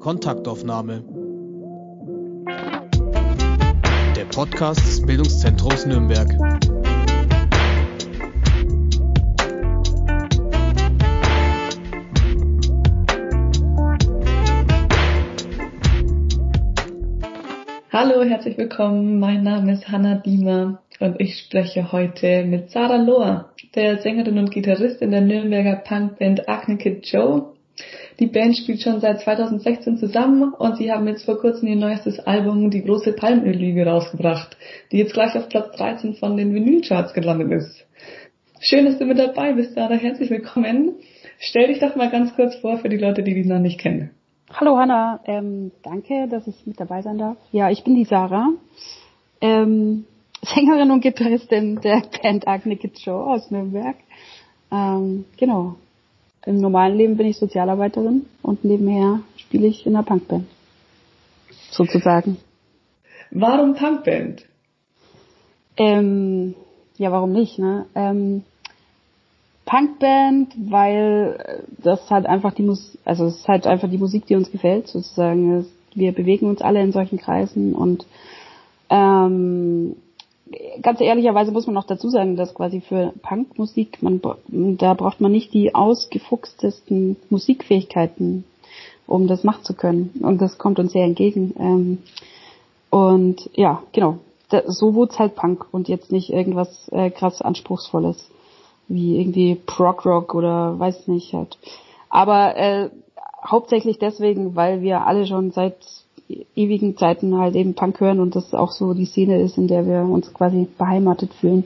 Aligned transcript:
Kontaktaufnahme. 0.00 1.04
Der 4.16 4.24
Podcast 4.34 4.80
des 4.80 5.04
Bildungszentrums 5.04 5.84
Nürnberg. 5.84 6.26
Hallo, 17.92 18.22
herzlich 18.22 18.56
willkommen. 18.56 19.20
Mein 19.20 19.42
Name 19.42 19.74
ist 19.74 19.88
Hanna 19.88 20.14
Diemer 20.14 20.80
und 21.00 21.20
ich 21.20 21.38
spreche 21.40 21.92
heute 21.92 22.44
mit 22.44 22.70
Sarah 22.70 22.96
Lohr, 22.96 23.50
der 23.74 23.98
Sängerin 23.98 24.38
und 24.38 24.50
Gitarristin 24.50 25.10
der 25.10 25.20
Nürnberger 25.20 25.76
Punkband 25.76 26.48
Acne 26.48 26.78
Kid 26.78 27.06
Joe 27.06 27.52
die 28.18 28.26
Band 28.26 28.56
spielt 28.56 28.82
schon 28.82 29.00
seit 29.00 29.20
2016 29.20 29.98
zusammen 29.98 30.52
und 30.52 30.76
sie 30.76 30.92
haben 30.92 31.08
jetzt 31.08 31.24
vor 31.24 31.38
kurzem 31.38 31.68
ihr 31.68 31.76
neuestes 31.76 32.18
Album 32.20 32.70
Die 32.70 32.84
große 32.84 33.12
Palmöllüge 33.12 33.86
rausgebracht, 33.86 34.56
die 34.92 34.98
jetzt 34.98 35.14
gleich 35.14 35.34
auf 35.36 35.48
Platz 35.48 35.76
13 35.76 36.14
von 36.14 36.36
den 36.36 36.54
Vinylcharts 36.54 37.14
gelandet 37.14 37.52
ist. 37.52 37.86
Schön, 38.60 38.84
dass 38.84 38.98
du 38.98 39.06
mit 39.06 39.18
dabei 39.18 39.54
bist, 39.54 39.74
Sarah. 39.74 39.94
Herzlich 39.94 40.28
willkommen. 40.28 40.96
Stell 41.38 41.68
dich 41.68 41.78
doch 41.78 41.96
mal 41.96 42.10
ganz 42.10 42.34
kurz 42.34 42.54
vor 42.56 42.76
für 42.78 42.90
die 42.90 42.98
Leute, 42.98 43.22
die 43.22 43.32
dich 43.32 43.46
noch 43.46 43.58
nicht 43.58 43.80
kennen. 43.80 44.10
Hallo 44.52 44.76
Hanna, 44.76 45.20
ähm, 45.26 45.70
danke, 45.82 46.26
dass 46.28 46.46
ich 46.46 46.66
mit 46.66 46.78
dabei 46.78 47.02
sein 47.02 47.16
darf. 47.16 47.36
Ja, 47.52 47.70
ich 47.70 47.84
bin 47.84 47.94
die 47.94 48.04
Sarah, 48.04 48.48
ähm, 49.40 50.04
Sängerin 50.42 50.90
und 50.90 51.00
Gitarristin 51.00 51.80
der 51.80 52.02
Band 52.22 52.46
Agne 52.48 52.76
Kid 52.76 52.98
Show 53.00 53.16
aus 53.16 53.50
Nürnberg. 53.50 53.96
Ähm, 54.72 55.24
genau, 55.38 55.76
im 56.46 56.56
normalen 56.56 56.96
Leben 56.96 57.16
bin 57.16 57.26
ich 57.26 57.38
Sozialarbeiterin 57.38 58.26
und 58.42 58.64
nebenher 58.64 59.20
spiele 59.36 59.66
ich 59.66 59.86
in 59.86 59.94
einer 59.94 60.04
Punkband. 60.04 60.46
Sozusagen. 61.70 62.38
Warum 63.30 63.74
Punkband? 63.74 64.44
Ähm, 65.76 66.54
ja, 66.96 67.12
warum 67.12 67.32
nicht, 67.32 67.58
ne? 67.58 67.86
Ähm, 67.94 68.42
Punkband, 69.64 70.54
weil 70.68 71.64
das 71.78 72.10
halt 72.10 72.26
einfach 72.26 72.52
die 72.54 72.62
Musik, 72.62 72.98
also 73.04 73.26
es 73.26 73.36
ist 73.36 73.48
halt 73.48 73.66
einfach 73.66 73.88
die 73.88 73.98
Musik, 73.98 74.26
die 74.26 74.34
uns 74.34 74.50
gefällt, 74.50 74.88
sozusagen. 74.88 75.66
Wir 75.94 76.12
bewegen 76.12 76.46
uns 76.46 76.60
alle 76.60 76.82
in 76.82 76.92
solchen 76.92 77.18
Kreisen 77.18 77.74
und 77.74 78.06
ähm, 78.90 79.96
ganz 80.82 81.00
ehrlicherweise 81.00 81.52
muss 81.52 81.66
man 81.66 81.74
noch 81.74 81.86
dazu 81.86 82.08
sagen, 82.08 82.36
dass 82.36 82.54
quasi 82.54 82.80
für 82.80 83.12
Punkmusik, 83.22 84.02
man, 84.02 84.20
da 84.78 84.94
braucht 84.94 85.20
man 85.20 85.32
nicht 85.32 85.52
die 85.54 85.74
ausgefuchstesten 85.74 87.16
Musikfähigkeiten, 87.30 88.44
um 89.06 89.26
das 89.26 89.44
machen 89.44 89.64
zu 89.64 89.74
können. 89.74 90.10
Und 90.22 90.40
das 90.40 90.58
kommt 90.58 90.78
uns 90.78 90.92
sehr 90.92 91.04
entgegen. 91.04 91.54
Ähm, 91.58 91.98
und 92.90 93.48
ja, 93.54 93.82
genau. 93.92 94.18
Da, 94.48 94.62
so 94.66 94.94
wurde 94.94 95.16
halt 95.18 95.36
Punk 95.36 95.66
und 95.70 95.88
jetzt 95.88 96.10
nicht 96.10 96.30
irgendwas 96.30 96.88
äh, 96.88 97.10
krass 97.10 97.40
Anspruchsvolles. 97.40 98.28
Wie 98.88 99.20
irgendwie 99.20 99.54
Prog 99.54 100.04
Rock 100.04 100.34
oder 100.34 100.76
weiß 100.76 101.06
nicht 101.06 101.32
halt. 101.32 101.56
Aber 102.08 102.56
äh, 102.56 102.90
hauptsächlich 103.46 103.98
deswegen, 103.98 104.56
weil 104.56 104.82
wir 104.82 105.06
alle 105.06 105.26
schon 105.26 105.52
seit 105.52 105.76
ewigen 106.54 106.96
Zeiten 106.96 107.36
halt 107.36 107.54
eben 107.56 107.74
Punk 107.74 108.00
hören 108.00 108.20
und 108.20 108.36
das 108.36 108.54
auch 108.54 108.72
so 108.72 108.94
die 108.94 109.06
Szene 109.06 109.40
ist, 109.40 109.58
in 109.58 109.68
der 109.68 109.86
wir 109.86 110.02
uns 110.02 110.32
quasi 110.32 110.66
beheimatet 110.78 111.32
fühlen. 111.34 111.64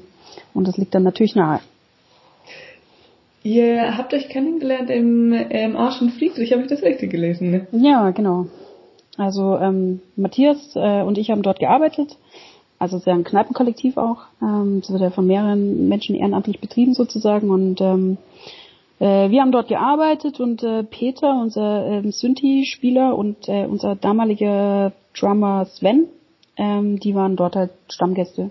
Und 0.53 0.69
das 0.69 0.77
liegt 0.77 0.95
dann 0.95 1.03
natürlich 1.03 1.35
nahe. 1.35 1.61
Ihr 3.43 3.99
habt 3.99 4.15
euch 4.15 4.29
kennengelernt 4.29 4.89
im, 4.89 5.33
im 5.33 5.77
Arschen 5.77 6.11
Friedrich, 6.11 6.53
habe 6.53 6.63
ich 6.63 6.69
das 6.69 6.83
richtig 6.83 7.11
gelesen? 7.11 7.51
Ne? 7.51 7.67
Ja, 7.73 8.11
genau. 8.11 8.47
Also 9.17 9.57
ähm, 9.59 10.01
Matthias 10.17 10.75
äh, 10.75 11.03
und 11.03 11.19
ich 11.19 11.31
haben 11.31 11.43
dort 11.43 11.59
gearbeitet. 11.59 12.17
Also 12.79 12.97
es 12.97 13.03
ist 13.03 13.07
ja 13.07 13.15
ein 13.15 13.25
Kneipenkollektiv 13.25 13.97
auch. 13.97 14.23
Ähm, 14.43 14.81
das 14.81 14.91
wird 14.91 15.03
ja 15.03 15.11
von 15.11 15.27
mehreren 15.27 15.89
Menschen 15.89 16.17
ehrenamtlich 16.17 16.61
betrieben 16.61 16.95
sozusagen. 16.95 17.51
Und 17.51 17.81
ähm, 17.81 18.17
äh, 19.01 19.31
wir 19.31 19.41
haben 19.41 19.53
dort 19.53 19.69
gearbeitet 19.69 20.41
und 20.41 20.63
äh, 20.63 20.85
Peter, 20.85 21.41
unser 21.41 21.87
ähm, 21.87 22.13
Synthi-Spieler 22.13 23.17
und 23.17 23.49
äh, 23.49 23.67
unser 23.67 23.97
damaliger 23.97 24.93
Drummer 25.19 25.67
Sven, 25.67 26.07
ähm, 26.57 27.01
die 27.01 27.15
waren 27.15 27.37
dort 27.37 27.57
halt 27.57 27.71
Stammgäste. 27.89 28.51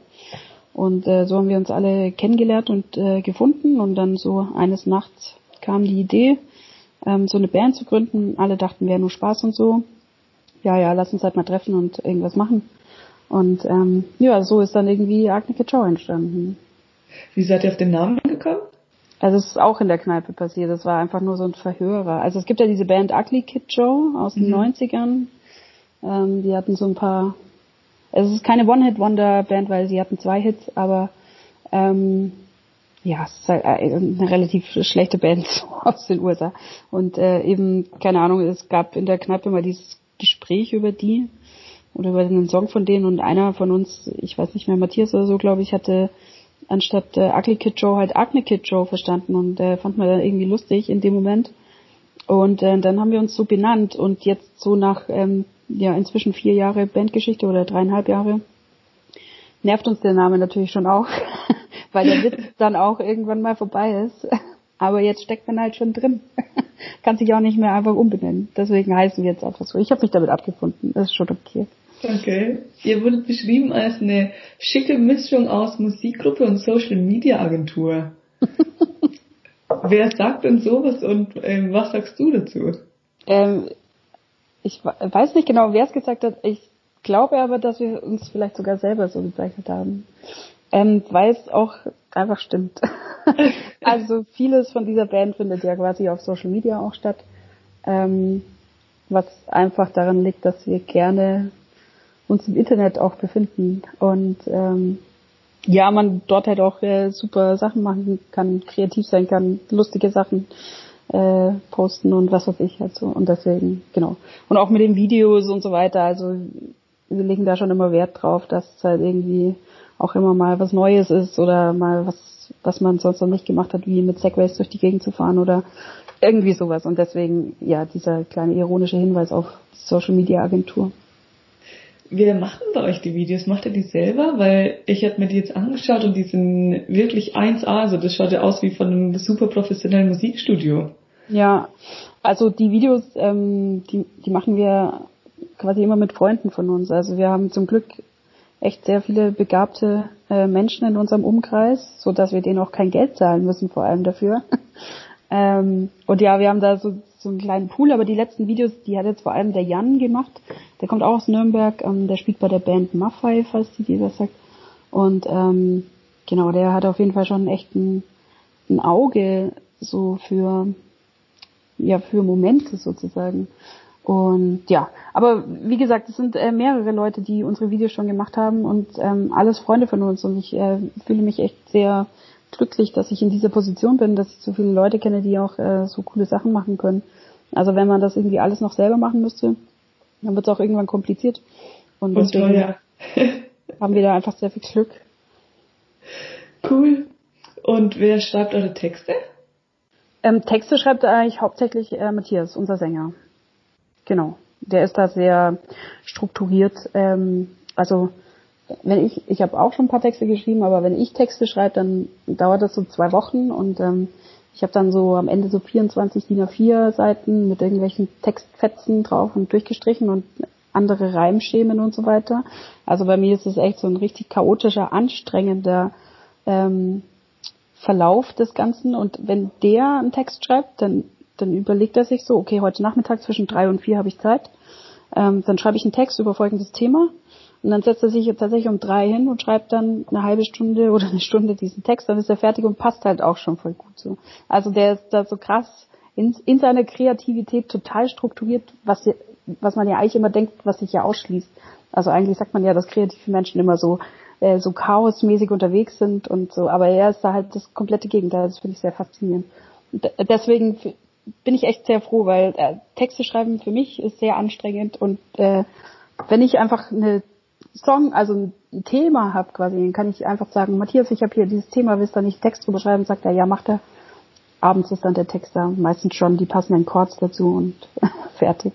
Und 0.73 1.07
äh, 1.07 1.25
so 1.25 1.37
haben 1.37 1.49
wir 1.49 1.57
uns 1.57 1.69
alle 1.69 2.11
kennengelernt 2.11 2.69
und 2.69 2.97
äh, 2.97 3.21
gefunden 3.21 3.79
und 3.79 3.95
dann 3.95 4.17
so 4.17 4.47
eines 4.55 4.85
Nachts 4.85 5.35
kam 5.61 5.83
die 5.83 5.99
Idee, 5.99 6.37
ähm, 7.05 7.27
so 7.27 7.37
eine 7.37 7.47
Band 7.47 7.75
zu 7.75 7.85
gründen. 7.85 8.35
Alle 8.37 8.57
dachten, 8.57 8.87
wäre 8.87 8.99
nur 8.99 9.11
Spaß 9.11 9.43
und 9.43 9.55
so. 9.55 9.83
Ja, 10.63 10.77
ja, 10.77 10.93
lass 10.93 11.13
uns 11.13 11.23
halt 11.23 11.35
mal 11.35 11.43
treffen 11.43 11.75
und 11.75 11.99
irgendwas 12.03 12.35
machen. 12.35 12.67
Und 13.29 13.65
ähm, 13.65 14.05
ja, 14.19 14.43
so 14.43 14.61
ist 14.61 14.75
dann 14.75 14.87
irgendwie 14.87 15.29
Agnes 15.29 15.57
Joe 15.67 15.87
entstanden. 15.87 16.57
Wie 17.35 17.43
seid 17.43 17.63
ihr 17.63 17.71
auf 17.71 17.77
den 17.77 17.91
Namen 17.91 18.19
gekommen? 18.23 18.61
Also 19.23 19.37
es 19.37 19.45
ist 19.45 19.57
auch 19.57 19.79
in 19.79 19.87
der 19.87 19.99
Kneipe 19.99 20.33
passiert. 20.33 20.69
Es 20.69 20.83
war 20.83 20.99
einfach 20.99 21.21
nur 21.21 21.37
so 21.37 21.45
ein 21.45 21.53
Verhörer. 21.53 22.21
Also 22.21 22.39
es 22.39 22.45
gibt 22.45 22.59
ja 22.59 22.67
diese 22.67 22.83
Band 22.83 23.13
Ugly 23.13 23.43
Kid 23.43 23.63
Joe 23.69 24.19
aus 24.19 24.33
den 24.33 24.49
mhm. 24.49 24.55
90ern. 24.55 25.27
Ähm, 26.03 26.43
die 26.43 26.53
hatten 26.53 26.75
so 26.75 26.83
ein 26.83 26.93
paar. 26.93 27.33
Also 28.11 28.31
es 28.31 28.35
ist 28.35 28.43
keine 28.43 28.67
One-Hit-Wonder-Band, 28.67 29.69
weil 29.69 29.87
sie 29.87 30.01
hatten 30.01 30.19
zwei 30.19 30.41
Hits, 30.41 30.69
aber 30.75 31.09
ähm, 31.71 32.33
ja, 33.05 33.23
es 33.23 33.31
ist 33.39 33.47
halt 33.47 33.63
äh, 33.63 33.95
eine 33.95 34.29
relativ 34.29 34.65
schlechte 34.81 35.17
Band 35.17 35.47
aus 35.85 36.05
den 36.07 36.19
USA. 36.19 36.51
Und 36.91 37.17
äh, 37.17 37.43
eben, 37.43 37.87
keine 38.01 38.19
Ahnung, 38.19 38.41
es 38.41 38.67
gab 38.67 38.97
in 38.97 39.05
der 39.05 39.19
Kneipe 39.19 39.49
mal 39.49 39.61
dieses 39.61 40.01
Gespräch 40.17 40.73
über 40.73 40.91
die 40.91 41.29
oder 41.93 42.09
über 42.09 42.19
einen 42.19 42.49
Song 42.49 42.67
von 42.67 42.83
denen 42.83 43.05
und 43.05 43.21
einer 43.21 43.53
von 43.53 43.71
uns, 43.71 44.11
ich 44.17 44.37
weiß 44.37 44.53
nicht 44.53 44.67
mehr, 44.67 44.75
Matthias 44.75 45.13
oder 45.13 45.27
so, 45.27 45.37
glaube 45.37 45.61
ich, 45.61 45.71
hatte 45.71 46.09
anstatt 46.73 47.15
äh, 47.17 47.31
Ugly 47.33 47.55
Kid 47.55 47.79
Joe 47.79 47.97
halt 47.97 48.15
Acne 48.15 48.43
Kid 48.43 48.67
Joe 48.67 48.85
verstanden 48.85 49.35
und 49.35 49.59
äh, 49.59 49.77
fand 49.77 49.97
man 49.97 50.07
dann 50.07 50.21
irgendwie 50.21 50.45
lustig 50.45 50.89
in 50.89 51.01
dem 51.01 51.13
Moment. 51.13 51.51
Und 52.27 52.61
äh, 52.61 52.77
dann 52.79 52.99
haben 52.99 53.11
wir 53.11 53.19
uns 53.19 53.35
so 53.35 53.45
benannt 53.45 53.95
und 53.95 54.25
jetzt 54.25 54.59
so 54.59 54.75
nach 54.75 55.03
ähm, 55.09 55.45
ja 55.69 55.95
inzwischen 55.95 56.33
vier 56.33 56.53
Jahre 56.53 56.85
Bandgeschichte 56.85 57.45
oder 57.45 57.65
dreieinhalb 57.65 58.07
Jahre 58.07 58.41
nervt 59.63 59.87
uns 59.87 59.99
der 60.01 60.13
Name 60.13 60.37
natürlich 60.37 60.71
schon 60.71 60.85
auch, 60.85 61.07
weil 61.91 62.05
der 62.05 62.23
Witz 62.23 62.43
dann 62.57 62.75
auch 62.75 62.99
irgendwann 62.99 63.41
mal 63.41 63.55
vorbei 63.55 64.05
ist. 64.05 64.27
Aber 64.77 64.99
jetzt 64.99 65.23
steckt 65.23 65.47
man 65.47 65.59
halt 65.59 65.75
schon 65.75 65.93
drin. 65.93 66.19
Kann 67.03 67.17
sich 67.17 67.33
auch 67.33 67.39
nicht 67.39 67.57
mehr 67.57 67.73
einfach 67.73 67.95
umbenennen. 67.95 68.49
Deswegen 68.57 68.95
heißen 68.95 69.23
wir 69.23 69.31
jetzt 69.31 69.43
einfach 69.43 69.65
so. 69.65 69.79
Ich 69.79 69.91
habe 69.91 70.01
mich 70.01 70.11
damit 70.11 70.29
abgefunden. 70.29 70.91
Das 70.93 71.05
ist 71.05 71.15
schon 71.15 71.29
okay. 71.29 71.67
Okay. 72.03 72.59
Ihr 72.83 73.03
wurdet 73.03 73.27
beschrieben 73.27 73.71
als 73.71 74.01
eine 74.01 74.31
schicke 74.59 74.97
Mischung 74.97 75.47
aus 75.47 75.79
Musikgruppe 75.79 76.43
und 76.43 76.57
Social 76.57 76.97
Media 76.97 77.39
Agentur. 77.39 78.11
Wer 79.83 80.11
sagt 80.11 80.43
denn 80.43 80.59
sowas 80.59 81.03
und 81.03 81.33
ähm, 81.41 81.73
was 81.73 81.91
sagst 81.91 82.19
du 82.19 82.31
dazu? 82.31 82.73
Ähm, 83.25 83.69
ich 84.61 84.83
weiß 84.83 85.35
nicht 85.35 85.47
genau, 85.47 85.73
wer 85.73 85.85
es 85.85 85.91
gesagt 85.91 86.23
hat. 86.23 86.37
Ich 86.43 86.69
glaube 87.01 87.37
aber, 87.37 87.59
dass 87.59 87.79
wir 87.79 88.01
uns 88.01 88.29
vielleicht 88.29 88.55
sogar 88.55 88.77
selber 88.77 89.09
so 89.09 89.21
bezeichnet 89.21 89.67
haben. 89.67 90.05
Ähm, 90.71 91.03
weil 91.09 91.31
es 91.31 91.49
auch 91.49 91.75
einfach 92.11 92.39
stimmt. 92.39 92.79
also 93.83 94.25
vieles 94.33 94.71
von 94.71 94.85
dieser 94.85 95.05
Band 95.05 95.35
findet 95.35 95.63
ja 95.63 95.75
quasi 95.75 96.07
auf 96.09 96.21
Social 96.21 96.49
Media 96.49 96.79
auch 96.79 96.93
statt. 96.93 97.17
Ähm, 97.85 98.43
was 99.09 99.25
einfach 99.47 99.91
daran 99.91 100.23
liegt, 100.23 100.45
dass 100.45 100.65
wir 100.65 100.79
gerne 100.79 101.51
uns 102.27 102.47
im 102.47 102.55
Internet 102.55 102.99
auch 102.99 103.15
befinden 103.15 103.83
und 103.99 104.37
ähm, 104.47 104.99
ja, 105.65 105.91
man 105.91 106.21
dort 106.27 106.47
halt 106.47 106.59
auch 106.59 106.81
äh, 106.81 107.11
super 107.11 107.57
Sachen 107.57 107.83
machen 107.83 108.19
kann, 108.31 108.63
kreativ 108.65 109.05
sein 109.05 109.27
kann, 109.27 109.59
lustige 109.69 110.09
Sachen 110.09 110.47
äh, 111.09 111.51
posten 111.71 112.13
und 112.13 112.31
was 112.31 112.47
weiß 112.47 112.59
ich 112.59 112.79
halt 112.79 112.95
so 112.95 113.07
und 113.07 113.29
deswegen, 113.29 113.83
genau. 113.93 114.17
Und 114.49 114.57
auch 114.57 114.69
mit 114.69 114.81
den 114.81 114.95
Videos 114.95 115.49
und 115.49 115.61
so 115.61 115.71
weiter, 115.71 116.01
also 116.01 116.35
wir 117.09 117.23
legen 117.23 117.45
da 117.45 117.55
schon 117.55 117.71
immer 117.71 117.91
Wert 117.91 118.21
drauf, 118.21 118.47
dass 118.47 118.65
es 118.75 118.83
halt 118.83 119.01
irgendwie 119.01 119.55
auch 119.97 120.15
immer 120.15 120.33
mal 120.33 120.59
was 120.59 120.73
Neues 120.73 121.09
ist 121.09 121.39
oder 121.39 121.73
mal 121.73 122.07
was, 122.07 122.53
was 122.63 122.81
man 122.81 122.99
sonst 122.99 123.21
noch 123.21 123.27
nicht 123.27 123.45
gemacht 123.45 123.73
hat, 123.73 123.87
wie 123.87 124.01
mit 124.01 124.19
Segways 124.19 124.57
durch 124.57 124.69
die 124.69 124.79
Gegend 124.79 125.03
zu 125.03 125.11
fahren 125.11 125.37
oder 125.37 125.63
irgendwie 126.19 126.53
sowas. 126.53 126.85
Und 126.85 126.97
deswegen, 126.97 127.55
ja, 127.59 127.85
dieser 127.85 128.23
kleine 128.23 128.53
ironische 128.53 128.97
Hinweis 128.97 129.31
auf 129.31 129.45
Social 129.73 130.15
Media 130.15 130.41
Agentur. 130.41 130.91
Wer 132.15 132.35
macht 132.35 132.61
denn 132.61 132.73
bei 132.75 132.83
euch 132.83 133.01
die 133.01 133.15
Videos? 133.15 133.47
Macht 133.47 133.65
ihr 133.65 133.71
die 133.71 133.81
selber? 133.81 134.35
Weil 134.37 134.79
ich 134.85 135.03
habe 135.03 135.15
mir 135.19 135.27
die 135.27 135.37
jetzt 135.37 135.55
angeschaut 135.55 136.03
und 136.03 136.15
die 136.15 136.23
sind 136.23 136.83
wirklich 136.87 137.35
1A. 137.35 137.65
Also 137.65 137.97
das 137.97 138.13
schaut 138.13 138.31
ja 138.31 138.41
aus 138.41 138.61
wie 138.61 138.69
von 138.69 138.87
einem 138.87 139.15
super 139.17 139.47
professionellen 139.47 140.09
Musikstudio. 140.09 140.91
Ja, 141.27 141.69
also 142.21 142.51
die 142.51 142.69
Videos, 142.69 143.01
ähm, 143.15 143.83
die, 143.91 144.05
die 144.23 144.29
machen 144.29 144.57
wir 144.57 145.07
quasi 145.57 145.81
immer 145.81 145.95
mit 145.95 146.13
Freunden 146.13 146.51
von 146.51 146.69
uns. 146.69 146.91
Also 146.91 147.17
wir 147.17 147.29
haben 147.29 147.49
zum 147.49 147.65
Glück 147.65 147.85
echt 148.59 148.85
sehr 148.85 149.01
viele 149.01 149.31
begabte 149.31 150.05
äh, 150.29 150.45
Menschen 150.45 150.87
in 150.87 150.97
unserem 150.97 151.25
Umkreis, 151.25 151.95
so 151.97 152.11
dass 152.11 152.31
wir 152.31 152.41
denen 152.41 152.59
auch 152.59 152.71
kein 152.71 152.91
Geld 152.91 153.17
zahlen 153.17 153.43
müssen, 153.43 153.69
vor 153.69 153.85
allem 153.85 154.03
dafür. 154.03 154.43
ähm, 155.31 155.89
und 156.05 156.21
ja, 156.21 156.39
wir 156.39 156.49
haben 156.49 156.59
da 156.59 156.77
so 156.77 156.93
so 157.23 157.29
einen 157.29 157.39
kleinen 157.39 157.69
Pool, 157.69 157.91
aber 157.91 158.05
die 158.05 158.15
letzten 158.15 158.47
Videos, 158.47 158.71
die 158.85 158.97
hat 158.97 159.05
jetzt 159.05 159.21
vor 159.21 159.31
allem 159.31 159.53
der 159.53 159.63
Jan 159.63 159.97
gemacht. 159.99 160.31
Der 160.81 160.87
kommt 160.87 161.01
auch 161.01 161.15
aus 161.15 161.27
Nürnberg, 161.27 161.83
ähm, 161.83 162.07
der 162.07 162.17
spielt 162.17 162.39
bei 162.39 162.47
der 162.47 162.59
Band 162.59 162.93
Maffei, 162.93 163.45
falls 163.49 163.71
die 163.77 163.83
dir 163.83 163.99
das 163.99 164.17
sagt. 164.17 164.33
Und 164.91 165.25
ähm, 165.27 165.87
genau, 166.27 166.51
der 166.51 166.73
hat 166.73 166.85
auf 166.85 166.99
jeden 166.99 167.13
Fall 167.13 167.25
schon 167.25 167.47
echt 167.47 167.73
ein, 167.75 168.03
ein 168.69 168.79
Auge 168.79 169.53
so 169.79 170.19
für 170.27 170.67
ja 171.77 171.99
für 171.99 172.23
Momente 172.23 172.77
sozusagen. 172.77 173.47
Und 174.03 174.63
ja, 174.67 174.89
aber 175.13 175.45
wie 175.47 175.77
gesagt, 175.77 176.09
es 176.09 176.17
sind 176.17 176.35
äh, 176.35 176.51
mehrere 176.51 176.91
Leute, 176.91 177.21
die 177.21 177.43
unsere 177.43 177.69
Videos 177.69 177.93
schon 177.93 178.07
gemacht 178.07 178.35
haben 178.35 178.65
und 178.65 178.87
ähm, 178.99 179.31
alles 179.33 179.59
Freunde 179.59 179.87
von 179.87 180.01
uns 180.01 180.25
und 180.25 180.37
ich 180.37 180.53
äh, 180.53 180.77
fühle 181.05 181.21
mich 181.21 181.39
echt 181.39 181.69
sehr 181.69 182.07
glücklich, 182.57 182.91
dass 182.93 183.11
ich 183.11 183.21
in 183.21 183.29
dieser 183.29 183.49
Position 183.49 183.97
bin, 183.97 184.15
dass 184.15 184.29
ich 184.29 184.39
so 184.39 184.53
viele 184.53 184.71
Leute 184.71 184.99
kenne, 184.99 185.21
die 185.21 185.37
auch 185.39 185.59
äh, 185.59 185.87
so 185.87 186.01
coole 186.01 186.25
Sachen 186.25 186.51
machen 186.51 186.77
können. 186.77 187.03
Also 187.53 187.75
wenn 187.75 187.87
man 187.87 188.01
das 188.01 188.15
irgendwie 188.15 188.39
alles 188.39 188.61
noch 188.61 188.73
selber 188.73 188.97
machen 188.97 189.21
müsste, 189.21 189.55
dann 190.21 190.35
wird 190.35 190.47
es 190.47 190.53
auch 190.53 190.59
irgendwann 190.59 190.87
kompliziert. 190.87 191.41
Und, 191.99 192.15
und 192.15 192.33
deswegen 192.33 192.53
teuer. 192.53 192.75
haben 193.79 193.93
wir 193.93 194.01
da 194.01 194.15
einfach 194.15 194.33
sehr 194.33 194.49
viel 194.49 194.61
Glück. 194.61 194.89
Cool. 196.69 197.07
Und 197.63 197.99
wer 197.99 198.19
schreibt 198.19 198.53
eure 198.53 198.73
Texte? 198.73 199.13
Ähm, 200.21 200.43
Texte 200.45 200.77
schreibt 200.77 201.03
eigentlich 201.03 201.41
hauptsächlich 201.41 201.91
äh, 201.93 202.11
Matthias, 202.11 202.55
unser 202.55 202.77
Sänger. 202.77 203.13
Genau. 204.05 204.37
Der 204.61 204.83
ist 204.83 204.97
da 204.97 205.07
sehr 205.07 205.57
strukturiert. 206.05 206.77
Ähm, 206.93 207.55
also 207.75 208.09
wenn 208.83 209.05
ich, 209.05 209.21
ich 209.27 209.41
habe 209.41 209.59
auch 209.59 209.73
schon 209.73 209.85
ein 209.85 209.89
paar 209.89 210.01
Texte 210.01 210.25
geschrieben, 210.25 210.63
aber 210.63 210.83
wenn 210.83 210.99
ich 210.99 211.13
Texte 211.13 211.47
schreibe, 211.47 211.75
dann 211.75 212.09
dauert 212.27 212.61
das 212.61 212.75
so 212.75 212.83
zwei 212.83 213.11
Wochen 213.11 213.51
und 213.51 213.79
ähm, 213.79 214.07
ich 214.55 214.61
habe 214.61 214.73
dann 214.73 214.91
so 214.91 215.15
am 215.15 215.27
Ende 215.27 215.49
so 215.49 215.59
24 215.59 216.27
DIN 216.27 216.43
A4 216.43 216.91
Seiten 216.93 217.49
mit 217.49 217.61
irgendwelchen 217.61 218.07
Textfetzen 218.21 219.03
drauf 219.03 219.35
und 219.35 219.51
durchgestrichen 219.51 220.09
und 220.09 220.23
andere 220.71 221.13
Reimschemen 221.13 221.79
und 221.79 221.93
so 221.93 222.05
weiter. 222.05 222.43
Also 222.85 223.05
bei 223.05 223.17
mir 223.17 223.33
ist 223.33 223.45
es 223.45 223.57
echt 223.57 223.79
so 223.79 223.87
ein 223.87 223.97
richtig 223.97 224.29
chaotischer, 224.29 224.93
anstrengender 224.93 225.91
ähm, 226.45 227.03
Verlauf 227.75 228.33
des 228.33 228.53
Ganzen. 228.53 228.95
Und 228.95 229.19
wenn 229.23 229.51
der 229.61 229.99
einen 229.99 230.11
Text 230.11 230.45
schreibt, 230.45 230.81
dann 230.81 231.03
dann 231.37 231.53
überlegt 231.53 231.97
er 231.97 232.05
sich 232.05 232.25
so, 232.25 232.37
okay, 232.37 232.61
heute 232.61 232.83
Nachmittag 232.83 233.21
zwischen 233.21 233.47
drei 233.47 233.67
und 233.69 233.81
vier 233.81 233.97
habe 233.97 234.07
ich 234.07 234.19
Zeit. 234.19 234.49
Ähm, 235.15 235.43
dann 235.45 235.57
schreibe 235.57 235.77
ich 235.77 235.83
einen 235.83 235.91
Text 235.91 236.19
über 236.19 236.33
folgendes 236.33 236.71
Thema. 236.71 237.09
Und 237.63 237.71
dann 237.71 237.81
setzt 237.81 238.03
er 238.03 238.09
sich 238.09 238.25
tatsächlich 238.27 238.67
um 238.67 238.79
drei 238.79 239.07
hin 239.07 239.29
und 239.29 239.41
schreibt 239.41 239.71
dann 239.71 240.05
eine 240.09 240.23
halbe 240.23 240.43
Stunde 240.43 240.91
oder 240.91 241.07
eine 241.09 241.21
Stunde 241.21 241.55
diesen 241.55 241.81
Text. 241.81 242.09
Dann 242.09 242.17
ist 242.17 242.29
er 242.29 242.35
fertig 242.35 242.65
und 242.65 242.77
passt 242.77 243.05
halt 243.05 243.21
auch 243.21 243.37
schon 243.37 243.55
voll 243.55 243.73
gut 243.73 243.97
so. 243.97 244.17
Also 244.49 244.69
der 244.69 244.93
ist 244.93 245.09
da 245.11 245.23
so 245.23 245.37
krass 245.37 245.87
in, 246.15 246.35
in 246.45 246.59
seiner 246.59 246.83
Kreativität 246.83 247.69
total 247.69 248.09
strukturiert, 248.09 248.63
was, 248.83 249.09
was 249.61 249.75
man 249.77 249.87
ja 249.87 249.97
eigentlich 249.97 250.15
immer 250.15 250.29
denkt, 250.29 250.53
was 250.65 250.79
sich 250.79 250.91
ja 250.91 251.03
ausschließt. 251.03 251.49
Also 251.93 252.09
eigentlich 252.09 252.37
sagt 252.37 252.53
man 252.53 252.65
ja, 252.65 252.73
dass 252.73 252.87
kreative 252.87 253.31
Menschen 253.31 253.61
immer 253.61 253.77
so 253.77 253.99
äh, 254.41 254.59
so 254.59 254.73
chaosmäßig 254.73 255.51
unterwegs 255.51 255.97
sind 255.97 256.27
und 256.27 256.51
so, 256.51 256.67
aber 256.67 256.89
er 256.89 257.11
ist 257.11 257.21
da 257.21 257.31
halt 257.31 257.55
das 257.55 257.73
komplette 257.73 258.09
Gegenteil. 258.09 258.47
Das 258.47 258.59
finde 258.59 258.75
ich 258.75 258.81
sehr 258.81 258.91
faszinierend. 258.91 259.45
Und 259.93 260.11
deswegen 260.27 260.77
bin 261.45 261.55
ich 261.55 261.63
echt 261.63 261.85
sehr 261.85 262.01
froh, 262.01 262.25
weil 262.25 262.53
äh, 262.57 262.75
Texte 262.95 263.23
schreiben 263.23 263.59
für 263.59 263.71
mich 263.71 264.03
ist 264.03 264.19
sehr 264.19 264.35
anstrengend 264.35 265.01
und 265.01 265.19
äh, 265.37 265.63
wenn 266.27 266.41
ich 266.41 266.59
einfach 266.59 266.91
eine 266.91 267.23
Song, 267.73 268.13
also 268.13 268.51
ein 268.71 268.83
Thema 268.83 269.33
habe 269.33 269.51
quasi, 269.51 269.77
dann 269.77 269.93
kann 269.93 270.09
ich 270.09 270.25
einfach 270.25 270.49
sagen, 270.49 270.77
Matthias, 270.77 271.09
ich 271.11 271.23
habe 271.23 271.33
hier 271.33 271.47
dieses 271.47 271.69
Thema, 271.69 271.99
willst 271.99 272.15
du 272.15 272.21
nicht 272.21 272.41
Text 272.41 272.65
drüber 272.65 272.79
schreiben? 272.79 273.05
Sagt 273.05 273.25
er, 273.25 273.31
ja, 273.31 273.45
macht 273.45 273.69
er. 273.69 273.79
Abends 274.61 274.91
ist 274.91 275.03
dann 275.03 275.13
der 275.13 275.27
Text 275.27 275.55
da, 275.55 275.67
meistens 275.67 276.15
schon 276.15 276.37
die 276.37 276.45
passenden 276.45 276.85
Chords 276.85 277.17
dazu 277.17 277.55
und 277.55 277.75
fertig. 278.37 278.73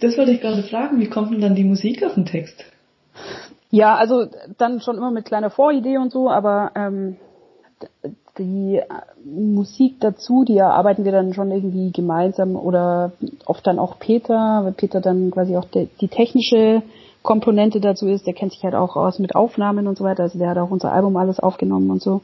Das 0.00 0.16
wollte 0.16 0.30
ich 0.32 0.40
gerade 0.40 0.62
fragen, 0.62 0.98
wie 0.98 1.10
kommt 1.10 1.32
denn 1.32 1.40
dann 1.40 1.54
die 1.54 1.64
Musik 1.64 2.02
auf 2.04 2.14
den 2.14 2.24
Text? 2.24 2.64
Ja, 3.70 3.96
also 3.96 4.26
dann 4.56 4.80
schon 4.80 4.96
immer 4.96 5.10
mit 5.10 5.24
kleiner 5.24 5.50
Voridee 5.50 5.98
und 5.98 6.12
so, 6.12 6.30
aber 6.30 6.70
ähm, 6.74 7.16
die 8.38 8.76
äh, 8.76 8.84
Musik 9.24 10.00
dazu, 10.00 10.44
die 10.44 10.56
erarbeiten 10.56 11.04
wir 11.04 11.12
dann 11.12 11.34
schon 11.34 11.50
irgendwie 11.50 11.92
gemeinsam 11.92 12.56
oder 12.56 13.12
oft 13.46 13.66
dann 13.66 13.78
auch 13.78 13.98
Peter, 13.98 14.64
weil 14.64 14.72
Peter 14.72 15.00
dann 15.00 15.30
quasi 15.30 15.56
auch 15.56 15.64
die, 15.66 15.88
die 16.00 16.08
technische 16.08 16.82
Komponente 17.22 17.80
dazu 17.80 18.06
ist. 18.06 18.26
Der 18.26 18.34
kennt 18.34 18.52
sich 18.52 18.62
halt 18.64 18.74
auch 18.74 18.96
aus 18.96 19.18
mit 19.18 19.34
Aufnahmen 19.34 19.86
und 19.86 19.96
so 19.96 20.04
weiter. 20.04 20.24
Also 20.24 20.38
der 20.38 20.50
hat 20.50 20.58
auch 20.58 20.70
unser 20.70 20.92
Album 20.92 21.16
alles 21.16 21.40
aufgenommen 21.40 21.90
und 21.90 22.02
so. 22.02 22.20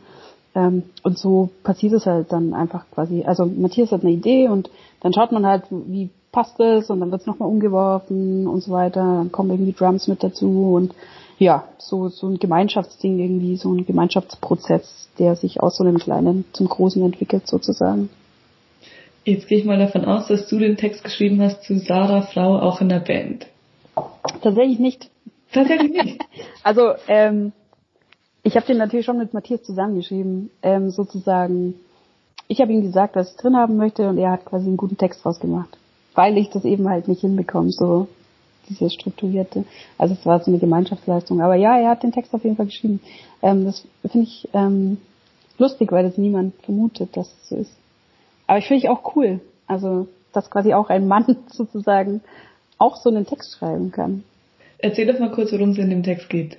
Ähm, 0.55 0.83
und 1.03 1.19
so 1.19 1.51
passiert 1.63 1.93
es 1.93 2.07
halt 2.07 2.33
dann 2.33 2.55
einfach 2.55 2.85
quasi. 2.93 3.25
Also 3.25 3.47
Matthias 3.47 3.93
hat 3.93 4.03
eine 4.03 4.13
Idee 4.13 4.49
und 4.49 4.71
dann 5.01 5.13
schaut 5.13 5.33
man 5.33 5.47
halt, 5.47 5.65
wie 5.71 6.11
passt 6.33 6.59
es 6.61 6.91
und 6.91 7.01
dann 7.01 7.11
wird 7.11 7.23
es 7.23 7.27
nochmal 7.27 7.49
umgeworfen 7.49 8.47
und 8.47 8.63
so 8.63 8.73
weiter. 8.73 9.01
Dann 9.01 9.33
kommen 9.33 9.51
irgendwie 9.51 9.73
Drums 9.73 10.09
mit 10.09 10.23
dazu 10.23 10.75
und 10.75 10.95
ja, 11.41 11.65
so, 11.79 12.09
so 12.09 12.29
ein 12.29 12.39
Gemeinschaftsding 12.39 13.19
irgendwie, 13.19 13.57
so 13.57 13.73
ein 13.73 13.87
Gemeinschaftsprozess, 13.87 15.09
der 15.19 15.37
sich 15.37 15.61
aus 15.61 15.79
so 15.79 15.85
einem 15.85 15.99
Kleinen 15.99 16.45
zum 16.53 16.69
Großen 16.69 17.03
entwickelt 17.03 17.47
sozusagen. 17.47 18.11
Jetzt 19.25 19.49
gehe 19.49 19.59
ich 19.59 19.65
mal 19.65 19.79
davon 19.79 20.05
aus, 20.05 20.27
dass 20.29 20.49
du 20.49 20.59
den 20.59 20.77
Text 20.77 21.03
geschrieben 21.03 21.41
hast 21.41 21.63
zu 21.63 21.79
Sarah 21.79 22.23
Frau 22.23 22.59
auch 22.59 22.83
in 22.83 22.91
der 22.91 23.01
Band. 23.01 23.47
Tatsächlich 24.43 24.79
nicht. 24.79 25.11
Tatsächlich 25.53 25.91
nicht. 25.93 26.21
also, 26.63 26.93
ähm, 27.09 27.53
ich 28.43 28.57
habe 28.57 28.67
den 28.67 28.77
natürlich 28.77 29.07
schon 29.07 29.19
mit 29.19 29.33
Matthias 29.33 29.63
zusammengeschrieben, 29.63 30.51
ähm, 30.63 30.91
sozusagen. 30.91 31.75
Ich 32.49 32.61
habe 32.61 32.73
ihm 32.73 32.83
gesagt, 32.83 33.17
was 33.17 33.31
ich 33.31 33.37
drin 33.37 33.57
haben 33.57 33.79
möchte 33.79 34.09
und 34.09 34.19
er 34.19 34.33
hat 34.33 34.45
quasi 34.45 34.67
einen 34.67 34.77
guten 34.77 34.99
Text 34.99 35.25
rausgemacht. 35.25 35.79
Weil 36.15 36.37
ich 36.37 36.51
das 36.51 36.65
eben 36.65 36.89
halt 36.89 37.09
nicht 37.09 37.23
hinbekomme, 37.23 37.71
so 37.71 38.09
diese 38.69 38.91
strukturierte. 38.91 39.65
Also 39.99 40.15
es 40.15 40.25
war 40.27 40.41
so 40.41 40.51
eine 40.51 40.59
Gemeinschaftsleistung. 40.59 41.41
Aber 41.41 41.55
ja, 41.55 41.79
er 41.79 41.91
hat 41.91 42.03
den 42.03 42.13
Text 42.13 42.35
auf 42.35 42.45
jeden 42.45 42.57
Fall 42.57 42.67
geschrieben. 42.67 43.01
Ähm, 43.43 43.65
das 43.65 43.85
finde 44.03 44.27
ich 44.27 44.49
ähm, 44.53 44.99
lustig, 45.59 45.93
weil 45.93 46.05
das 46.05 46.19
niemand 46.19 46.55
vermutet, 46.63 47.17
dass 47.17 47.29
es 47.29 47.49
so 47.49 47.57
ist. 47.57 47.73
Aber 48.47 48.59
ich 48.59 48.67
finde 48.67 48.85
ich 48.85 48.89
auch 48.89 49.17
cool. 49.17 49.41
Also, 49.67 50.09
dass 50.33 50.51
quasi 50.51 50.75
auch 50.75 50.91
ein 50.91 51.07
Mann 51.07 51.37
sozusagen 51.49 52.21
auch 52.79 52.97
so 52.97 53.11
einen 53.11 53.27
Text 53.27 53.57
schreiben 53.57 53.93
kann. 53.93 54.25
Erzähl 54.79 55.07
doch 55.07 55.19
mal 55.19 55.31
kurz, 55.31 55.53
worum 55.53 55.71
es 55.71 55.79
in 55.79 55.91
dem 55.91 56.03
Text 56.03 56.29
geht. 56.31 56.57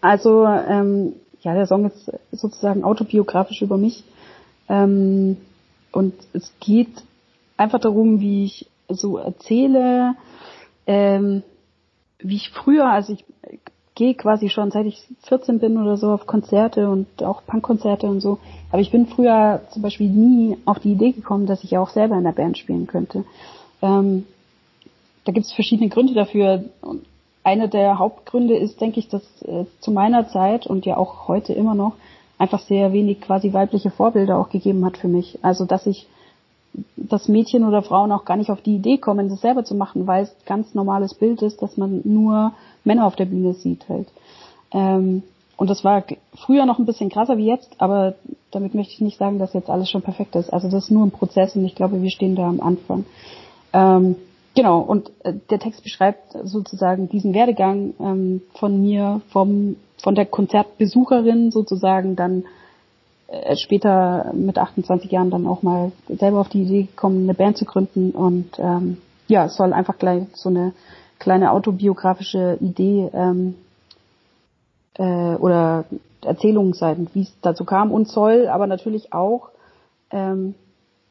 Also, 0.00 0.46
ähm, 0.46 1.14
ja, 1.40 1.54
der 1.54 1.66
Song 1.66 1.86
ist 1.86 2.10
sozusagen 2.32 2.84
autobiografisch 2.84 3.60
über 3.62 3.76
mich. 3.76 4.04
Ähm, 4.68 5.36
und 5.92 6.14
es 6.32 6.52
geht 6.60 7.02
einfach 7.56 7.80
darum, 7.80 8.20
wie 8.20 8.44
ich 8.44 8.66
so 8.88 9.18
erzähle, 9.18 10.14
ähm, 10.86 11.42
wie 12.18 12.36
ich 12.36 12.50
früher, 12.50 12.90
also 12.90 13.12
ich 13.12 13.24
gehe 13.94 14.14
quasi 14.14 14.48
schon 14.48 14.70
seit 14.70 14.86
ich 14.86 15.06
14 15.28 15.60
bin 15.60 15.80
oder 15.80 15.96
so 15.96 16.10
auf 16.10 16.26
Konzerte 16.26 16.88
und 16.88 17.22
auch 17.22 17.42
Punkkonzerte 17.46 18.06
und 18.06 18.20
so. 18.20 18.38
Aber 18.70 18.80
ich 18.80 18.90
bin 18.90 19.06
früher 19.06 19.62
zum 19.70 19.82
Beispiel 19.82 20.08
nie 20.08 20.56
auf 20.64 20.80
die 20.80 20.92
Idee 20.92 21.12
gekommen, 21.12 21.46
dass 21.46 21.62
ich 21.62 21.78
auch 21.78 21.90
selber 21.90 22.16
in 22.16 22.24
der 22.24 22.32
Band 22.32 22.58
spielen 22.58 22.86
könnte. 22.86 23.24
Ähm, 23.82 24.26
da 25.24 25.32
gibt 25.32 25.46
es 25.46 25.52
verschiedene 25.52 25.88
Gründe 25.88 26.14
dafür. 26.14 26.64
Und 26.80 27.04
einer 27.44 27.68
der 27.68 27.98
Hauptgründe 27.98 28.56
ist, 28.56 28.80
denke 28.80 28.98
ich, 28.98 29.08
dass 29.08 29.22
äh, 29.42 29.64
zu 29.80 29.92
meiner 29.92 30.28
Zeit 30.28 30.66
und 30.66 30.86
ja 30.86 30.96
auch 30.96 31.28
heute 31.28 31.52
immer 31.52 31.74
noch 31.74 31.94
einfach 32.36 32.60
sehr 32.60 32.92
wenig 32.92 33.20
quasi 33.20 33.52
weibliche 33.52 33.90
Vorbilder 33.90 34.38
auch 34.38 34.48
gegeben 34.48 34.84
hat 34.84 34.96
für 34.96 35.08
mich. 35.08 35.38
Also 35.42 35.66
dass 35.66 35.86
ich 35.86 36.08
dass 36.96 37.28
Mädchen 37.28 37.64
oder 37.64 37.82
Frauen 37.82 38.12
auch 38.12 38.24
gar 38.24 38.36
nicht 38.36 38.50
auf 38.50 38.60
die 38.60 38.76
Idee 38.76 38.98
kommen, 38.98 39.28
das 39.28 39.40
selber 39.40 39.64
zu 39.64 39.74
machen, 39.74 40.06
weil 40.06 40.24
es 40.24 40.36
ganz 40.46 40.74
normales 40.74 41.14
Bild 41.14 41.42
ist, 41.42 41.62
dass 41.62 41.76
man 41.76 42.00
nur 42.04 42.52
Männer 42.84 43.06
auf 43.06 43.16
der 43.16 43.26
Bühne 43.26 43.54
sieht 43.54 43.88
halt. 43.88 44.08
Ähm, 44.72 45.22
und 45.56 45.70
das 45.70 45.84
war 45.84 46.02
früher 46.34 46.66
noch 46.66 46.78
ein 46.78 46.86
bisschen 46.86 47.10
krasser 47.10 47.38
wie 47.38 47.46
jetzt, 47.46 47.76
aber 47.78 48.14
damit 48.50 48.74
möchte 48.74 48.92
ich 48.92 49.00
nicht 49.00 49.18
sagen, 49.18 49.38
dass 49.38 49.54
jetzt 49.54 49.70
alles 49.70 49.88
schon 49.88 50.02
perfekt 50.02 50.34
ist. 50.34 50.52
Also 50.52 50.68
das 50.68 50.84
ist 50.84 50.90
nur 50.90 51.06
ein 51.06 51.12
Prozess 51.12 51.54
und 51.54 51.64
ich 51.64 51.74
glaube, 51.74 52.02
wir 52.02 52.10
stehen 52.10 52.34
da 52.34 52.48
am 52.48 52.60
Anfang. 52.60 53.04
Ähm, 53.72 54.16
genau, 54.54 54.80
und 54.80 55.12
äh, 55.20 55.32
der 55.50 55.60
Text 55.60 55.82
beschreibt 55.84 56.36
sozusagen 56.42 57.08
diesen 57.08 57.34
Werdegang 57.34 57.94
ähm, 58.00 58.42
von 58.54 58.80
mir, 58.82 59.20
vom, 59.28 59.76
von 60.02 60.14
der 60.14 60.26
Konzertbesucherin 60.26 61.52
sozusagen 61.52 62.16
dann 62.16 62.44
später 63.56 64.32
mit 64.34 64.58
28 64.58 65.10
Jahren 65.10 65.30
dann 65.30 65.46
auch 65.46 65.62
mal 65.62 65.92
selber 66.08 66.40
auf 66.40 66.48
die 66.48 66.62
Idee 66.62 66.82
gekommen, 66.84 67.24
eine 67.24 67.34
Band 67.34 67.56
zu 67.56 67.64
gründen. 67.64 68.10
Und 68.10 68.58
ähm, 68.58 68.98
ja, 69.28 69.46
es 69.46 69.56
soll 69.56 69.72
einfach 69.72 69.98
gleich 69.98 70.24
so 70.34 70.48
eine 70.48 70.72
kleine 71.18 71.52
autobiografische 71.52 72.58
Idee 72.60 73.10
ähm, 73.12 73.54
äh, 74.98 75.36
oder 75.36 75.84
Erzählung 76.22 76.74
sein, 76.74 77.08
wie 77.14 77.22
es 77.22 77.32
dazu 77.42 77.64
kam 77.64 77.92
und 77.92 78.08
soll 78.08 78.48
aber 78.48 78.66
natürlich 78.66 79.12
auch 79.12 79.50
ähm, 80.10 80.54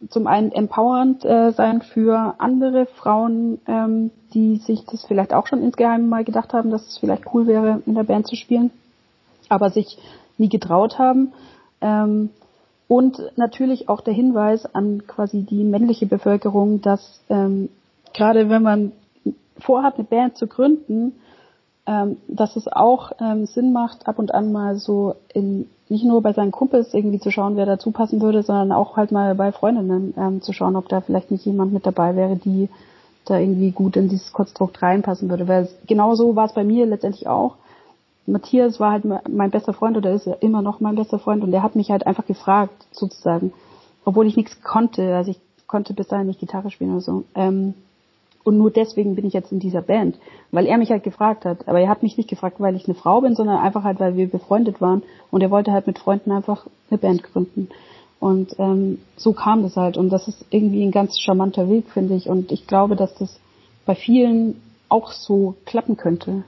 zum 0.09 0.27
einen 0.27 0.51
empowernd 0.51 1.23
äh, 1.23 1.51
sein 1.51 1.81
für 1.81 2.35
andere 2.37 2.85
Frauen, 2.85 3.59
ähm, 3.67 4.11
die 4.33 4.57
sich 4.57 4.85
das 4.85 5.05
vielleicht 5.05 5.33
auch 5.33 5.47
schon 5.47 5.61
insgeheim 5.61 6.09
mal 6.09 6.23
gedacht 6.23 6.53
haben, 6.53 6.71
dass 6.71 6.85
es 6.87 6.97
vielleicht 6.97 7.33
cool 7.33 7.47
wäre, 7.47 7.81
in 7.85 7.95
der 7.95 8.03
Band 8.03 8.27
zu 8.27 8.35
spielen, 8.35 8.71
aber 9.49 9.69
sich 9.69 9.97
nie 10.37 10.49
getraut 10.49 10.99
haben 10.99 11.31
ähm, 11.83 12.29
Und 12.87 13.21
natürlich 13.37 13.89
auch 13.89 14.01
der 14.01 14.13
Hinweis 14.13 14.65
an 14.75 15.07
quasi 15.07 15.43
die 15.43 15.63
männliche 15.63 16.05
Bevölkerung, 16.05 16.81
dass 16.81 17.21
ähm, 17.29 17.69
gerade 18.13 18.49
wenn 18.49 18.61
man 18.61 18.91
vorhat, 19.57 19.95
eine 19.95 20.03
Band 20.03 20.37
zu 20.37 20.47
gründen, 20.47 21.13
ähm, 21.85 22.17
dass 22.27 22.55
es 22.55 22.67
auch 22.67 23.11
ähm, 23.19 23.45
Sinn 23.45 23.73
macht, 23.73 24.07
ab 24.07 24.19
und 24.19 24.33
an 24.33 24.51
mal 24.51 24.75
so 24.75 25.15
in 25.33 25.67
nicht 25.89 26.05
nur 26.05 26.21
bei 26.21 26.33
seinen 26.33 26.51
Kumpels 26.51 26.93
irgendwie 26.93 27.19
zu 27.19 27.29
schauen, 27.29 27.55
wer 27.55 27.65
dazu 27.65 27.91
passen 27.91 28.21
würde, 28.21 28.41
sondern 28.41 28.71
auch 28.71 28.95
halt 28.97 29.11
mal 29.11 29.35
bei 29.35 29.51
Freundinnen 29.51 30.13
ähm, 30.17 30.41
zu 30.41 30.53
schauen, 30.53 30.75
ob 30.75 30.87
da 30.87 31.01
vielleicht 31.01 31.29
nicht 31.29 31.45
jemand 31.45 31.73
mit 31.73 31.85
dabei 31.85 32.15
wäre, 32.15 32.35
die 32.35 32.69
da 33.25 33.37
irgendwie 33.37 33.71
gut 33.71 33.95
in 33.95 34.09
dieses 34.09 34.33
Konstrukt 34.33 34.81
reinpassen 34.81 35.29
würde. 35.29 35.47
Weil 35.47 35.69
genau 35.87 36.15
so 36.15 36.35
war 36.35 36.45
es 36.45 36.53
bei 36.53 36.63
mir 36.63 36.85
letztendlich 36.85 37.27
auch. 37.27 37.55
Matthias 38.25 38.79
war 38.79 38.91
halt 38.91 39.03
mein 39.05 39.51
bester 39.51 39.73
Freund 39.73 39.97
oder 39.97 40.11
ist 40.11 40.27
immer 40.39 40.61
noch 40.61 40.79
mein 40.79 40.95
bester 40.95 41.19
Freund 41.19 41.43
und 41.43 41.51
der 41.51 41.63
hat 41.63 41.75
mich 41.75 41.91
halt 41.91 42.07
einfach 42.07 42.25
gefragt, 42.25 42.85
sozusagen, 42.91 43.53
obwohl 44.05 44.27
ich 44.27 44.37
nichts 44.37 44.61
konnte, 44.61 45.15
also 45.15 45.31
ich 45.31 45.39
konnte 45.67 45.93
bis 45.93 46.07
dahin 46.07 46.27
nicht 46.27 46.39
Gitarre 46.39 46.71
spielen 46.71 46.91
oder 46.91 47.01
so. 47.01 47.23
Ähm, 47.35 47.73
und 48.43 48.57
nur 48.57 48.71
deswegen 48.71 49.15
bin 49.15 49.25
ich 49.25 49.33
jetzt 49.33 49.51
in 49.51 49.59
dieser 49.59 49.81
Band, 49.81 50.17
weil 50.51 50.65
er 50.65 50.77
mich 50.77 50.91
halt 50.91 51.03
gefragt 51.03 51.45
hat. 51.45 51.67
Aber 51.67 51.79
er 51.79 51.89
hat 51.89 52.03
mich 52.03 52.17
nicht 52.17 52.29
gefragt, 52.29 52.59
weil 52.59 52.75
ich 52.75 52.85
eine 52.85 52.95
Frau 52.95 53.21
bin, 53.21 53.35
sondern 53.35 53.57
einfach 53.59 53.83
halt, 53.83 53.99
weil 53.99 54.17
wir 54.17 54.29
befreundet 54.29 54.81
waren. 54.81 55.01
Und 55.31 55.41
er 55.41 55.51
wollte 55.51 55.71
halt 55.71 55.87
mit 55.87 55.97
Freunden 55.97 56.31
einfach 56.31 56.67
eine 56.89 56.97
Band 56.97 57.23
gründen. 57.23 57.69
Und 58.19 58.55
ähm, 58.59 58.99
so 59.15 59.33
kam 59.33 59.63
das 59.63 59.77
halt. 59.77 59.97
Und 59.97 60.09
das 60.09 60.27
ist 60.27 60.45
irgendwie 60.49 60.83
ein 60.83 60.91
ganz 60.91 61.19
charmanter 61.19 61.69
Weg, 61.69 61.89
finde 61.89 62.15
ich. 62.15 62.27
Und 62.27 62.51
ich 62.51 62.67
glaube, 62.67 62.95
dass 62.95 63.15
das 63.15 63.39
bei 63.85 63.95
vielen 63.95 64.61
auch 64.89 65.11
so 65.11 65.55
klappen 65.65 65.97
könnte, 65.97 66.43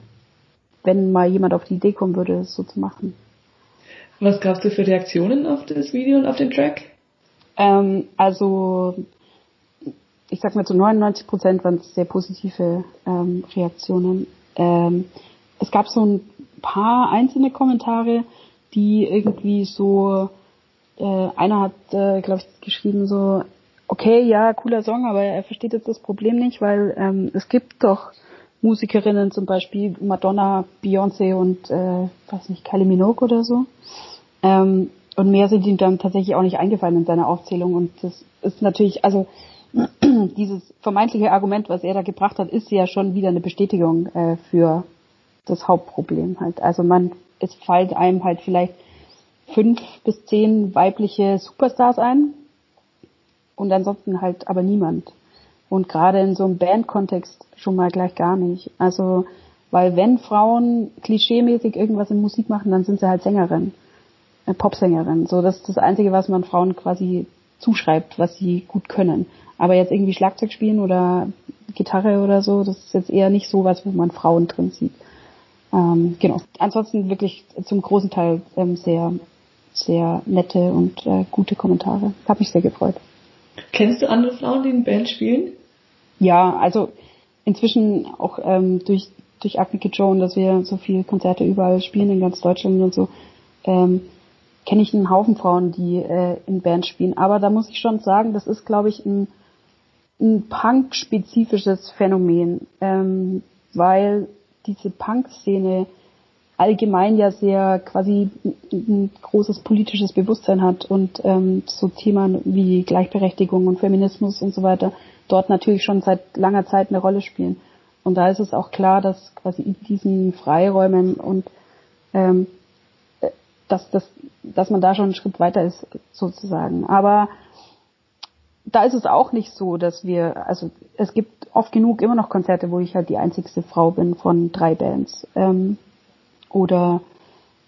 wenn 0.86 1.12
mal 1.12 1.27
jemand 1.27 1.54
auf 1.54 1.65
die 1.65 1.75
Idee 1.75 1.94
kommen 1.94 2.15
würde, 2.15 2.39
es 2.39 2.56
so 2.56 2.63
zu 2.63 2.80
machen. 2.80 3.13
Was 4.20 4.39
gab's 4.39 4.62
du 4.62 4.70
für 4.70 4.88
Reaktionen 4.88 5.46
auf 5.46 5.65
das 5.65 5.94
Video 5.94 6.18
und 6.18 6.25
auf 6.25 6.38
den 6.38 6.51
Track? 6.51 6.84
Ähm, 7.58 8.06
also 8.18 8.96
ich 10.30 10.39
sag 10.39 10.56
mal 10.56 10.65
zu 10.65 10.74
99 10.74 11.27
Prozent 11.27 11.63
waren 11.63 11.75
es 11.75 11.94
sehr 11.94 12.06
positive 12.06 12.84
ähm, 13.06 13.44
Reaktionen. 13.56 14.27
Ähm, 14.56 15.06
es 15.60 15.72
gab 15.72 15.88
so 15.88 16.06
ein 16.06 16.22
paar 16.62 17.12
einzelne 17.12 17.51
Kommentare, 17.51 18.24
die 18.74 19.06
irgendwie 19.06 19.65
so, 19.65 20.30
äh, 20.98 21.27
einer 21.36 21.62
hat, 21.62 21.74
äh, 21.92 22.22
glaube 22.22 22.42
ich, 22.42 22.62
geschrieben 22.62 23.08
so, 23.08 23.44
okay, 23.88 24.24
ja, 24.24 24.54
cooler 24.54 24.84
Song, 24.84 25.06
aber 25.06 25.24
er 25.24 25.44
versteht 25.44 25.74
jetzt 25.74 25.88
das 25.88 26.00
Problem 26.00 26.38
nicht, 26.38 26.60
weil 26.60 26.96
ähm, 26.98 27.32
es 27.34 27.48
gibt 27.48 27.84
doch 27.84 28.12
Musikerinnen, 28.65 29.31
zum 29.31 29.45
Beispiel 29.45 29.95
Madonna, 30.01 30.65
Beyoncé 30.84 31.36
und, 31.36 31.69
äh, 31.69 32.10
weiß 32.31 32.50
nicht, 32.50 32.65
Kylie 32.65 32.86
Minogue 32.86 33.24
oder 33.24 33.43
so. 33.43 33.65
Ähm, 34.41 34.89
und 35.15 35.31
mehr 35.31 35.48
sind 35.48 35.65
ihm 35.65 35.77
dann 35.77 36.00
tatsächlich 36.00 36.36
auch 36.36 36.41
nicht 36.41 36.57
eingefallen 36.57 36.98
in 36.98 37.05
seiner 37.05 37.27
Aufzählung. 37.27 37.74
Und 37.75 37.91
das 38.01 38.25
ist 38.41 38.62
natürlich, 38.62 39.05
also 39.05 39.27
dieses 40.03 40.62
vermeintliche 40.81 41.31
Argument, 41.31 41.69
was 41.69 41.84
er 41.84 41.93
da 41.93 42.01
gebracht 42.01 42.39
hat, 42.39 42.50
ist 42.50 42.72
ja 42.72 42.88
schon 42.88 43.13
wieder 43.13 43.29
eine 43.29 43.39
Bestätigung 43.39 44.07
äh, 44.07 44.38
für 44.50 44.84
das 45.45 45.67
Hauptproblem 45.67 46.38
halt. 46.39 46.62
Also 46.62 46.84
man, 46.84 47.12
es 47.39 47.53
fällt 47.53 47.95
einem 47.95 48.24
halt 48.24 48.41
vielleicht 48.41 48.74
fünf 49.53 49.79
bis 50.03 50.25
zehn 50.25 50.74
weibliche 50.74 51.38
Superstars 51.38 52.00
ein 52.00 52.34
und 53.55 53.72
ansonsten 53.72 54.22
halt 54.22 54.48
aber 54.48 54.63
niemand. 54.63 55.13
Und 55.69 55.89
gerade 55.89 56.19
in 56.19 56.36
so 56.36 56.45
einem 56.45 56.57
Bandkontext 56.57 57.45
schon 57.55 57.75
mal 57.75 57.89
gleich 57.89 58.15
gar 58.15 58.36
nicht. 58.36 58.72
Also, 58.77 59.25
weil 59.72 59.95
wenn 59.95 60.19
Frauen 60.19 60.91
klischeemäßig 61.01 61.75
irgendwas 61.75 62.12
in 62.12 62.22
Musik 62.22 62.50
machen, 62.50 62.72
dann 62.72 62.84
sind 62.84 63.00
sie 63.00 63.07
halt 63.07 63.24
Sängerin, 63.24 63.74
äh, 64.45 64.53
Popsängerin. 64.53 65.27
So, 65.27 65.41
das 65.41 65.57
ist 65.57 65.69
das 65.69 65.77
Einzige, 65.77 66.12
was 66.12 66.29
man 66.29 66.43
Frauen 66.43 66.75
quasi 66.75 67.25
zuschreibt, 67.60 68.19
was 68.19 68.38
sie 68.38 68.65
gut 68.67 68.89
können. 68.89 69.25
Aber 69.57 69.74
jetzt 69.74 69.91
irgendwie 69.91 70.13
Schlagzeug 70.13 70.51
spielen 70.51 70.79
oder 70.79 71.27
Gitarre 71.74 72.24
oder 72.24 72.41
so, 72.41 72.63
das 72.63 72.77
ist 72.77 72.93
jetzt 72.93 73.10
eher 73.10 73.29
nicht 73.29 73.50
so 73.50 73.63
was, 73.63 73.86
wo 73.86 73.91
man 73.91 74.12
Frauen 74.12 74.48
drin 74.48 74.72
sieht. 74.72 74.93
Ähm, 75.74 76.17
genau. 76.19 76.41
Ansonsten 76.60 77.10
wirklich 77.10 77.45
zum 77.65 77.81
großen 77.81 78.10
Teil 78.10 78.41
ähm, 78.55 78.75
sehr, 78.77 79.13
sehr 79.74 80.22
nette 80.25 80.72
und 80.72 81.05
äh, 81.05 81.25
gute 81.31 81.55
Kommentare. 81.55 82.13
Hab 82.27 82.39
mich 82.39 82.51
sehr 82.51 82.62
gefreut. 82.62 82.95
Kennst 83.71 84.01
du 84.01 84.09
andere 84.09 84.35
Frauen, 84.38 84.63
die 84.63 84.69
in 84.69 84.83
Band 84.83 85.09
spielen? 85.09 85.53
Ja, 86.19 86.57
also 86.57 86.89
inzwischen 87.45 88.07
auch 88.17 88.39
ähm, 88.43 88.83
durch 88.85 89.09
durch 89.41 89.59
Agnike 89.59 89.89
Joan, 89.89 90.19
dass 90.19 90.35
wir 90.35 90.63
so 90.63 90.77
viele 90.77 91.03
Konzerte 91.03 91.43
überall 91.43 91.81
spielen 91.81 92.09
in 92.09 92.19
ganz 92.19 92.39
Deutschland 92.39 92.81
und 92.81 92.93
so, 92.93 93.09
ähm, 93.65 94.01
kenne 94.65 94.81
ich 94.81 94.93
einen 94.93 95.09
Haufen 95.09 95.35
Frauen, 95.35 95.71
die 95.71 95.97
äh, 95.97 96.38
in 96.47 96.62
Band 96.62 96.85
spielen. 96.85 97.17
Aber 97.17 97.39
da 97.39 97.50
muss 97.50 97.69
ich 97.69 97.77
schon 97.77 98.00
sagen, 98.00 98.33
das 98.33 98.47
ist, 98.47 98.65
glaube 98.65 98.89
ich, 98.89 99.05
ein 99.05 99.27
ein 100.19 100.47
Punk-spezifisches 100.47 101.91
Phänomen, 101.91 102.67
ähm, 102.79 103.43
weil 103.74 104.27
diese 104.65 104.89
Punk-Szene 104.89 105.88
allgemein 106.57 107.17
ja 107.17 107.31
sehr 107.31 107.79
quasi 107.79 108.29
ein 108.71 109.12
großes 109.21 109.59
politisches 109.59 110.13
Bewusstsein 110.13 110.62
hat 110.62 110.85
und 110.85 111.21
ähm, 111.24 111.63
so 111.65 111.89
Themen 111.89 112.41
wie 112.45 112.83
Gleichberechtigung 112.83 113.67
und 113.67 113.79
Feminismus 113.79 114.41
und 114.41 114.53
so 114.53 114.63
weiter 114.63 114.93
dort 115.27 115.50
natürlich 115.50 115.83
schon 115.83 116.01
seit 116.01 116.38
langer 116.38 116.65
Zeit 116.65 116.89
eine 116.89 117.00
Rolle 117.00 117.21
spielen. 117.21 117.59
Und 118.03 118.15
da 118.15 118.29
ist 118.29 118.39
es 118.39 118.53
auch 118.53 118.71
klar, 118.71 119.01
dass 119.01 119.33
quasi 119.35 119.63
in 119.63 119.75
diesen 119.88 120.33
Freiräumen 120.33 121.15
und 121.15 121.50
ähm, 122.13 122.47
äh, 123.21 123.31
dass, 123.67 123.89
dass, 123.89 124.07
dass 124.43 124.69
man 124.69 124.81
da 124.81 124.93
schon 124.93 125.05
einen 125.05 125.15
Schritt 125.15 125.39
weiter 125.39 125.63
ist, 125.63 125.88
sozusagen. 126.12 126.85
Aber 126.85 127.29
da 128.65 128.83
ist 128.83 128.93
es 128.93 129.05
auch 129.05 129.31
nicht 129.31 129.51
so, 129.53 129.77
dass 129.77 130.05
wir, 130.05 130.47
also 130.47 130.69
es 130.97 131.13
gibt 131.13 131.47
oft 131.53 131.71
genug 131.71 132.01
immer 132.01 132.15
noch 132.15 132.29
Konzerte, 132.29 132.69
wo 132.69 132.79
ich 132.79 132.95
halt 132.95 133.09
die 133.09 133.17
einzigste 133.17 133.63
Frau 133.63 133.91
bin 133.91 134.15
von 134.15 134.51
drei 134.51 134.75
Bands. 134.75 135.27
Ähm, 135.35 135.77
oder 136.50 137.02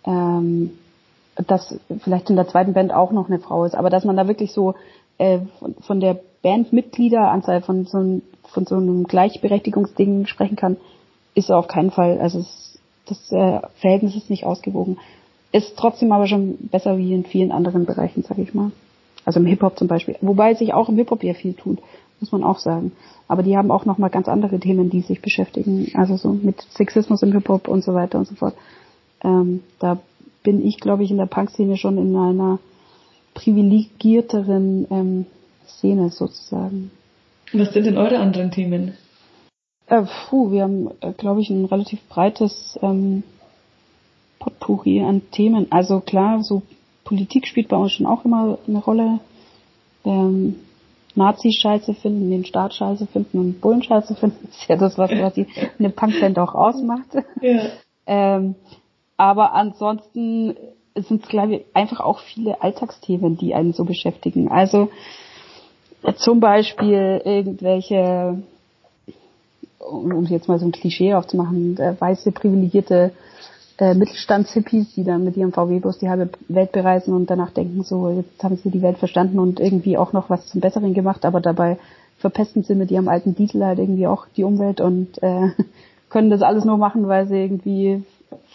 ähm, 0.06 0.72
dass 1.48 1.78
vielleicht 2.00 2.30
in 2.30 2.36
der 2.36 2.48
zweiten 2.48 2.74
Band 2.74 2.92
auch 2.92 3.12
noch 3.12 3.28
eine 3.28 3.40
Frau 3.40 3.66
ist, 3.66 3.76
aber 3.76 3.90
dass 3.90 4.06
man 4.06 4.18
da 4.18 4.28
wirklich 4.28 4.52
so 4.52 4.76
äh, 5.18 5.40
von, 5.60 5.76
von 5.76 6.00
der 6.00 6.20
Bandmitgliederanzahl 6.42 7.62
von 7.62 7.86
so, 7.86 7.98
einem, 7.98 8.22
von 8.44 8.66
so 8.66 8.76
einem 8.76 9.04
Gleichberechtigungsding 9.06 10.26
sprechen 10.26 10.56
kann, 10.56 10.78
ist 11.36 11.52
auf 11.52 11.68
keinen 11.68 11.92
Fall, 11.92 12.20
also 12.20 12.40
es, 12.40 12.80
das 13.06 13.32
äh, 13.32 13.62
Verhältnis 13.76 14.16
ist 14.16 14.30
nicht 14.30 14.46
ausgewogen. 14.46 14.98
Ist 15.52 15.78
trotzdem 15.78 16.12
aber 16.12 16.28
schon 16.28 16.58
besser 16.72 16.98
wie 16.98 17.14
in 17.14 17.24
vielen 17.24 17.52
anderen 17.52 17.86
Bereichen, 17.86 18.24
sag 18.24 18.38
ich 18.38 18.54
mal. 18.54 18.72
Also 19.24 19.40
im 19.40 19.46
Hip-Hop 19.46 19.78
zum 19.78 19.88
Beispiel. 19.88 20.16
Wobei 20.22 20.54
sich 20.54 20.74
auch 20.74 20.90
im 20.90 20.96
Hip-Hop 20.96 21.24
ja 21.24 21.34
viel 21.34 21.54
tut, 21.54 21.80
muss 22.20 22.32
man 22.32 22.44
auch 22.44 22.60
sagen. 22.60 22.92
Aber 23.28 23.44
die 23.44 23.58
haben 23.58 23.72
auch 23.72 23.86
nochmal 23.86 24.10
ganz 24.10 24.28
andere 24.28 24.60
Themen, 24.60 24.90
die 24.90 25.02
sich 25.02 25.22
beschäftigen. 25.22 25.92
Also 25.94 26.18
so 26.18 26.32
mit 26.32 26.62
Sexismus 26.62 27.22
im 27.24 27.34
Hip-Hop 27.34 27.68
und 27.68 27.84
so 27.84 27.94
weiter 27.94 28.18
und 28.18 28.28
so 28.28 28.36
fort. 28.36 28.56
Ähm, 29.24 29.64
da 29.80 30.00
bin 30.44 30.66
ich, 30.66 30.80
glaube 30.80 31.04
ich, 31.04 31.12
in 31.12 31.18
der 31.18 31.26
Punk-Szene 31.26 31.78
schon 31.78 31.98
in 31.98 32.16
einer 32.16 32.60
privilegierteren 33.34 34.88
ähm, 34.90 35.26
Szene 35.68 36.10
sozusagen. 36.10 36.92
Was 37.54 37.74
sind 37.74 37.86
denn 37.86 37.98
eure 37.98 38.20
anderen 38.20 38.52
Themen? 38.52 38.94
Äh, 39.88 40.04
puh, 40.30 40.52
wir 40.52 40.64
haben, 40.64 40.90
äh, 41.02 41.14
glaube 41.14 41.42
ich, 41.42 41.50
ein 41.50 41.66
relativ 41.66 42.00
breites 42.10 42.78
ähm, 42.82 43.24
Potpourri 44.40 45.02
an 45.02 45.22
Themen. 45.32 45.68
Also 45.72 46.00
klar, 46.00 46.44
so 46.44 46.62
Politik 47.04 47.48
spielt 47.48 47.70
bei 47.70 47.78
uns 47.78 47.94
schon 47.94 48.06
auch 48.06 48.26
immer 48.26 48.58
eine 48.68 48.80
Rolle. 48.80 49.20
Ähm, 50.04 50.56
Nazis 51.18 51.56
scheiße 51.56 51.94
finden, 51.96 52.30
den 52.30 52.46
Staat 52.46 52.74
scheiße 52.74 53.08
finden 53.08 53.40
und 53.40 53.62
Bullen 53.62 53.84
scheiße 53.84 54.16
finden. 54.16 54.48
Das 54.48 54.56
ist 54.62 54.70
ja 54.70 54.76
das, 54.76 54.98
was, 54.98 55.12
was 55.12 55.34
die, 55.34 55.48
eine 55.80 55.90
Punkband 55.90 56.40
auch 56.40 56.56
ausmacht. 56.56 57.08
Ja. 57.42 57.62
Ähm, 58.06 58.56
aber 59.18 59.54
ansonsten 59.54 60.56
sind 60.96 61.24
es, 61.24 61.30
glaube 61.30 61.56
ich, 61.56 61.62
einfach 61.74 62.00
auch 62.00 62.20
viele 62.20 62.62
Alltagsthemen, 62.62 63.38
die 63.38 63.54
einen 63.54 63.74
so 63.74 63.84
beschäftigen. 63.84 64.50
Also 64.50 64.90
zum 66.16 66.40
Beispiel 66.40 67.22
irgendwelche, 67.24 68.42
um, 69.80 70.12
um 70.12 70.26
jetzt 70.26 70.48
mal 70.48 70.60
so 70.60 70.66
ein 70.66 70.72
Klischee 70.72 71.14
aufzumachen, 71.14 71.78
äh, 71.78 72.00
weiße 72.00 72.32
privilegierte 72.32 73.12
äh, 73.78 73.94
Mittelstandshippies, 73.94 74.94
die 74.96 75.04
dann 75.04 75.24
mit 75.24 75.38
ihrem 75.38 75.52
VW-Bus 75.52 76.00
die 76.00 76.10
halbe 76.10 76.30
Welt 76.48 76.72
bereisen 76.72 77.14
und 77.14 77.30
danach 77.30 77.52
denken, 77.52 77.84
so, 77.84 78.10
jetzt 78.10 78.44
haben 78.44 78.58
sie 78.58 78.72
die 78.72 78.82
Welt 78.82 78.98
verstanden 78.98 79.40
und 79.40 79.60
irgendwie 79.60 79.98
auch 79.98 80.14
noch 80.14 80.30
was 80.30 80.48
zum 80.48 80.62
Besseren 80.62 80.94
gemacht, 80.94 81.26
aber 81.26 81.42
dabei 81.42 81.78
verpesten 82.18 82.64
sie 82.64 82.76
mit 82.76 82.90
ihrem 82.90 83.08
alten 83.08 83.36
Diesel 83.36 83.64
halt 83.64 83.80
irgendwie 83.80 84.08
auch 84.08 84.26
die 84.36 84.44
Umwelt 84.44 84.82
und 84.82 85.22
äh, 85.22 85.50
können 86.10 86.30
das 86.30 86.42
alles 86.42 86.66
nur 86.66 86.78
machen, 86.78 87.08
weil 87.08 87.28
sie 87.28 87.38
irgendwie 87.38 88.04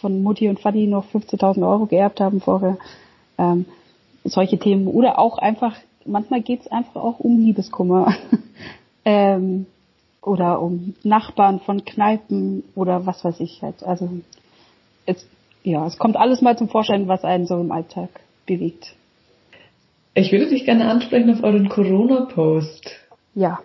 von 0.00 0.22
Mutti 0.22 0.48
und 0.48 0.60
Fadi 0.60 0.86
noch 0.86 1.06
15.000 1.06 1.66
Euro 1.68 1.86
geerbt 1.86 2.20
haben 2.20 2.40
vorher. 2.40 2.76
Ähm, 3.38 3.66
solche 4.24 4.58
Themen. 4.58 4.86
Oder 4.86 5.18
auch 5.18 5.38
einfach, 5.38 5.76
manchmal 6.04 6.42
geht's 6.42 6.66
einfach 6.68 6.96
auch 6.96 7.20
um 7.20 7.38
Liebeskummer. 7.38 8.14
ähm, 9.04 9.66
oder 10.22 10.62
um 10.62 10.94
Nachbarn 11.02 11.60
von 11.60 11.84
Kneipen 11.84 12.62
oder 12.74 13.06
was 13.06 13.24
weiß 13.24 13.40
ich 13.40 13.62
halt. 13.62 13.82
Also 13.82 14.08
es, 15.06 15.26
ja, 15.62 15.86
es 15.86 15.98
kommt 15.98 16.16
alles 16.16 16.40
mal 16.40 16.56
zum 16.56 16.68
Vorschein, 16.68 17.08
was 17.08 17.24
einen 17.24 17.46
so 17.46 17.60
im 17.60 17.72
Alltag 17.72 18.08
bewegt. 18.46 18.94
Ich 20.14 20.30
würde 20.32 20.48
dich 20.48 20.64
gerne 20.64 20.90
ansprechen 20.90 21.30
auf 21.30 21.42
euren 21.42 21.68
Corona-Post. 21.68 22.90
Ja. 23.34 23.60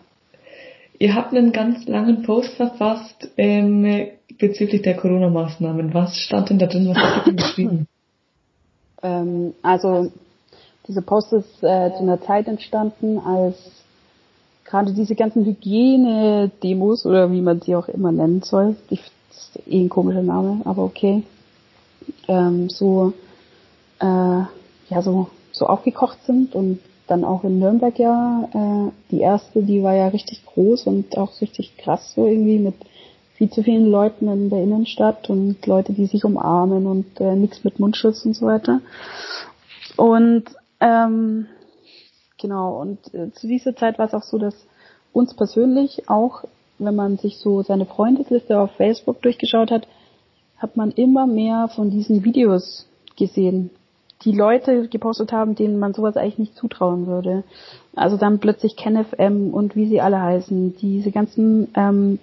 Ihr 1.00 1.14
habt 1.14 1.34
einen 1.34 1.52
ganz 1.52 1.86
langen 1.88 2.24
Post 2.24 2.56
verfasst 2.56 3.30
ähm, 3.38 4.08
bezüglich 4.40 4.82
der 4.82 4.96
Corona-Maßnahmen. 4.96 5.94
Was 5.94 6.18
stand 6.18 6.50
denn 6.50 6.60
da 6.60 6.68
drin? 6.68 6.88
Was 6.90 6.98
habt 6.98 7.28
ihr 7.28 7.34
denn 7.34 7.36
geschrieben? 7.44 7.88
Ähm, 9.04 9.54
also 9.62 10.12
dieser 10.88 11.02
Post 11.02 11.34
ist 11.34 11.64
äh, 11.64 11.92
zu 11.92 12.00
einer 12.00 12.22
Zeit 12.22 12.48
entstanden, 12.48 13.20
als 13.20 13.58
gerade 14.64 14.94
diese 14.94 15.16
ganzen 15.16 15.46
Hygiene-Demos 15.46 17.06
oder 17.06 17.32
wie 17.32 17.42
man 17.42 17.62
sie 17.62 17.76
auch 17.76 17.88
immer 17.88 18.12
nennen 18.12 18.42
soll, 18.42 18.76
ich, 18.90 19.02
ist 19.38 19.68
eh 19.68 19.80
ein 19.80 19.90
komischer 19.90 20.24
Name, 20.24 20.62
aber 20.66 20.84
okay, 20.84 21.24
ähm, 22.28 22.70
so 22.70 23.14
äh, 24.00 24.06
ja 24.06 25.02
so 25.02 25.28
so 25.52 25.66
aufgekocht 25.66 26.24
sind 26.26 26.56
und 26.56 26.80
dann 27.08 27.24
auch 27.24 27.44
in 27.44 27.60
Nürnberg 27.60 27.98
ja 27.98 28.50
äh, 28.54 28.92
die 29.12 29.22
erste, 29.22 29.64
die 29.64 29.82
war 29.82 29.96
ja 29.96 30.10
richtig 30.10 30.46
groß 30.46 30.88
und 30.88 31.18
auch 31.18 31.40
richtig 31.42 31.78
krass 31.78 32.14
so 32.14 32.26
irgendwie 32.28 32.60
mit 32.60 32.76
viel 33.38 33.50
zu 33.50 33.64
vielen 33.64 33.92
Leuten 33.92 34.28
in 34.28 34.50
der 34.50 34.64
Innenstadt 34.64 35.30
und 35.30 35.66
Leute, 35.68 35.94
die 35.94 36.08
sich 36.08 36.26
umarmen 36.26 36.88
und 36.88 37.20
äh, 37.22 37.36
nichts 37.36 37.64
mit 37.64 37.80
Mundschutz 37.80 38.26
und 38.26 38.34
so 38.34 38.48
weiter. 38.48 38.82
Und 39.96 40.46
ähm, 40.80 41.46
genau, 42.40 42.82
und 42.82 43.14
äh, 43.14 43.32
zu 43.34 43.48
dieser 43.48 43.76
Zeit 43.76 44.00
war 44.00 44.08
es 44.08 44.16
auch 44.16 44.24
so, 44.24 44.40
dass 44.40 44.56
uns 45.14 45.36
persönlich 45.36 46.10
auch, 46.10 46.46
wenn 46.80 46.96
man 46.96 47.18
sich 47.18 47.38
so 47.38 47.62
seine 47.62 47.86
Freundesliste 47.86 48.60
auf 48.60 48.72
Facebook 48.72 49.22
durchgeschaut 49.22 49.72
hat, 49.72 49.88
hat 50.58 50.76
man 50.76 50.92
immer 50.92 51.28
mehr 51.28 51.68
von 51.68 51.90
diesen 51.90 52.24
Videos 52.24 52.88
gesehen, 53.16 53.70
die 54.24 54.32
Leute 54.32 54.88
gepostet 54.88 55.32
haben, 55.32 55.56
denen 55.56 55.78
man 55.80 55.94
sowas 55.94 56.18
eigentlich 56.18 56.40
nicht 56.40 56.56
zutrauen 56.56 57.06
würde. 57.06 57.44
Also 57.96 58.18
dann 58.18 58.40
plötzlich 58.40 58.76
KenFM 58.76 59.54
und 59.54 59.76
wie 59.76 59.88
sie 59.88 60.02
alle 60.02 60.22
heißen, 60.22 60.76
diese 60.78 61.12
ganzen 61.12 61.70
ähm, 61.76 62.20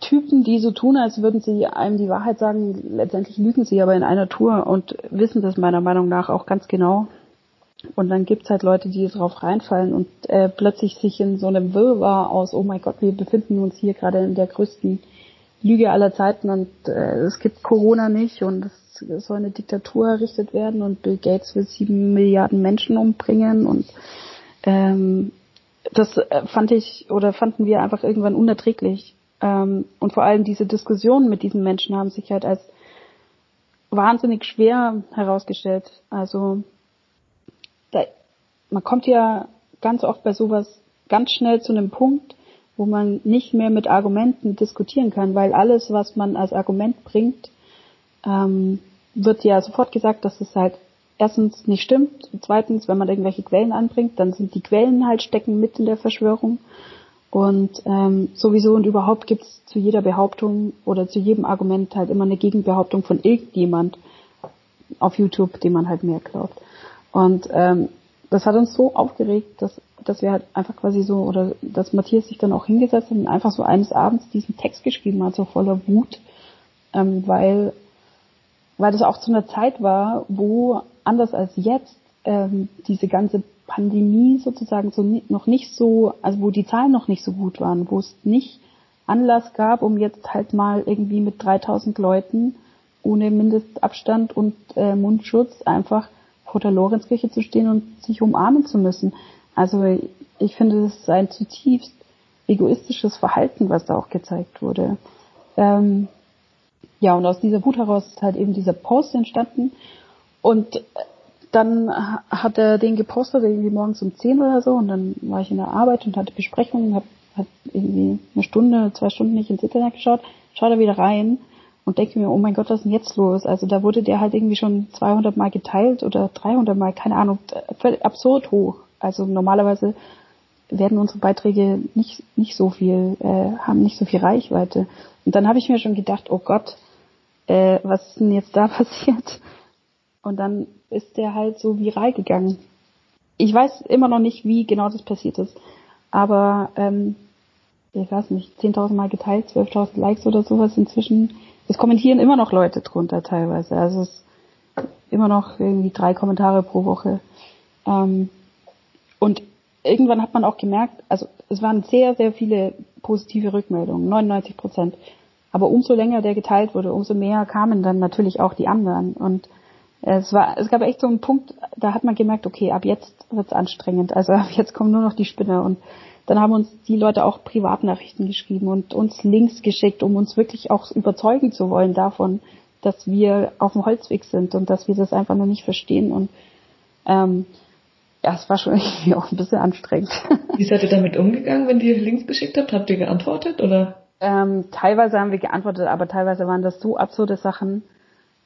Typen, 0.00 0.44
die 0.44 0.58
so 0.58 0.70
tun, 0.70 0.96
als 0.96 1.22
würden 1.22 1.40
sie 1.40 1.66
einem 1.66 1.98
die 1.98 2.08
Wahrheit 2.08 2.38
sagen, 2.38 2.96
letztendlich 2.96 3.38
lügen 3.38 3.64
sie 3.64 3.80
aber 3.82 3.94
in 3.94 4.02
einer 4.02 4.28
Tour 4.28 4.66
und 4.66 4.96
wissen 5.10 5.42
das 5.42 5.56
meiner 5.56 5.80
Meinung 5.80 6.08
nach 6.08 6.28
auch 6.28 6.46
ganz 6.46 6.68
genau. 6.68 7.08
Und 7.96 8.08
dann 8.10 8.26
gibt's 8.26 8.50
halt 8.50 8.62
Leute, 8.62 8.88
die 8.88 9.08
drauf 9.08 9.42
reinfallen 9.42 9.94
und 9.94 10.08
äh, 10.28 10.48
plötzlich 10.48 10.96
sich 10.96 11.20
in 11.20 11.38
so 11.38 11.46
einem 11.46 11.72
Wirrwarr 11.72 12.30
aus, 12.30 12.52
oh 12.52 12.62
mein 12.62 12.82
Gott, 12.82 12.96
wir 13.00 13.12
befinden 13.12 13.58
uns 13.58 13.76
hier 13.76 13.94
gerade 13.94 14.18
in 14.18 14.34
der 14.34 14.46
größten 14.46 15.00
Lüge 15.62 15.90
aller 15.90 16.12
Zeiten 16.12 16.50
und 16.50 16.68
äh, 16.86 17.20
es 17.20 17.38
gibt 17.38 17.62
Corona 17.62 18.08
nicht 18.08 18.42
und 18.42 18.66
es, 18.66 19.02
es 19.02 19.26
soll 19.26 19.38
eine 19.38 19.50
Diktatur 19.50 20.08
errichtet 20.08 20.52
werden 20.52 20.82
und 20.82 21.02
Bill 21.02 21.16
Gates 21.16 21.54
will 21.54 21.64
sieben 21.64 22.14
Milliarden 22.14 22.60
Menschen 22.60 22.96
umbringen 22.96 23.66
und 23.66 23.86
ähm, 24.62 25.32
das 25.92 26.16
äh, 26.16 26.46
fand 26.46 26.70
ich 26.70 27.06
oder 27.10 27.32
fanden 27.32 27.66
wir 27.66 27.80
einfach 27.80 28.04
irgendwann 28.04 28.34
unerträglich. 28.34 29.14
Ähm, 29.40 29.86
und 29.98 30.12
vor 30.12 30.22
allem 30.22 30.44
diese 30.44 30.66
Diskussionen 30.66 31.28
mit 31.28 31.42
diesen 31.42 31.62
Menschen 31.62 31.96
haben 31.96 32.10
sich 32.10 32.30
halt 32.30 32.44
als 32.44 32.60
wahnsinnig 33.90 34.44
schwer 34.44 35.02
herausgestellt. 35.12 35.90
Also 36.10 36.62
da, 37.90 38.04
man 38.70 38.84
kommt 38.84 39.06
ja 39.06 39.48
ganz 39.80 40.04
oft 40.04 40.22
bei 40.22 40.32
sowas 40.32 40.80
ganz 41.08 41.32
schnell 41.32 41.60
zu 41.60 41.72
einem 41.72 41.90
Punkt, 41.90 42.34
wo 42.76 42.86
man 42.86 43.20
nicht 43.24 43.52
mehr 43.52 43.70
mit 43.70 43.88
Argumenten 43.88 44.56
diskutieren 44.56 45.10
kann, 45.10 45.34
weil 45.34 45.52
alles, 45.52 45.90
was 45.90 46.16
man 46.16 46.36
als 46.36 46.52
Argument 46.52 47.04
bringt, 47.04 47.50
ähm, 48.24 48.78
wird 49.14 49.44
ja 49.44 49.60
sofort 49.60 49.92
gesagt, 49.92 50.24
dass 50.24 50.40
es 50.40 50.54
halt 50.54 50.74
erstens 51.18 51.66
nicht 51.66 51.82
stimmt, 51.82 52.30
zweitens, 52.40 52.88
wenn 52.88 52.96
man 52.96 53.08
irgendwelche 53.08 53.42
Quellen 53.42 53.72
anbringt, 53.72 54.18
dann 54.18 54.32
sind 54.32 54.54
die 54.54 54.62
Quellen 54.62 55.06
halt 55.06 55.22
stecken 55.22 55.60
mit 55.60 55.78
in 55.78 55.84
der 55.84 55.98
Verschwörung 55.98 56.58
und 57.30 57.82
ähm, 57.84 58.30
sowieso 58.34 58.74
und 58.74 58.86
überhaupt 58.86 59.26
gibt 59.26 59.42
es 59.42 59.64
zu 59.66 59.78
jeder 59.78 60.02
Behauptung 60.02 60.72
oder 60.84 61.06
zu 61.08 61.18
jedem 61.18 61.44
Argument 61.44 61.94
halt 61.94 62.10
immer 62.10 62.24
eine 62.24 62.36
Gegenbehauptung 62.36 63.02
von 63.02 63.20
irgendjemand 63.22 63.98
auf 64.98 65.18
YouTube, 65.18 65.60
dem 65.60 65.74
man 65.74 65.88
halt 65.88 66.02
mehr 66.02 66.20
glaubt. 66.20 66.58
Und 67.12 67.48
ähm, 67.52 67.88
das 68.30 68.46
hat 68.46 68.54
uns 68.54 68.74
so 68.74 68.94
aufgeregt, 68.94 69.60
dass, 69.60 69.80
dass 70.04 70.22
wir 70.22 70.30
halt 70.30 70.44
einfach 70.54 70.76
quasi 70.76 71.02
so, 71.02 71.22
oder 71.22 71.52
dass 71.62 71.92
Matthias 71.92 72.28
sich 72.28 72.38
dann 72.38 72.52
auch 72.52 72.66
hingesetzt 72.66 73.10
hat 73.10 73.16
und 73.16 73.26
einfach 73.26 73.50
so 73.50 73.62
eines 73.62 73.92
Abends 73.92 74.28
diesen 74.30 74.56
Text 74.56 74.84
geschrieben 74.84 75.22
hat, 75.24 75.34
so 75.34 75.44
voller 75.44 75.80
Wut, 75.86 76.20
ähm, 76.92 77.24
weil, 77.26 77.72
weil 78.78 78.92
das 78.92 79.02
auch 79.02 79.18
zu 79.18 79.32
einer 79.32 79.46
Zeit 79.46 79.82
war, 79.82 80.24
wo 80.28 80.82
anders 81.04 81.34
als 81.34 81.52
jetzt 81.56 81.96
ähm, 82.24 82.68
diese 82.86 83.08
ganze 83.08 83.42
Pandemie 83.66 84.38
sozusagen 84.38 84.90
so 84.90 85.02
noch 85.28 85.46
nicht 85.46 85.74
so, 85.74 86.14
also 86.22 86.40
wo 86.40 86.50
die 86.50 86.66
Zahlen 86.66 86.92
noch 86.92 87.08
nicht 87.08 87.24
so 87.24 87.32
gut 87.32 87.60
waren, 87.60 87.90
wo 87.90 87.98
es 87.98 88.14
nicht 88.24 88.60
Anlass 89.06 89.54
gab, 89.54 89.82
um 89.82 89.98
jetzt 89.98 90.32
halt 90.32 90.52
mal 90.52 90.82
irgendwie 90.86 91.20
mit 91.20 91.42
3000 91.42 91.98
Leuten 91.98 92.54
ohne 93.02 93.30
Mindestabstand 93.30 94.36
und 94.36 94.54
äh, 94.76 94.94
Mundschutz 94.94 95.62
einfach 95.62 96.08
vor 96.50 96.60
der 96.60 96.70
Lorenzkirche 96.70 97.30
zu 97.30 97.42
stehen 97.42 97.68
und 97.68 98.02
sich 98.02 98.22
umarmen 98.22 98.66
zu 98.66 98.78
müssen. 98.78 99.12
Also 99.54 99.98
ich 100.38 100.56
finde, 100.56 100.82
das 100.82 100.96
ist 100.96 101.10
ein 101.10 101.30
zutiefst 101.30 101.92
egoistisches 102.48 103.16
Verhalten, 103.16 103.68
was 103.68 103.84
da 103.84 103.96
auch 103.96 104.08
gezeigt 104.10 104.60
wurde. 104.60 104.96
Ähm, 105.56 106.08
ja, 106.98 107.14
und 107.14 107.24
aus 107.24 107.40
dieser 107.40 107.64
Wut 107.64 107.76
heraus 107.76 108.06
ist 108.08 108.22
halt 108.22 108.36
eben 108.36 108.52
dieser 108.52 108.72
Post 108.72 109.14
entstanden. 109.14 109.72
Und 110.42 110.82
dann 111.52 111.90
hat 112.30 112.58
er 112.58 112.78
den 112.78 112.96
gepostet, 112.96 113.42
irgendwie 113.42 113.70
morgens 113.70 114.02
um 114.02 114.14
10 114.14 114.40
oder 114.40 114.62
so, 114.62 114.72
und 114.72 114.88
dann 114.88 115.14
war 115.20 115.40
ich 115.40 115.50
in 115.50 115.56
der 115.56 115.68
Arbeit 115.68 116.06
und 116.06 116.16
hatte 116.16 116.32
Besprechungen, 116.32 116.94
habe 116.94 117.06
hab 117.36 117.46
irgendwie 117.72 118.18
eine 118.34 118.44
Stunde, 118.44 118.92
zwei 118.94 119.10
Stunden 119.10 119.34
nicht 119.34 119.50
ins 119.50 119.62
Internet 119.62 119.94
geschaut, 119.94 120.20
schaut 120.54 120.70
er 120.70 120.78
wieder 120.78 120.98
rein 120.98 121.38
und 121.84 121.98
denke 121.98 122.18
mir, 122.18 122.30
oh 122.30 122.38
mein 122.38 122.54
Gott, 122.54 122.70
was 122.70 122.80
ist 122.80 122.84
denn 122.84 122.92
jetzt 122.92 123.16
los? 123.16 123.46
Also 123.46 123.66
da 123.66 123.82
wurde 123.82 124.02
der 124.02 124.20
halt 124.20 124.34
irgendwie 124.34 124.56
schon 124.56 124.88
200 124.92 125.36
Mal 125.36 125.50
geteilt 125.50 126.02
oder 126.02 126.30
300 126.32 126.76
Mal, 126.76 126.92
keine 126.92 127.16
Ahnung, 127.16 127.38
völlig 127.78 128.04
absurd 128.04 128.50
hoch. 128.50 128.76
Also 128.98 129.24
normalerweise 129.24 129.94
werden 130.68 130.98
unsere 130.98 131.18
Beiträge 131.18 131.80
nicht 131.94 132.22
nicht 132.36 132.54
so 132.54 132.70
viel, 132.70 133.16
äh, 133.20 133.58
haben 133.58 133.82
nicht 133.82 133.98
so 133.98 134.04
viel 134.04 134.20
Reichweite. 134.20 134.86
Und 135.24 135.34
dann 135.34 135.48
habe 135.48 135.58
ich 135.58 135.68
mir 135.68 135.78
schon 135.78 135.94
gedacht, 135.94 136.30
oh 136.30 136.38
Gott, 136.38 136.76
äh, 137.46 137.80
was 137.82 138.06
ist 138.08 138.20
denn 138.20 138.32
jetzt 138.32 138.56
da 138.56 138.68
passiert? 138.78 139.40
Und 140.22 140.36
dann 140.36 140.66
ist 140.90 141.16
der 141.16 141.34
halt 141.34 141.58
so 141.58 141.78
viral 141.78 142.12
gegangen. 142.12 142.58
Ich 143.36 143.52
weiß 143.54 143.82
immer 143.82 144.08
noch 144.08 144.18
nicht, 144.18 144.44
wie 144.44 144.66
genau 144.66 144.88
das 144.88 145.02
passiert 145.02 145.38
ist. 145.38 145.56
Aber, 146.10 146.70
ähm, 146.76 147.16
ich 147.92 148.10
weiß 148.10 148.30
nicht, 148.30 148.60
10.000 148.60 148.92
Mal 148.92 149.08
geteilt, 149.08 149.46
12.000 149.48 149.98
Likes 149.98 150.26
oder 150.26 150.42
sowas 150.42 150.76
inzwischen. 150.76 151.36
Es 151.70 151.78
kommentieren 151.78 152.18
immer 152.18 152.34
noch 152.34 152.50
Leute 152.50 152.80
drunter 152.80 153.22
teilweise. 153.22 153.76
Also 153.76 154.00
es 154.00 154.08
ist 154.08 154.24
immer 155.12 155.28
noch 155.28 155.60
irgendwie 155.60 155.90
drei 155.90 156.14
Kommentare 156.14 156.64
pro 156.64 156.84
Woche. 156.84 157.20
Ähm, 157.86 158.28
und 159.20 159.40
irgendwann 159.84 160.20
hat 160.20 160.34
man 160.34 160.42
auch 160.42 160.56
gemerkt, 160.56 160.94
also 161.08 161.28
es 161.48 161.62
waren 161.62 161.84
sehr, 161.84 162.16
sehr 162.16 162.32
viele 162.32 162.74
positive 163.02 163.52
Rückmeldungen, 163.52 164.08
99 164.08 164.56
Prozent. 164.56 164.96
Aber 165.52 165.68
umso 165.68 165.94
länger 165.94 166.22
der 166.22 166.34
geteilt 166.34 166.74
wurde, 166.74 166.92
umso 166.92 167.14
mehr 167.14 167.46
kamen 167.46 167.84
dann 167.84 168.00
natürlich 168.00 168.40
auch 168.40 168.54
die 168.54 168.66
anderen. 168.66 169.12
Und 169.12 169.48
es 170.02 170.32
war, 170.32 170.58
es 170.58 170.70
gab 170.70 170.82
echt 170.82 171.00
so 171.00 171.06
einen 171.06 171.20
Punkt, 171.20 171.54
da 171.76 171.94
hat 171.94 172.02
man 172.02 172.16
gemerkt, 172.16 172.48
okay, 172.48 172.72
ab 172.72 172.84
jetzt 172.84 173.14
wird's 173.30 173.52
anstrengend. 173.52 174.16
Also 174.16 174.32
ab 174.32 174.50
jetzt 174.50 174.74
kommen 174.74 174.90
nur 174.90 175.02
noch 175.02 175.14
die 175.14 175.24
Spinner 175.24 175.62
und 175.62 175.78
dann 176.30 176.38
haben 176.38 176.52
uns 176.52 176.70
die 176.86 176.96
Leute 176.96 177.24
auch 177.24 177.42
Privatnachrichten 177.42 178.28
geschrieben 178.28 178.68
und 178.68 178.94
uns 178.94 179.24
Links 179.24 179.62
geschickt, 179.62 180.04
um 180.04 180.14
uns 180.14 180.36
wirklich 180.36 180.70
auch 180.70 180.88
überzeugen 180.92 181.50
zu 181.50 181.70
wollen 181.70 181.92
davon, 181.92 182.38
dass 182.82 183.08
wir 183.08 183.50
auf 183.58 183.72
dem 183.72 183.84
Holzweg 183.84 184.24
sind 184.24 184.54
und 184.54 184.70
dass 184.70 184.86
wir 184.86 184.94
das 184.94 185.12
einfach 185.12 185.34
noch 185.34 185.46
nicht 185.46 185.64
verstehen 185.64 186.12
und 186.12 186.30
ähm, 187.04 187.46
ja, 188.22 188.34
es 188.34 188.48
war 188.48 188.58
schon 188.58 188.74
irgendwie 188.76 189.16
auch 189.16 189.32
ein 189.32 189.36
bisschen 189.36 189.58
anstrengend. 189.58 190.10
Wie 190.56 190.64
seid 190.64 190.84
ihr 190.84 190.88
damit 190.88 191.16
umgegangen, 191.16 191.66
wenn 191.66 191.80
ihr 191.80 191.98
Links 191.98 192.28
geschickt 192.28 192.56
habt? 192.56 192.72
Habt 192.72 192.88
ihr 192.90 192.98
geantwortet 192.98 193.60
oder? 193.60 193.96
Ähm, 194.20 194.66
teilweise 194.70 195.18
haben 195.18 195.32
wir 195.32 195.38
geantwortet, 195.38 195.88
aber 195.88 196.06
teilweise 196.06 196.46
waren 196.46 196.62
das 196.62 196.78
so 196.78 196.96
absurde 196.96 197.38
Sachen, 197.38 197.82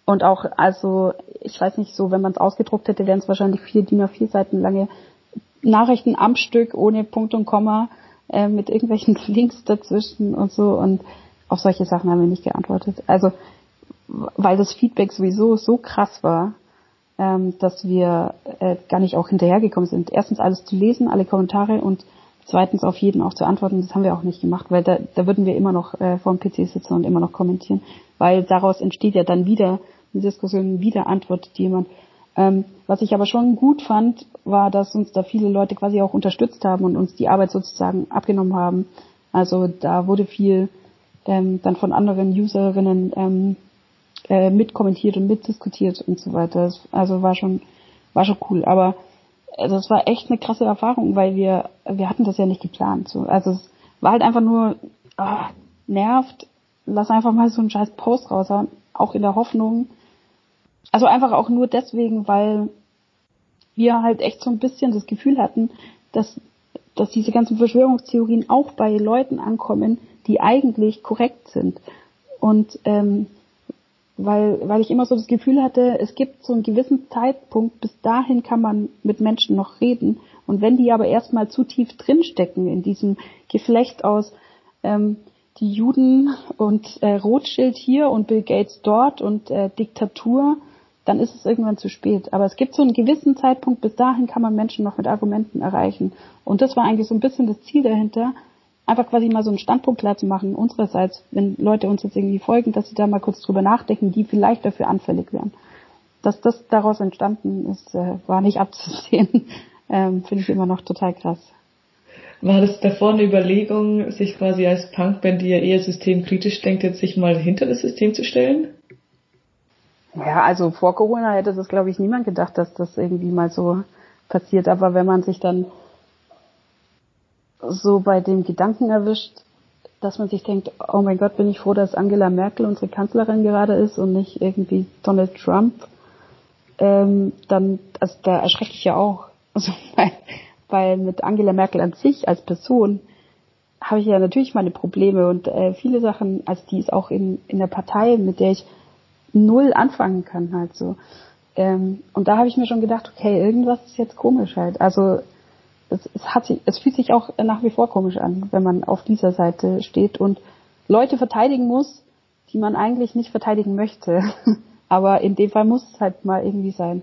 und 0.07 0.23
auch, 0.23 0.45
also, 0.59 1.15
ich 1.41 1.59
weiß 1.59 1.79
nicht, 1.79 1.95
so, 1.95 2.11
wenn 2.11 2.21
man 2.21 2.33
es 2.33 2.39
ausgedruckt 2.39 2.89
hätte, 2.89 3.07
wären 3.07 3.21
es 3.21 3.29
wahrscheinlich 3.29 3.63
vier 3.63 3.83
DIN 3.83 4.03
A4 4.03 4.31
Seiten 4.31 4.61
lange 4.61 4.89
Nachrichten 5.65 6.17
am 6.17 6.37
Stück, 6.37 6.75
ohne 6.75 7.05
Punkt 7.05 7.35
und 7.35 7.45
Komma, 7.45 7.89
äh, 8.29 8.49
mit 8.49 8.71
irgendwelchen 8.71 9.19
Links 9.27 9.65
dazwischen 9.65 10.35
und 10.35 10.53
so. 10.53 10.79
Und 10.79 11.03
auf 11.49 11.61
solche 11.61 11.85
Sachen 11.85 12.11
haben 12.11 12.21
wir 12.21 12.29
nicht 12.29 12.45
geantwortet. 12.45 13.03
Also, 13.07 13.33
weil 14.09 14.57
das 14.57 14.73
Feedback 14.73 15.13
sowieso 15.13 15.57
so 15.57 15.77
krass 15.77 16.23
war, 16.23 16.55
ähm, 17.19 17.55
dass 17.59 17.85
wir 17.87 18.35
äh, 18.61 18.77
gar 18.89 19.01
nicht 19.01 19.17
auch 19.17 19.29
hinterhergekommen 19.29 19.89
sind. 19.89 20.13
Erstens 20.13 20.41
alles 20.41 20.65
zu 20.65 20.77
lesen, 20.77 21.09
alle 21.09 21.25
Kommentare 21.25 21.81
und 21.81 22.05
zweitens 22.47 22.83
auf 22.83 22.97
jeden 22.97 23.23
auch 23.23 23.35
zu 23.35 23.45
antworten. 23.45 23.81
Das 23.81 23.95
haben 23.95 24.05
wir 24.05 24.15
auch 24.15 24.23
nicht 24.23 24.41
gemacht, 24.41 24.67
weil 24.71 24.83
da, 24.83 24.99
da 25.15 25.27
würden 25.27 25.47
wir 25.47 25.57
immer 25.57 25.73
noch 25.73 26.01
äh, 26.01 26.19
vor 26.19 26.35
dem 26.35 26.41
PC 26.41 26.69
sitzen 26.69 26.93
und 26.95 27.05
immer 27.05 27.21
noch 27.21 27.33
kommentieren, 27.33 27.83
weil 28.19 28.43
daraus 28.43 28.81
entsteht 28.81 29.15
ja 29.15 29.25
dann 29.25 29.47
wieder 29.47 29.81
eine 30.13 30.23
Diskussion, 30.23 30.81
wieder 30.81 31.07
antwortet 31.07 31.53
jemand. 31.55 31.89
Ähm, 32.37 32.65
was 32.87 33.03
ich 33.03 33.15
aber 33.15 33.27
schon 33.27 33.57
gut 33.57 33.83
fand, 33.83 34.27
war, 34.45 34.71
dass 34.71 34.95
uns 34.95 35.13
da 35.13 35.23
viele 35.23 35.49
Leute 35.49 35.75
quasi 35.75 36.03
auch 36.03 36.15
unterstützt 36.15 36.65
haben 36.65 36.85
und 36.85 36.97
uns 36.97 37.15
die 37.15 37.29
Arbeit 37.29 37.51
sozusagen 37.51 38.07
abgenommen 38.11 38.55
haben. 38.55 38.87
Also 39.33 39.69
da 39.69 40.07
wurde 40.07 40.27
viel 40.27 40.69
ähm, 41.27 41.61
dann 41.63 41.77
von 41.77 41.93
anderen 41.93 42.33
Userinnen 42.39 43.13
ähm, 43.17 43.57
äh, 44.29 44.51
mitkommentiert 44.51 45.17
und 45.17 45.27
mitdiskutiert 45.27 46.03
und 46.07 46.19
so 46.19 46.33
weiter. 46.33 46.73
Also 46.93 47.23
war 47.23 47.35
schon 47.35 47.63
war 48.13 48.25
schon 48.25 48.37
cool. 48.51 48.65
Aber 48.65 48.95
das 49.57 49.91
war 49.91 50.09
echt 50.09 50.31
eine 50.31 50.39
krasse 50.39 50.65
Erfahrung, 50.65 51.17
weil 51.17 51.35
wir 51.37 51.71
wir 51.89 52.09
hatten 52.09 52.25
das 52.25 52.39
ja 52.39 52.47
nicht 52.47 52.63
geplant. 52.63 53.09
So. 53.09 53.23
Also 53.23 53.53
es 53.53 53.71
war 54.01 54.13
halt 54.13 54.23
einfach 54.23 54.41
nur 54.41 54.77
oh, 55.19 55.47
nervt. 55.87 56.47
Lass 56.87 57.11
einfach 57.11 57.33
mal 57.33 57.49
so 57.49 57.61
einen 57.61 57.71
scheiß 57.71 57.93
Post 57.93 58.31
raushauen, 58.31 58.69
auch 58.93 59.15
in 59.15 59.23
der 59.23 59.35
Hoffnung. 59.35 59.87
Also 60.93 61.07
einfach 61.07 61.33
auch 61.33 61.49
nur 61.49 61.67
deswegen, 61.67 62.29
weil 62.29 62.69
wir 63.75 64.03
halt 64.03 64.21
echt 64.21 64.43
so 64.43 64.51
ein 64.51 64.59
bisschen 64.59 64.93
das 64.93 65.07
Gefühl 65.07 65.39
hatten, 65.39 65.71
dass 66.13 66.41
dass 66.95 67.11
diese 67.11 67.33
ganzen 67.33 67.57
Verschwörungstheorien 67.57 68.49
auch 68.49 68.73
bei 68.73 68.97
Leuten 68.97 69.39
ankommen, 69.39 69.99
die 70.27 70.41
eigentlich 70.41 71.03
korrekt 71.03 71.49
sind. 71.49 71.81
Und 72.41 72.79
ähm, 72.85 73.27
weil, 74.17 74.61
weil 74.69 74.81
ich 74.81 74.91
immer 74.91 75.07
so 75.07 75.17
das 75.17 75.27
Gefühl 75.27 75.61
hatte, 75.61 75.99
es 75.99 76.15
gibt 76.15 76.45
so 76.45 76.53
einen 76.53 76.63
gewissen 76.63 77.09
Zeitpunkt, 77.11 77.81
bis 77.81 77.91
dahin 78.03 78.45
kann 78.45 78.61
man 78.61 78.89
mit 79.03 79.21
Menschen 79.21 79.57
noch 79.57 79.81
reden. 79.81 80.21
Und 80.47 80.61
wenn 80.61 80.77
die 80.77 80.93
aber 80.93 81.07
erstmal 81.07 81.49
zu 81.49 81.65
tief 81.65 81.97
drinstecken 81.97 82.69
in 82.69 82.83
diesem 82.83 83.17
Geflecht 83.49 84.05
aus 84.05 84.33
ähm, 84.85 85.17
die 85.59 85.73
Juden 85.73 86.35
und 86.57 87.03
äh, 87.03 87.15
Rothschild 87.15 87.77
hier 87.77 88.09
und 88.11 88.29
Bill 88.29 88.43
Gates 88.43 88.81
dort 88.83 89.21
und 89.21 89.51
äh, 89.51 89.71
Diktatur, 89.77 90.59
dann 91.05 91.21
ist 91.21 91.35
es 91.35 91.45
irgendwann 91.45 91.77
zu 91.77 91.89
spät. 91.89 92.33
Aber 92.33 92.45
es 92.45 92.57
gibt 92.57 92.75
so 92.75 92.83
einen 92.83 92.95
gewissen 92.95 93.37
Zeitpunkt, 93.37 93.81
bis 93.81 93.95
dahin 93.95 94.27
kann 94.27 94.43
man 94.43 94.55
Menschen 94.55 94.85
noch 94.85 94.97
mit 94.97 95.07
Argumenten 95.07 95.61
erreichen. 95.61 96.13
Und 96.45 96.63
das 96.63 96.77
war 96.77 96.85
eigentlich 96.85 97.09
so 97.09 97.15
ein 97.15 97.21
bisschen 97.21 97.47
das 97.47 97.61
Ziel 97.63 97.83
dahinter, 97.83 98.33
einfach 98.87 99.09
quasi 99.09 99.29
mal 99.29 99.43
so 99.43 99.51
einen 99.51 99.59
Standpunkt 99.59 100.01
klar 100.01 100.17
zu 100.17 100.27
machen, 100.27 100.55
unsererseits, 100.55 101.23
wenn 101.31 101.57
Leute 101.59 101.89
uns 101.89 102.03
jetzt 102.03 102.17
irgendwie 102.17 102.39
folgen, 102.39 102.73
dass 102.73 102.89
sie 102.89 102.95
da 102.95 103.07
mal 103.07 103.21
kurz 103.21 103.41
drüber 103.43 103.63
nachdenken, 103.63 104.13
die 104.13 104.25
vielleicht 104.25 104.65
dafür 104.65 104.89
anfällig 104.89 105.33
wären. 105.33 105.53
Dass 106.23 106.41
das 106.41 106.67
daraus 106.69 107.01
entstanden 107.01 107.67
ist, 107.71 107.95
äh, 107.95 108.19
war 108.27 108.41
nicht 108.41 108.59
abzusehen. 108.61 109.47
ähm, 109.91 110.23
Finde 110.25 110.43
ich 110.43 110.49
immer 110.49 110.67
noch 110.67 110.81
total 110.81 111.13
krass. 111.13 111.39
War 112.41 112.61
das 112.61 112.81
davor 112.81 113.15
eine 113.15 113.23
Überlegung, 113.23 114.11
sich 114.11 114.37
quasi 114.37 114.67
als 114.67 114.91
Punkband, 114.93 115.41
die 115.41 115.49
ja 115.49 115.59
eher 115.59 115.81
systemkritisch 115.81 116.61
denkt, 116.61 116.83
jetzt 116.83 117.01
sich 117.01 117.17
mal 117.17 117.39
hinter 117.39 117.65
das 117.65 117.81
System 117.81 118.13
zu 118.13 118.23
stellen? 118.23 118.69
Ja, 120.15 120.43
also 120.43 120.71
vor 120.71 120.95
Corona 120.95 121.33
hätte 121.33 121.55
das, 121.55 121.69
glaube 121.69 121.91
ich, 121.91 121.99
niemand 121.99 122.25
gedacht, 122.25 122.57
dass 122.57 122.73
das 122.75 122.97
irgendwie 122.97 123.31
mal 123.31 123.51
so 123.51 123.83
passiert. 124.29 124.69
Aber 124.69 124.95
wenn 124.95 125.07
man 125.07 125.23
sich 125.23 125.41
dann 125.41 125.67
so 127.61 128.01
bei 128.01 128.21
dem 128.21 128.45
Gedanken 128.45 128.91
erwischt, 128.91 129.33
dass 130.01 130.19
man 130.19 130.29
sich 130.29 130.43
denkt, 130.43 130.71
oh 130.93 131.03
mein 131.03 131.19
Gott, 131.19 131.37
bin 131.37 131.49
ich 131.49 131.59
froh, 131.61 131.75
dass 131.75 131.95
Angela 131.95 132.31
Merkel 132.31 132.67
unsere 132.67 132.89
Kanzlerin 132.89 133.43
gerade 133.43 133.75
ist 133.75 133.99
und 133.99 134.13
nicht 134.13 134.41
irgendwie 134.41 134.87
Donald 135.03 135.35
Trump, 135.35 135.87
ähm, 136.79 137.33
dann, 137.49 137.79
also 138.01 138.15
da 138.23 138.39
erschrecke 138.41 138.73
ich 138.73 138.85
ja 138.85 138.97
auch. 138.97 139.27
Also, 139.57 139.71
weil, 139.95 140.11
weil 140.69 140.97
mit 140.97 141.23
Angela 141.23 141.53
Merkel 141.53 141.81
an 141.81 141.93
sich 141.93 142.27
als 142.27 142.41
Person 142.41 142.99
habe 143.81 144.01
ich 144.01 144.07
ja 144.07 144.19
natürlich 144.19 144.53
meine 144.53 144.73
Probleme 144.73 145.29
und 145.29 145.47
äh, 145.47 145.75
viele 145.75 146.01
Sachen, 146.01 146.43
also 146.45 146.61
die 146.69 146.81
ist 146.81 146.93
auch 146.93 147.13
in, 147.13 147.41
in 147.47 147.61
der 147.61 147.69
Partei, 147.69 148.17
mit 148.17 148.41
der 148.41 148.51
ich 148.51 148.67
null 149.35 149.73
anfangen 149.75 150.25
kann 150.25 150.55
halt 150.55 150.75
so. 150.75 150.97
Ähm, 151.57 152.03
und 152.13 152.29
da 152.29 152.37
habe 152.37 152.49
ich 152.49 152.57
mir 152.57 152.67
schon 152.67 152.81
gedacht, 152.81 153.13
okay, 153.15 153.39
irgendwas 153.41 153.85
ist 153.87 153.97
jetzt 153.97 154.17
komisch 154.17 154.57
halt. 154.57 154.81
Also 154.81 155.21
es, 155.91 156.09
es, 156.15 156.35
hat 156.35 156.47
sich, 156.47 156.61
es 156.65 156.79
fühlt 156.79 156.97
sich 156.97 157.13
auch 157.13 157.31
nach 157.39 157.63
wie 157.63 157.71
vor 157.71 157.89
komisch 157.89 158.17
an, 158.17 158.49
wenn 158.51 158.63
man 158.63 158.85
auf 158.85 159.05
dieser 159.05 159.33
Seite 159.33 159.83
steht 159.83 160.19
und 160.19 160.41
Leute 160.89 161.19
verteidigen 161.19 161.67
muss, 161.67 162.03
die 162.53 162.59
man 162.59 162.77
eigentlich 162.77 163.15
nicht 163.15 163.31
verteidigen 163.31 163.75
möchte. 163.75 164.23
Aber 164.89 165.21
in 165.21 165.35
dem 165.35 165.51
Fall 165.51 165.65
muss 165.65 165.87
es 165.93 166.01
halt 166.01 166.25
mal 166.25 166.45
irgendwie 166.45 166.71
sein. 166.71 167.03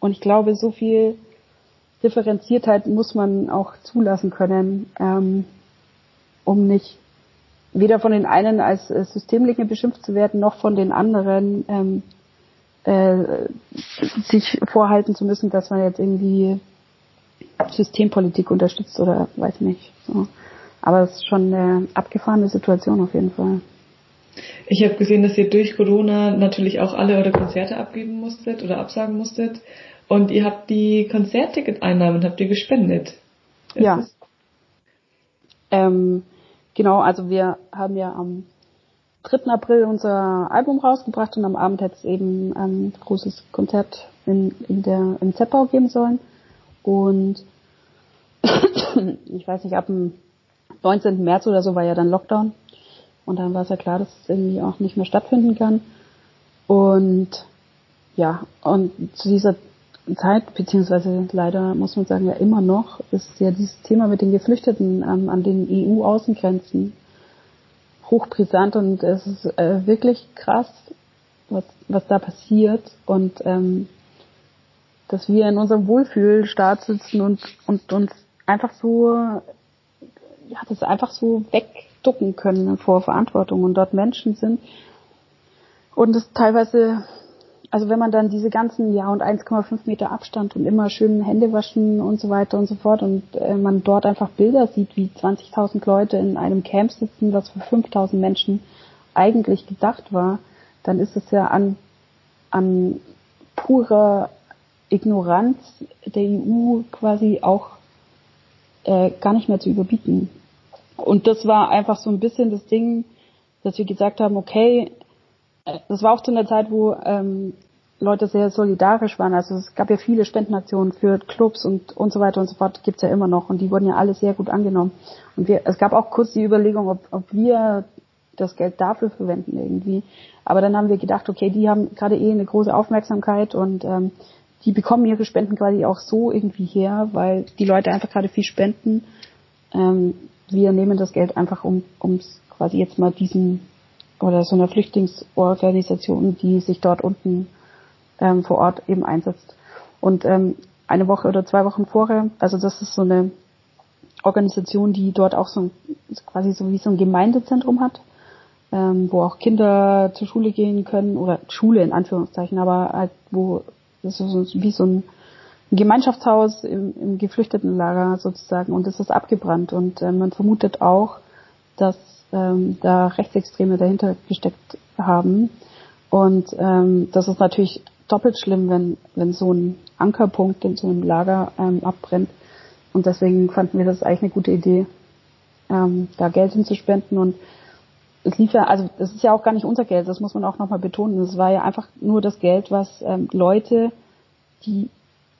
Und 0.00 0.12
ich 0.12 0.20
glaube, 0.20 0.54
so 0.54 0.70
viel 0.70 1.18
Differenziertheit 2.02 2.86
muss 2.86 3.14
man 3.14 3.50
auch 3.50 3.74
zulassen 3.82 4.30
können, 4.30 4.90
ähm, 5.00 5.44
um 6.44 6.66
nicht 6.66 6.98
weder 7.80 8.00
von 8.00 8.12
den 8.12 8.26
einen 8.26 8.60
als 8.60 8.90
äh, 8.90 9.04
Systemlinge 9.04 9.66
beschimpft 9.66 10.04
zu 10.04 10.14
werden, 10.14 10.40
noch 10.40 10.56
von 10.56 10.74
den 10.76 10.92
anderen 10.92 11.64
ähm, 11.68 12.02
äh, 12.84 13.48
sich 14.24 14.58
vorhalten 14.66 15.14
zu 15.14 15.24
müssen, 15.24 15.50
dass 15.50 15.70
man 15.70 15.82
jetzt 15.82 15.98
irgendwie 15.98 16.60
Systempolitik 17.70 18.50
unterstützt 18.50 18.98
oder 19.00 19.28
weiß 19.36 19.60
nicht. 19.60 19.92
So. 20.06 20.28
Aber 20.82 21.00
es 21.00 21.16
ist 21.16 21.26
schon 21.26 21.52
eine 21.52 21.88
abgefahrene 21.94 22.48
Situation 22.48 23.00
auf 23.00 23.12
jeden 23.14 23.32
Fall. 23.32 23.60
Ich 24.66 24.84
habe 24.84 24.94
gesehen, 24.96 25.22
dass 25.22 25.36
ihr 25.38 25.48
durch 25.50 25.76
Corona 25.76 26.30
natürlich 26.36 26.80
auch 26.80 26.94
alle 26.94 27.16
eure 27.16 27.32
Konzerte 27.32 27.76
abgeben 27.76 28.20
musstet 28.20 28.62
oder 28.62 28.78
absagen 28.78 29.16
musstet. 29.16 29.60
Und 30.08 30.30
ihr 30.30 30.44
habt 30.44 30.70
die 30.70 31.08
Konzertticket-Einnahmen 31.08 32.22
habt 32.24 32.40
ihr 32.40 32.48
gespendet. 32.48 33.14
Ist 33.74 33.84
ja. 33.84 34.04
Ähm, 35.70 36.22
genau, 36.76 37.00
also 37.00 37.28
wir 37.28 37.58
haben 37.72 37.96
ja 37.96 38.12
am 38.12 38.44
3. 39.24 39.50
April 39.50 39.84
unser 39.84 40.48
Album 40.52 40.78
rausgebracht 40.78 41.36
und 41.36 41.44
am 41.44 41.56
Abend 41.56 41.80
hätte 41.80 41.96
es 41.96 42.04
eben 42.04 42.54
ein 42.54 42.92
großes 43.00 43.42
Konzert 43.50 44.06
in, 44.24 44.54
in 44.68 44.82
der, 44.82 45.16
im 45.20 45.34
Zeppau 45.34 45.64
geben 45.64 45.88
sollen. 45.88 46.20
Und 46.84 47.44
ich 49.26 49.48
weiß 49.48 49.64
nicht, 49.64 49.74
ab 49.74 49.86
dem 49.86 50.12
19. 50.84 51.24
März 51.24 51.48
oder 51.48 51.62
so 51.62 51.74
war 51.74 51.82
ja 51.82 51.96
dann 51.96 52.10
Lockdown. 52.10 52.52
Und 53.24 53.40
dann 53.40 53.52
war 53.54 53.62
es 53.62 53.68
ja 53.68 53.76
klar, 53.76 53.98
dass 53.98 54.08
es 54.22 54.28
irgendwie 54.28 54.62
auch 54.62 54.78
nicht 54.78 54.96
mehr 54.96 55.06
stattfinden 55.06 55.56
kann. 55.56 55.80
Und 56.68 57.30
ja, 58.14 58.44
und 58.62 58.92
zu 59.16 59.28
dieser 59.28 59.56
Zeit, 60.14 60.54
beziehungsweise 60.54 61.26
leider 61.32 61.74
muss 61.74 61.96
man 61.96 62.06
sagen 62.06 62.26
ja 62.26 62.34
immer 62.34 62.60
noch, 62.60 63.00
ist 63.10 63.40
ja 63.40 63.50
dieses 63.50 63.80
Thema 63.82 64.06
mit 64.06 64.20
den 64.20 64.30
Geflüchteten 64.30 65.02
ähm, 65.02 65.28
an 65.28 65.42
den 65.42 65.68
EU-Außengrenzen 65.68 66.92
hochbrisant 68.10 68.76
und 68.76 69.02
es 69.02 69.26
ist 69.26 69.58
äh, 69.58 69.86
wirklich 69.86 70.28
krass, 70.36 70.70
was, 71.48 71.64
was 71.88 72.06
da 72.06 72.18
passiert. 72.18 72.92
Und 73.04 73.42
ähm, 73.44 73.88
dass 75.08 75.28
wir 75.28 75.48
in 75.48 75.58
unserem 75.58 75.86
Wohlfühlstaat 75.86 76.84
sitzen 76.84 77.20
und, 77.20 77.40
und 77.66 77.92
uns 77.92 78.12
einfach 78.44 78.72
so, 78.74 79.14
ja, 79.14 80.58
das 80.68 80.82
einfach 80.82 81.10
so 81.10 81.44
wegducken 81.50 82.36
können 82.36 82.76
vor 82.76 83.02
Verantwortung 83.02 83.62
und 83.62 83.74
dort 83.74 83.94
Menschen 83.94 84.34
sind. 84.34 84.60
Und 85.94 86.14
es 86.14 86.32
teilweise, 86.32 87.04
also 87.70 87.88
wenn 87.88 87.98
man 87.98 88.10
dann 88.10 88.30
diese 88.30 88.50
ganzen, 88.50 88.94
ja, 88.94 89.08
und 89.08 89.22
1,5 89.22 89.80
Meter 89.86 90.12
Abstand 90.12 90.56
und 90.56 90.66
immer 90.66 90.90
schön 90.90 91.22
Hände 91.22 91.52
waschen 91.52 92.00
und 92.00 92.20
so 92.20 92.28
weiter 92.28 92.58
und 92.58 92.66
so 92.66 92.74
fort 92.74 93.02
und 93.02 93.22
äh, 93.34 93.54
man 93.54 93.82
dort 93.82 94.06
einfach 94.06 94.30
Bilder 94.30 94.66
sieht, 94.68 94.96
wie 94.96 95.10
20.000 95.20 95.84
Leute 95.86 96.16
in 96.16 96.36
einem 96.36 96.62
Camp 96.62 96.92
sitzen, 96.92 97.32
was 97.32 97.48
für 97.48 97.60
5.000 97.60 98.16
Menschen 98.16 98.62
eigentlich 99.14 99.66
gedacht 99.66 100.12
war, 100.12 100.38
dann 100.82 101.00
ist 101.00 101.16
es 101.16 101.30
ja 101.30 101.46
an, 101.46 101.76
an 102.50 103.00
purer 103.56 104.30
Ignoranz 104.88 105.56
der 106.04 106.22
EU 106.22 106.82
quasi 106.92 107.40
auch 107.42 107.70
äh, 108.84 109.10
gar 109.20 109.32
nicht 109.32 109.48
mehr 109.48 109.58
zu 109.58 109.70
überbieten. 109.70 110.28
Und 110.96 111.26
das 111.26 111.46
war 111.46 111.70
einfach 111.70 111.98
so 111.98 112.10
ein 112.10 112.20
bisschen 112.20 112.50
das 112.50 112.64
Ding, 112.66 113.04
dass 113.62 113.78
wir 113.78 113.84
gesagt 113.84 114.20
haben, 114.20 114.36
okay, 114.36 114.92
das 115.88 116.02
war 116.02 116.12
auch 116.12 116.22
zu 116.22 116.30
einer 116.30 116.46
Zeit, 116.46 116.70
wo 116.70 116.94
ähm, 117.04 117.54
Leute 117.98 118.26
sehr 118.26 118.50
solidarisch 118.50 119.18
waren. 119.18 119.34
Also 119.34 119.54
es 119.56 119.74
gab 119.74 119.90
ja 119.90 119.96
viele 119.96 120.24
Spendenaktionen 120.24 120.92
für 120.92 121.18
Clubs 121.18 121.64
und, 121.64 121.96
und 121.96 122.12
so 122.12 122.20
weiter 122.20 122.40
und 122.40 122.48
so 122.48 122.54
fort, 122.54 122.82
gibt's 122.84 123.02
ja 123.02 123.08
immer 123.08 123.26
noch 123.26 123.48
und 123.48 123.60
die 123.60 123.70
wurden 123.70 123.86
ja 123.86 123.96
alle 123.96 124.14
sehr 124.14 124.34
gut 124.34 124.50
angenommen. 124.50 124.92
Und 125.36 125.48
wir, 125.48 125.62
es 125.64 125.78
gab 125.78 125.92
auch 125.92 126.10
kurz 126.10 126.32
die 126.32 126.44
Überlegung, 126.44 126.88
ob, 126.88 127.00
ob 127.10 127.32
wir 127.32 127.84
das 128.36 128.54
Geld 128.56 128.80
dafür 128.80 129.10
verwenden 129.10 129.56
irgendwie. 129.56 130.02
Aber 130.44 130.60
dann 130.60 130.76
haben 130.76 130.88
wir 130.88 130.98
gedacht, 130.98 131.28
okay, 131.28 131.50
die 131.50 131.68
haben 131.68 131.94
gerade 131.94 132.16
eh 132.16 132.30
eine 132.30 132.44
große 132.44 132.74
Aufmerksamkeit 132.74 133.54
und 133.54 133.84
ähm, 133.84 134.12
die 134.64 134.72
bekommen 134.72 135.06
ihre 135.06 135.24
Spenden 135.24 135.56
quasi 135.56 135.84
auch 135.84 135.98
so 135.98 136.30
irgendwie 136.30 136.66
her, 136.66 137.08
weil 137.12 137.46
die 137.58 137.64
Leute 137.64 137.90
einfach 137.90 138.10
gerade 138.10 138.28
viel 138.28 138.44
spenden. 138.44 139.04
Ähm, 139.72 140.14
wir 140.50 140.72
nehmen 140.72 140.98
das 140.98 141.12
Geld 141.12 141.36
einfach, 141.36 141.64
um 141.64 141.82
ums 142.02 142.40
quasi 142.50 142.78
jetzt 142.78 142.98
mal 142.98 143.10
diesen 143.10 143.60
oder 144.20 144.44
so 144.44 144.56
einer 144.56 144.68
Flüchtlingsorganisation, 144.68 146.36
die 146.40 146.60
sich 146.60 146.80
dort 146.80 147.02
unten 147.02 147.48
ähm, 148.18 148.44
vor 148.44 148.58
Ort 148.58 148.82
eben 148.88 149.04
einsetzt. 149.04 149.54
Und 150.00 150.24
ähm, 150.24 150.56
eine 150.86 151.08
Woche 151.08 151.28
oder 151.28 151.44
zwei 151.44 151.64
Wochen 151.64 151.86
vorher, 151.86 152.28
also 152.38 152.58
das 152.58 152.80
ist 152.80 152.94
so 152.94 153.02
eine 153.02 153.30
Organisation, 154.22 154.92
die 154.92 155.12
dort 155.12 155.34
auch 155.34 155.48
so 155.48 155.70
quasi 156.26 156.52
so 156.52 156.70
wie 156.70 156.78
so 156.78 156.90
ein 156.90 156.96
Gemeindezentrum 156.96 157.80
hat, 157.80 158.00
ähm, 158.72 159.08
wo 159.10 159.22
auch 159.22 159.38
Kinder 159.38 160.12
zur 160.14 160.26
Schule 160.26 160.52
gehen 160.52 160.84
können 160.84 161.16
oder 161.16 161.40
Schule 161.48 161.82
in 161.82 161.92
Anführungszeichen, 161.92 162.58
aber 162.58 162.90
halt 162.92 163.10
wo 163.30 163.62
das 164.02 164.20
ist 164.20 164.30
so, 164.30 164.46
wie 164.60 164.70
so 164.70 164.84
ein 164.84 165.02
Gemeinschaftshaus 165.72 166.64
im, 166.64 166.94
im 167.00 167.18
Geflüchtetenlager 167.18 168.18
sozusagen 168.18 168.72
und 168.72 168.86
es 168.86 169.00
ist 169.00 169.10
abgebrannt 169.10 169.72
und 169.72 170.00
äh, 170.00 170.12
man 170.12 170.30
vermutet 170.30 170.80
auch, 170.80 171.16
dass 171.76 171.96
ähm, 172.36 172.78
da 172.82 173.06
Rechtsextreme 173.08 173.78
dahinter 173.78 174.16
gesteckt 174.28 174.78
haben 174.98 175.50
und 176.10 176.54
ähm, 176.58 177.08
das 177.12 177.28
ist 177.28 177.40
natürlich 177.40 177.82
doppelt 178.08 178.38
schlimm, 178.38 178.68
wenn 178.68 178.96
wenn 179.14 179.32
so 179.32 179.52
ein 179.52 179.78
Ankerpunkt 179.98 180.64
in 180.64 180.76
so 180.76 180.88
einem 180.88 181.02
Lager 181.02 181.52
ähm, 181.58 181.80
abbrennt 181.82 182.28
und 182.92 183.06
deswegen 183.06 183.50
fanden 183.50 183.78
wir 183.78 183.86
das 183.86 184.02
eigentlich 184.02 184.22
eine 184.22 184.30
gute 184.30 184.52
Idee, 184.52 184.86
ähm, 185.70 186.08
da 186.18 186.28
Geld 186.28 186.52
hinzuspenden 186.52 187.18
und 187.18 187.34
es 188.26 188.38
lief 188.38 188.52
ja, 188.52 188.64
also 188.64 188.90
das 188.98 189.12
ist 189.12 189.22
ja 189.22 189.32
auch 189.32 189.44
gar 189.44 189.52
nicht 189.52 189.64
unser 189.64 189.84
Geld, 189.84 190.08
das 190.08 190.20
muss 190.20 190.34
man 190.34 190.44
auch 190.44 190.58
nochmal 190.58 190.80
betonen. 190.80 191.20
Es 191.20 191.36
war 191.36 191.52
ja 191.52 191.62
einfach 191.62 191.86
nur 192.00 192.20
das 192.20 192.40
Geld, 192.40 192.72
was 192.72 193.02
ähm, 193.02 193.28
Leute, 193.32 193.92
die 194.64 194.90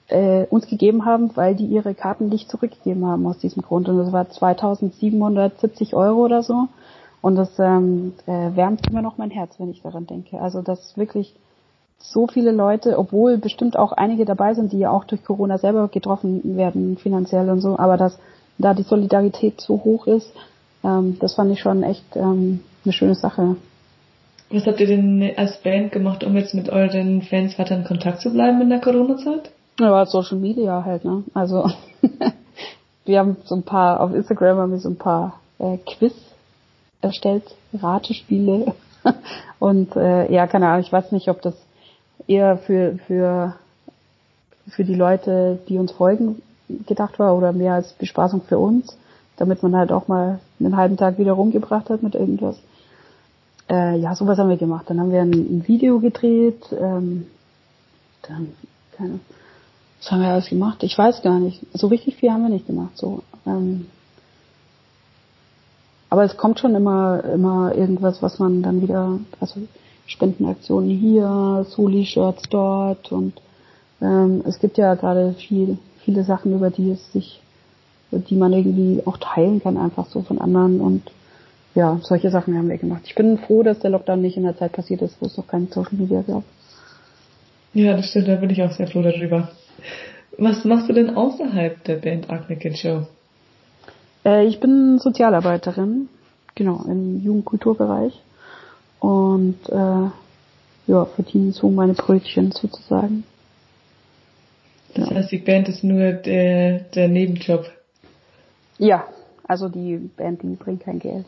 äh, 0.07 0.45
uns 0.45 0.67
gegeben 0.67 1.05
haben, 1.05 1.35
weil 1.35 1.55
die 1.55 1.65
ihre 1.65 1.93
Karten 1.93 2.29
nicht 2.29 2.49
zurückgegeben 2.49 3.05
haben 3.05 3.25
aus 3.27 3.39
diesem 3.39 3.61
Grund. 3.61 3.89
Und 3.89 3.97
das 3.97 4.11
war 4.13 4.29
2770 4.29 5.95
Euro 5.95 6.23
oder 6.23 6.43
so. 6.43 6.69
Und 7.27 7.35
das 7.35 7.59
ähm, 7.59 8.13
äh, 8.25 8.55
wärmt 8.55 8.87
immer 8.89 9.01
noch 9.01 9.17
mein 9.17 9.31
Herz, 9.31 9.55
wenn 9.57 9.69
ich 9.69 9.81
daran 9.81 10.07
denke. 10.07 10.39
Also 10.39 10.61
dass 10.61 10.95
wirklich 10.95 11.35
so 11.99 12.25
viele 12.25 12.51
Leute, 12.51 12.97
obwohl 12.97 13.37
bestimmt 13.37 13.77
auch 13.77 13.91
einige 13.91 14.23
dabei 14.23 14.53
sind, 14.53 14.71
die 14.71 14.79
ja 14.79 14.91
auch 14.91 15.03
durch 15.03 15.25
Corona 15.25 15.57
selber 15.57 15.89
getroffen 15.89 16.55
werden, 16.55 16.95
finanziell 16.95 17.49
und 17.49 17.59
so, 17.59 17.77
aber 17.77 17.97
dass 17.97 18.17
da 18.57 18.73
die 18.73 18.83
Solidarität 18.83 19.59
so 19.59 19.83
hoch 19.83 20.07
ist, 20.07 20.31
ähm, 20.85 21.17
das 21.19 21.35
fand 21.35 21.51
ich 21.51 21.59
schon 21.59 21.83
echt 21.83 22.15
ähm, 22.15 22.61
eine 22.85 22.93
schöne 22.93 23.15
Sache. 23.15 23.57
Was 24.49 24.65
habt 24.65 24.79
ihr 24.79 24.87
denn 24.87 25.29
als 25.35 25.57
Band 25.57 25.91
gemacht, 25.91 26.23
um 26.23 26.33
jetzt 26.37 26.53
mit 26.53 26.69
euren 26.69 27.23
Fans 27.23 27.59
weiter 27.59 27.75
in 27.75 27.83
Kontakt 27.83 28.21
zu 28.21 28.31
bleiben 28.31 28.61
in 28.61 28.69
der 28.69 28.79
Corona-Zeit? 28.79 29.51
Ja, 29.81 30.05
Social 30.05 30.37
Media 30.37 30.85
halt, 30.85 31.03
ne? 31.03 31.25
Also 31.33 31.69
wir 33.03 33.19
haben 33.19 33.35
so 33.43 33.55
ein 33.55 33.63
paar, 33.63 33.99
auf 33.99 34.13
Instagram 34.13 34.59
haben 34.59 34.71
wir 34.71 34.79
so 34.79 34.87
ein 34.87 34.95
paar 34.95 35.41
äh, 35.59 35.77
Quiz 35.79 36.13
erstellt, 37.01 37.43
Ratespiele. 37.73 38.73
Und 39.59 39.95
äh, 39.95 40.31
ja, 40.31 40.47
keine 40.47 40.67
Ahnung, 40.67 40.81
ich 40.81 40.91
weiß 40.91 41.11
nicht, 41.11 41.29
ob 41.29 41.41
das 41.41 41.55
eher 42.27 42.57
für, 42.57 42.97
für, 43.07 43.55
für 44.69 44.83
die 44.83 44.95
Leute, 44.95 45.59
die 45.67 45.77
uns 45.77 45.91
folgen, 45.91 46.41
gedacht 46.85 47.19
war 47.19 47.35
oder 47.35 47.53
mehr 47.53 47.73
als 47.73 47.93
Bespaßung 47.93 48.41
für 48.41 48.59
uns 48.59 48.97
damit 49.37 49.63
man 49.63 49.75
halt 49.75 49.91
auch 49.91 50.07
mal 50.07 50.39
einen 50.59 50.75
halben 50.75 50.97
Tag 50.97 51.17
wieder 51.17 51.33
rumgebracht 51.33 51.89
hat 51.89 52.03
mit 52.03 52.15
irgendwas. 52.15 52.57
Äh, 53.69 53.97
ja, 53.97 54.15
sowas 54.15 54.37
haben 54.39 54.49
wir 54.49 54.57
gemacht. 54.57 54.89
Dann 54.89 54.99
haben 54.99 55.11
wir 55.11 55.21
ein, 55.21 55.31
ein 55.31 55.67
Video 55.67 55.99
gedreht, 55.99 56.63
ähm, 56.71 57.27
dann, 58.23 58.53
keine, 58.97 59.19
was 59.99 60.11
haben 60.11 60.21
wir 60.21 60.29
alles 60.29 60.49
gemacht? 60.49 60.83
Ich 60.83 60.97
weiß 60.97 61.21
gar 61.21 61.39
nicht. 61.39 61.61
So 61.73 61.87
richtig 61.87 62.15
viel 62.15 62.31
haben 62.31 62.43
wir 62.43 62.49
nicht 62.49 62.67
gemacht. 62.67 62.97
So, 62.97 63.23
ähm, 63.45 63.87
aber 66.09 66.23
es 66.23 66.37
kommt 66.37 66.59
schon 66.59 66.75
immer, 66.75 67.23
immer 67.23 67.75
irgendwas, 67.75 68.21
was 68.21 68.39
man 68.39 68.61
dann 68.61 68.81
wieder, 68.81 69.19
also 69.39 69.61
Spendenaktionen 70.05 70.89
hier, 70.89 71.65
Soli-Shirts 71.69 72.43
dort 72.49 73.11
und 73.11 73.33
ähm, 74.01 74.43
es 74.45 74.59
gibt 74.59 74.77
ja 74.77 74.95
gerade 74.95 75.33
viel, 75.33 75.77
viele 76.05 76.23
Sachen, 76.23 76.53
über 76.53 76.69
die 76.69 76.91
es 76.91 77.11
sich 77.11 77.41
die 78.11 78.35
man 78.35 78.53
irgendwie 78.53 79.01
auch 79.05 79.17
teilen 79.17 79.61
kann, 79.61 79.77
einfach 79.77 80.07
so 80.07 80.21
von 80.21 80.39
anderen 80.39 80.79
und 80.79 81.11
ja, 81.75 81.99
solche 82.01 82.31
Sachen 82.31 82.57
haben 82.57 82.69
wir 82.69 82.77
gemacht. 82.77 83.03
Ich 83.05 83.15
bin 83.15 83.37
froh, 83.37 83.61
dass 83.63 83.79
der 83.79 83.91
Lockdown 83.91 84.21
nicht 84.21 84.37
in 84.37 84.43
der 84.43 84.57
Zeit 84.57 84.71
passiert 84.71 85.01
ist, 85.01 85.21
wo 85.21 85.27
es 85.27 85.37
noch 85.37 85.47
kein 85.47 85.67
Social 85.67 85.95
Media 85.95 86.21
gab. 86.21 86.43
Ja, 87.73 87.95
das 87.95 88.07
stimmt, 88.07 88.27
da 88.27 88.35
bin 88.35 88.49
ich 88.49 88.61
auch 88.63 88.71
sehr 88.71 88.87
froh 88.87 89.01
darüber. 89.01 89.49
Was 90.37 90.63
machst 90.65 90.89
du 90.89 90.93
denn 90.93 91.15
außerhalb 91.15 91.83
der 91.83 91.97
Band 91.97 92.29
Agnikin 92.29 92.75
Show? 92.75 93.07
Äh, 94.27 94.45
ich 94.45 94.59
bin 94.59 94.99
Sozialarbeiterin, 94.99 96.09
genau, 96.53 96.83
im 96.85 97.23
Jugendkulturbereich 97.23 98.13
und 98.99 99.57
äh, 99.69 100.09
ja, 100.87 101.05
verdiene 101.15 101.53
so 101.53 101.69
meine 101.69 101.93
Brötchen 101.93 102.51
sozusagen. 102.51 103.23
Das 104.93 105.09
heißt, 105.09 105.31
die 105.31 105.37
Band 105.37 105.69
ist 105.69 105.83
nur 105.83 106.11
der, 106.11 106.79
der 106.79 107.07
Nebenjob. 107.07 107.71
Ja, 108.79 109.05
also 109.47 109.69
die 109.69 109.97
Band, 109.97 110.41
die 110.43 110.55
bringt 110.55 110.83
kein 110.83 110.99
Geld. 110.99 111.27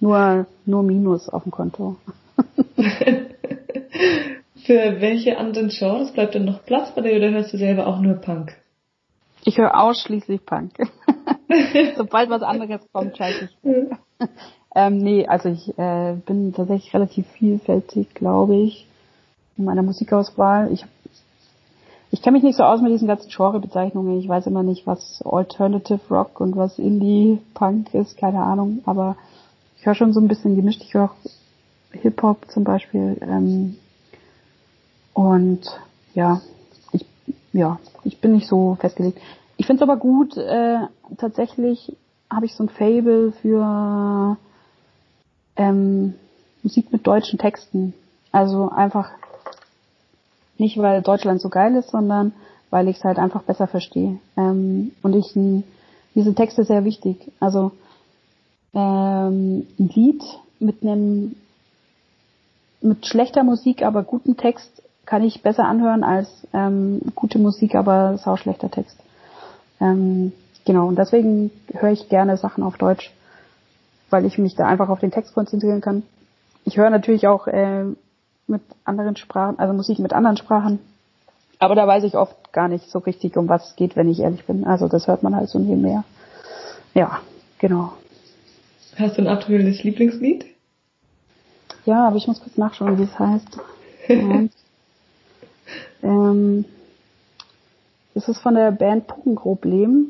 Nur, 0.00 0.46
nur 0.64 0.82
Minus 0.82 1.28
auf 1.28 1.42
dem 1.42 1.52
Konto. 1.52 1.96
Für 4.66 5.00
welche 5.00 5.36
anderen 5.36 5.68
Genres 5.68 6.12
bleibt 6.12 6.34
denn 6.34 6.46
noch 6.46 6.64
Platz 6.64 6.94
bei 6.94 7.02
dir 7.02 7.16
oder 7.16 7.30
hörst 7.30 7.52
du 7.52 7.58
selber 7.58 7.86
auch 7.86 8.00
nur 8.00 8.14
Punk? 8.14 8.56
Ich 9.44 9.58
höre 9.58 9.78
ausschließlich 9.78 10.46
Punk. 10.46 10.72
Sobald 11.96 12.30
was 12.30 12.42
anderes 12.42 12.80
kommt, 12.92 13.16
schalte 13.16 13.48
ich. 13.62 14.28
ähm, 14.74 14.98
nee, 14.98 15.26
also 15.26 15.48
ich 15.48 15.76
äh, 15.78 16.14
bin 16.26 16.52
tatsächlich 16.52 16.94
relativ 16.94 17.26
vielfältig, 17.38 18.14
glaube 18.14 18.56
ich, 18.56 18.86
in 19.56 19.64
meiner 19.64 19.82
Musikauswahl. 19.82 20.72
Ich 20.72 20.84
ich 22.14 22.22
kenne 22.22 22.36
mich 22.36 22.44
nicht 22.44 22.56
so 22.56 22.62
aus 22.62 22.80
mit 22.80 22.92
diesen 22.92 23.08
ganzen 23.08 23.28
Genre-Bezeichnungen. 23.28 24.20
Ich 24.20 24.28
weiß 24.28 24.46
immer 24.46 24.62
nicht, 24.62 24.86
was 24.86 25.20
Alternative 25.26 25.98
Rock 26.10 26.40
und 26.40 26.54
was 26.54 26.78
Indie-Punk 26.78 27.92
ist, 27.92 28.16
keine 28.16 28.38
Ahnung. 28.38 28.82
Aber 28.86 29.16
ich 29.76 29.84
höre 29.84 29.96
schon 29.96 30.12
so 30.12 30.20
ein 30.20 30.28
bisschen 30.28 30.54
gemischt. 30.54 30.80
Ich 30.82 30.94
höre 30.94 31.06
auch 31.06 31.14
Hip-Hop 31.90 32.52
zum 32.52 32.62
Beispiel. 32.62 33.16
Ähm, 33.20 33.78
und 35.12 35.62
ja, 36.14 36.40
ich, 36.92 37.04
ja, 37.52 37.80
ich 38.04 38.20
bin 38.20 38.34
nicht 38.34 38.46
so 38.46 38.76
festgelegt. 38.78 39.18
Ich 39.64 39.66
finde 39.66 39.82
es 39.82 39.88
aber 39.88 39.98
gut, 39.98 40.36
äh, 40.36 40.76
tatsächlich 41.16 41.96
habe 42.30 42.44
ich 42.44 42.54
so 42.54 42.64
ein 42.64 42.68
Fable 42.68 43.32
für 43.40 44.36
ähm, 45.56 46.12
Musik 46.62 46.92
mit 46.92 47.06
deutschen 47.06 47.38
Texten. 47.38 47.94
Also 48.30 48.68
einfach 48.68 49.08
nicht, 50.58 50.76
weil 50.76 51.00
Deutschland 51.00 51.40
so 51.40 51.48
geil 51.48 51.76
ist, 51.76 51.92
sondern 51.92 52.34
weil 52.68 52.88
ich 52.88 52.98
es 52.98 53.04
halt 53.04 53.18
einfach 53.18 53.42
besser 53.44 53.66
verstehe. 53.66 54.18
Ähm, 54.36 54.92
und 55.00 55.14
ich 55.14 55.32
diese 56.14 56.34
Texte 56.34 56.64
sehr 56.64 56.84
wichtig. 56.84 57.32
Also 57.40 57.72
ähm, 58.74 59.66
ein 59.78 59.88
Lied 59.94 60.22
mit 60.58 60.82
einem 60.82 61.36
mit 62.82 63.06
schlechter 63.06 63.44
Musik, 63.44 63.80
aber 63.80 64.02
guten 64.02 64.36
Text 64.36 64.82
kann 65.06 65.22
ich 65.22 65.40
besser 65.40 65.64
anhören 65.64 66.04
als 66.04 66.28
ähm, 66.52 67.00
gute 67.14 67.38
Musik, 67.38 67.74
aber 67.76 68.18
sau 68.18 68.36
schlechter 68.36 68.70
Text. 68.70 69.00
Ähm, 69.80 70.32
genau, 70.64 70.88
und 70.88 70.96
deswegen 70.96 71.50
höre 71.72 71.92
ich 71.92 72.08
gerne 72.08 72.36
Sachen 72.36 72.62
auf 72.62 72.76
Deutsch, 72.76 73.12
weil 74.10 74.24
ich 74.24 74.38
mich 74.38 74.54
da 74.54 74.66
einfach 74.66 74.88
auf 74.88 75.00
den 75.00 75.10
Text 75.10 75.34
konzentrieren 75.34 75.80
kann. 75.80 76.02
Ich 76.64 76.76
höre 76.76 76.90
natürlich 76.90 77.26
auch 77.26 77.46
äh, 77.46 77.84
mit 78.46 78.62
anderen 78.84 79.16
Sprachen, 79.16 79.58
also 79.58 79.74
Musik 79.74 79.98
mit 79.98 80.12
anderen 80.12 80.36
Sprachen. 80.36 80.78
Aber 81.58 81.74
da 81.74 81.86
weiß 81.86 82.04
ich 82.04 82.16
oft 82.16 82.52
gar 82.52 82.68
nicht 82.68 82.90
so 82.90 82.98
richtig, 82.98 83.36
um 83.36 83.48
was 83.48 83.70
es 83.70 83.76
geht, 83.76 83.96
wenn 83.96 84.08
ich 84.08 84.20
ehrlich 84.20 84.44
bin. 84.44 84.64
Also 84.64 84.88
das 84.88 85.06
hört 85.06 85.22
man 85.22 85.34
halt 85.34 85.48
so 85.48 85.58
nebenher. 85.58 86.04
Ja, 86.94 87.20
genau. 87.58 87.92
Hast 88.96 89.16
du 89.18 89.22
ein 89.22 89.28
aktuelles 89.28 89.82
Lieblingslied? 89.82 90.46
Ja, 91.84 92.08
aber 92.08 92.16
ich 92.16 92.26
muss 92.26 92.40
kurz 92.40 92.56
nachschauen, 92.56 92.98
wie 92.98 93.04
es 93.04 93.18
heißt. 93.18 93.58
ähm, 96.02 96.64
das 98.14 98.28
ist 98.28 98.38
von 98.38 98.54
der 98.54 98.70
Band 98.70 99.06
Puppenproblem. 99.06 100.08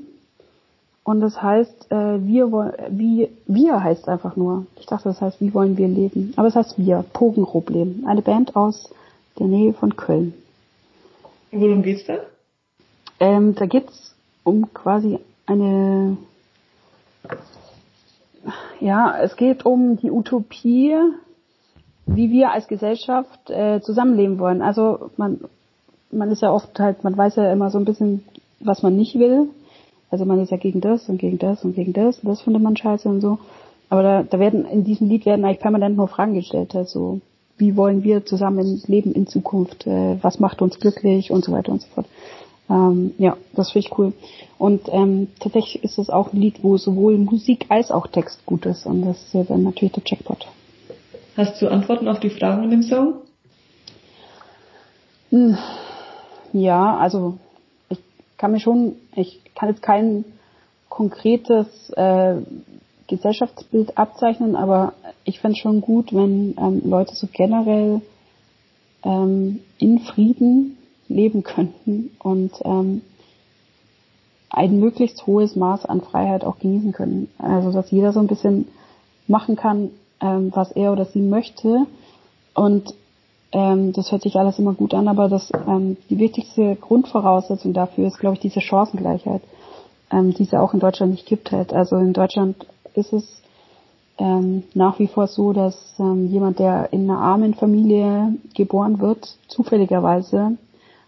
Und 1.02 1.20
das 1.20 1.42
heißt, 1.42 1.90
äh, 1.90 2.24
wir 2.24 2.50
wollen, 2.50 2.72
wie, 2.90 3.28
wir 3.46 3.82
heißt 3.82 4.08
einfach 4.08 4.36
nur. 4.36 4.66
Ich 4.76 4.86
dachte, 4.86 5.08
das 5.08 5.20
heißt, 5.20 5.40
wie 5.40 5.52
wollen 5.52 5.76
wir 5.76 5.88
leben? 5.88 6.32
Aber 6.36 6.48
es 6.48 6.54
heißt 6.54 6.78
wir, 6.78 7.04
Pogenproblem. 7.12 8.04
Eine 8.06 8.22
Band 8.22 8.56
aus 8.56 8.90
der 9.38 9.46
Nähe 9.46 9.74
von 9.74 9.96
Köln. 9.96 10.32
Worum 11.50 11.82
geht's 11.82 12.06
da? 12.06 12.18
Ähm, 13.20 13.54
da 13.54 13.66
geht's 13.66 14.14
um 14.44 14.72
quasi 14.72 15.18
eine, 15.46 16.16
ja, 18.80 19.16
es 19.20 19.36
geht 19.36 19.64
um 19.64 19.96
die 19.96 20.10
Utopie, 20.10 20.96
wie 22.06 22.30
wir 22.30 22.52
als 22.52 22.66
Gesellschaft 22.66 23.50
äh, 23.50 23.80
zusammenleben 23.80 24.38
wollen. 24.38 24.62
Also 24.62 25.10
man, 25.16 25.40
man 26.14 26.30
ist 26.30 26.42
ja 26.42 26.52
oft 26.52 26.78
halt, 26.78 27.04
man 27.04 27.16
weiß 27.16 27.36
ja 27.36 27.52
immer 27.52 27.70
so 27.70 27.78
ein 27.78 27.84
bisschen, 27.84 28.24
was 28.60 28.82
man 28.82 28.96
nicht 28.96 29.18
will 29.18 29.48
also 30.14 30.26
man 30.26 30.38
ist 30.38 30.52
ja 30.52 30.58
gegen 30.58 30.80
das 30.80 31.08
und 31.08 31.18
gegen 31.18 31.38
das 31.38 31.64
und 31.64 31.74
gegen 31.74 31.92
das 31.92 32.20
und 32.20 32.28
das 32.28 32.42
findet 32.42 32.62
man 32.62 32.76
scheiße 32.76 33.08
und 33.08 33.20
so. 33.20 33.40
Aber 33.88 34.04
da, 34.04 34.22
da 34.22 34.38
werden 34.38 34.64
in 34.64 34.84
diesem 34.84 35.08
Lied 35.08 35.26
werden 35.26 35.44
eigentlich 35.44 35.58
permanent 35.58 35.96
nur 35.96 36.06
Fragen 36.06 36.34
gestellt. 36.34 36.76
Also 36.76 37.20
wie 37.58 37.76
wollen 37.76 38.04
wir 38.04 38.24
zusammen 38.24 38.80
leben 38.86 39.10
in 39.12 39.26
Zukunft? 39.26 39.88
Äh, 39.88 40.22
was 40.22 40.38
macht 40.38 40.62
uns 40.62 40.78
glücklich 40.78 41.32
und 41.32 41.44
so 41.44 41.50
weiter 41.50 41.72
und 41.72 41.82
so 41.82 41.88
fort. 41.88 42.06
Ähm, 42.70 43.12
ja, 43.18 43.36
das 43.54 43.72
finde 43.72 43.88
ich 43.88 43.98
cool. 43.98 44.12
Und 44.56 44.82
ähm, 44.92 45.26
tatsächlich 45.40 45.82
ist 45.82 45.98
es 45.98 46.10
auch 46.10 46.32
ein 46.32 46.40
Lied, 46.40 46.62
wo 46.62 46.76
sowohl 46.76 47.18
Musik 47.18 47.66
als 47.70 47.90
auch 47.90 48.06
Text 48.06 48.46
gut 48.46 48.66
ist. 48.66 48.86
Und 48.86 49.02
das 49.02 49.34
ist 49.34 49.50
dann 49.50 49.64
natürlich 49.64 49.94
der 49.94 50.04
Jackpot. 50.06 50.46
Hast 51.36 51.60
du 51.60 51.66
Antworten 51.66 52.06
auf 52.06 52.20
die 52.20 52.30
Fragen 52.30 52.62
in 52.62 52.70
dem 52.70 52.82
Song? 52.84 53.14
Hm. 55.30 55.58
Ja, 56.54 56.96
also 56.98 57.36
ich 57.88 57.98
kann 58.38 58.52
mir 58.52 58.60
schon, 58.60 58.94
ich 59.16 59.40
kann 59.56 59.68
jetzt 59.68 59.82
kein 59.82 60.24
konkretes 60.88 61.90
äh, 61.90 62.36
Gesellschaftsbild 63.08 63.98
abzeichnen, 63.98 64.54
aber 64.54 64.92
ich 65.24 65.40
fände 65.40 65.58
schon 65.58 65.80
gut, 65.80 66.14
wenn 66.14 66.54
ähm, 66.56 66.82
Leute 66.84 67.16
so 67.16 67.26
generell 67.32 68.02
ähm, 69.02 69.60
in 69.78 69.98
Frieden 69.98 70.78
leben 71.08 71.42
könnten 71.42 72.12
und 72.20 72.52
ähm, 72.64 73.02
ein 74.48 74.78
möglichst 74.78 75.26
hohes 75.26 75.56
Maß 75.56 75.86
an 75.86 76.02
Freiheit 76.02 76.44
auch 76.44 76.60
genießen 76.60 76.92
können. 76.92 77.28
Also 77.36 77.72
dass 77.72 77.90
jeder 77.90 78.12
so 78.12 78.20
ein 78.20 78.28
bisschen 78.28 78.68
machen 79.26 79.56
kann, 79.56 79.90
ähm, 80.20 80.52
was 80.54 80.70
er 80.70 80.92
oder 80.92 81.04
sie 81.06 81.20
möchte. 81.20 81.88
Und 82.54 82.94
ähm, 83.54 83.92
das 83.92 84.10
hört 84.10 84.22
sich 84.22 84.36
alles 84.36 84.58
immer 84.58 84.74
gut 84.74 84.94
an, 84.94 85.06
aber 85.06 85.28
das 85.28 85.50
ähm, 85.66 85.96
die 86.10 86.18
wichtigste 86.18 86.74
Grundvoraussetzung 86.74 87.72
dafür 87.72 88.08
ist, 88.08 88.18
glaube 88.18 88.34
ich, 88.34 88.40
diese 88.40 88.60
Chancengleichheit, 88.60 89.42
ähm, 90.10 90.34
die 90.34 90.42
es 90.42 90.50
ja 90.50 90.60
auch 90.60 90.74
in 90.74 90.80
Deutschland 90.80 91.12
nicht 91.12 91.26
gibt 91.26 91.52
halt. 91.52 91.72
Also 91.72 91.96
in 91.96 92.12
Deutschland 92.12 92.66
ist 92.94 93.12
es 93.12 93.42
ähm, 94.18 94.64
nach 94.74 94.98
wie 94.98 95.06
vor 95.06 95.28
so, 95.28 95.52
dass 95.52 95.94
ähm, 96.00 96.26
jemand, 96.26 96.58
der 96.58 96.92
in 96.92 97.08
einer 97.08 97.20
armen 97.20 97.54
Familie 97.54 98.34
geboren 98.54 99.00
wird, 99.00 99.36
zufälligerweise 99.46 100.58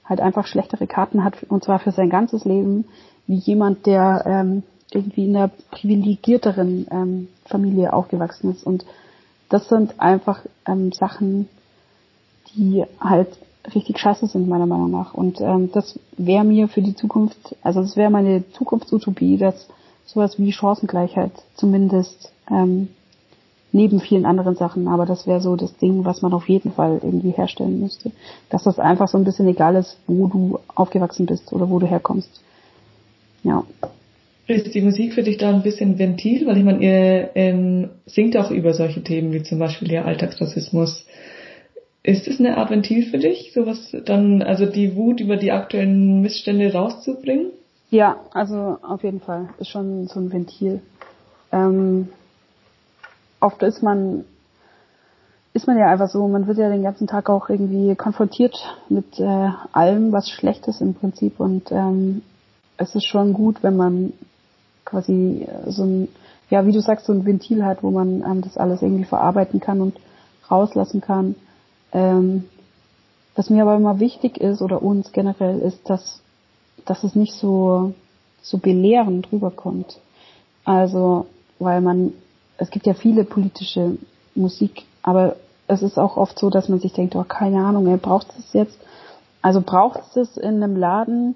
halt 0.04 0.20
einfach 0.20 0.46
schlechtere 0.46 0.87
Karten 0.87 1.24
hat, 1.24 1.35
und 1.48 1.64
zwar 1.64 1.80
für 1.80 1.90
sein 1.90 2.11
ganzes 2.11 2.44
Leben, 2.44 2.85
wie 3.26 3.38
jemand, 3.38 3.87
der 3.87 4.22
ähm, 4.24 4.62
irgendwie 4.92 5.24
in 5.24 5.37
einer 5.37 5.50
privilegierteren 5.72 6.87
ähm, 6.92 7.28
Familie 7.44 7.92
aufgewachsen 7.92 8.52
ist. 8.52 8.64
Und 8.64 8.87
das 9.48 9.68
sind 9.68 9.98
einfach 9.98 10.40
ähm, 10.64 10.92
Sachen, 10.92 11.48
die 12.57 12.85
halt 13.01 13.29
richtig 13.75 13.99
scheiße 13.99 14.27
sind, 14.27 14.49
meiner 14.49 14.66
Meinung 14.66 14.90
nach. 14.90 15.14
Und 15.14 15.40
ähm, 15.40 15.71
das 15.73 15.99
wäre 16.16 16.45
mir 16.45 16.69
für 16.69 16.83
die 16.83 16.95
Zukunft, 16.95 17.57
also 17.62 17.81
das 17.81 17.97
wäre 17.97 18.11
meine 18.11 18.45
Zukunftsutopie, 18.53 19.37
dass 19.37 19.69
sowas 20.05 20.38
wie 20.38 20.53
Chancengleichheit 20.53 21.33
zumindest 21.57 22.33
ähm, 22.51 22.88
neben 23.73 24.01
vielen 24.01 24.25
anderen 24.25 24.57
Sachen, 24.57 24.88
aber 24.88 25.05
das 25.05 25.27
wäre 25.27 25.40
so 25.40 25.57
das 25.57 25.77
Ding, 25.77 26.05
was 26.05 26.23
man 26.23 26.33
auf 26.33 26.49
jeden 26.49 26.73
Fall 26.73 27.01
irgendwie 27.03 27.31
herstellen 27.31 27.81
müsste. 27.81 28.12
Dass 28.49 28.64
das 28.64 28.79
einfach 28.79 29.09
so 29.09 29.19
ein 29.19 29.25
bisschen 29.25 29.49
egal 29.49 29.75
ist, 29.75 29.99
wo 30.07 30.29
du 30.29 30.61
aufgewachsen 30.75 31.27
bist 31.27 31.53
oder 31.53 31.69
wo 31.69 31.79
du 31.79 31.87
herkommst. 31.87 32.40
Ja. 33.42 33.64
Ist 34.47 34.75
die 34.75 34.81
Musik 34.81 35.12
für 35.12 35.25
dich 35.25 35.38
da 35.38 35.53
ein 35.53 35.62
bisschen 35.62 35.99
Ventil? 35.99 36.47
Weil 36.47 36.57
ich 36.57 36.64
meine, 36.64 36.83
ihr 36.83 37.31
ähm, 37.35 37.90
singt 38.07 38.37
auch 38.37 38.51
über 38.51 38.73
solche 38.75 39.03
Themen 39.03 39.33
wie 39.33 39.42
zum 39.42 39.59
Beispiel 39.59 39.88
der 39.88 40.07
Alltagsrassismus. 40.07 41.05
Ist 42.07 42.29
es 42.29 42.38
eine 42.38 42.57
Art 42.57 42.71
Ventil 42.71 43.05
für 43.11 43.19
dich, 43.19 43.53
sowas 43.53 43.90
dann, 44.05 44.40
also 44.40 44.64
die 44.64 44.95
Wut 44.95 45.19
über 45.19 45.37
die 45.37 45.51
aktuellen 45.51 46.21
Missstände 46.23 46.73
rauszubringen? 46.73 47.51
Ja, 47.90 48.21
also 48.33 48.79
auf 48.81 49.03
jeden 49.03 49.21
Fall. 49.21 49.49
Ist 49.59 49.71
schon 49.71 50.07
so 50.07 50.21
ein 50.21 50.33
Ventil. 50.33 50.83
Ähm, 51.51 52.07
oft 53.40 53.61
ist 53.64 53.83
man 53.83 54.25
ist 55.53 55.66
man 55.66 55.79
ja 55.79 55.87
einfach 55.87 56.09
so, 56.09 56.29
man 56.29 56.47
wird 56.47 56.59
ja 56.59 56.69
den 56.69 56.85
ganzen 56.85 57.09
Tag 57.09 57.29
auch 57.29 57.49
irgendwie 57.49 57.97
konfrontiert 57.97 58.55
mit 58.88 59.19
äh, 59.19 59.49
allem, 59.73 60.12
was 60.12 60.31
schlecht 60.31 60.69
ist 60.69 60.81
im 60.81 60.95
Prinzip 60.95 61.40
und 61.40 61.73
ähm, 61.73 62.23
es 62.77 62.95
ist 62.95 63.07
schon 63.07 63.33
gut, 63.33 63.64
wenn 63.64 63.77
man 63.77 64.12
quasi 64.85 65.45
äh, 65.49 65.71
so 65.73 65.83
ein, 65.83 66.09
ja, 66.51 66.66
wie 66.66 66.73
du 66.73 66.81
sagst, 66.81 67.07
so 67.07 67.12
ein 67.12 67.25
Ventil 67.25 67.64
hat, 67.64 67.83
wo 67.83 67.90
man 67.90 68.23
ähm, 68.23 68.42
das 68.42 68.57
alles 68.57 68.81
irgendwie 68.83 69.07
verarbeiten 69.07 69.59
kann 69.59 69.81
und 69.81 69.99
rauslassen 70.49 71.01
kann. 71.01 71.35
Ähm, 71.96 72.44
was 73.37 73.48
mir 73.48 73.62
aber 73.62 73.74
immer 73.74 74.00
wichtig 74.00 74.38
ist 74.38 74.61
oder 74.61 74.82
uns 74.82 75.12
generell 75.12 75.61
ist, 75.61 75.88
dass, 75.88 76.20
dass 76.85 77.02
es 77.04 77.14
nicht 77.14 77.32
so, 77.32 77.94
so 78.42 78.59
belehrend 78.59 79.32
rüberkommt. 79.32 79.98
Also, 80.66 81.26
weil 81.59 81.80
man, 81.80 82.12
es 82.59 82.70
gibt 82.70 82.87
ja 82.87 82.92
viele 82.92 83.24
politische 83.24 83.96
Musik, 84.35 84.85
aber 85.02 85.37
es 85.68 85.82
ist 85.82 85.98
auch 85.98 86.18
oft 86.18 86.38
so, 86.38 86.50
dass 86.50 86.68
man 86.68 86.80
sich 86.80 86.92
denkt, 86.92 87.16
oh, 87.16 87.24
keine 87.24 87.64
Ahnung, 87.64 87.87
ey, 87.87 87.96
braucht 87.96 88.26
es 88.38 88.52
jetzt? 88.52 88.78
Also 89.40 89.62
braucht 89.62 90.16
es 90.18 90.37
in 90.37 90.62
einem 90.62 90.76
Laden, 90.76 91.35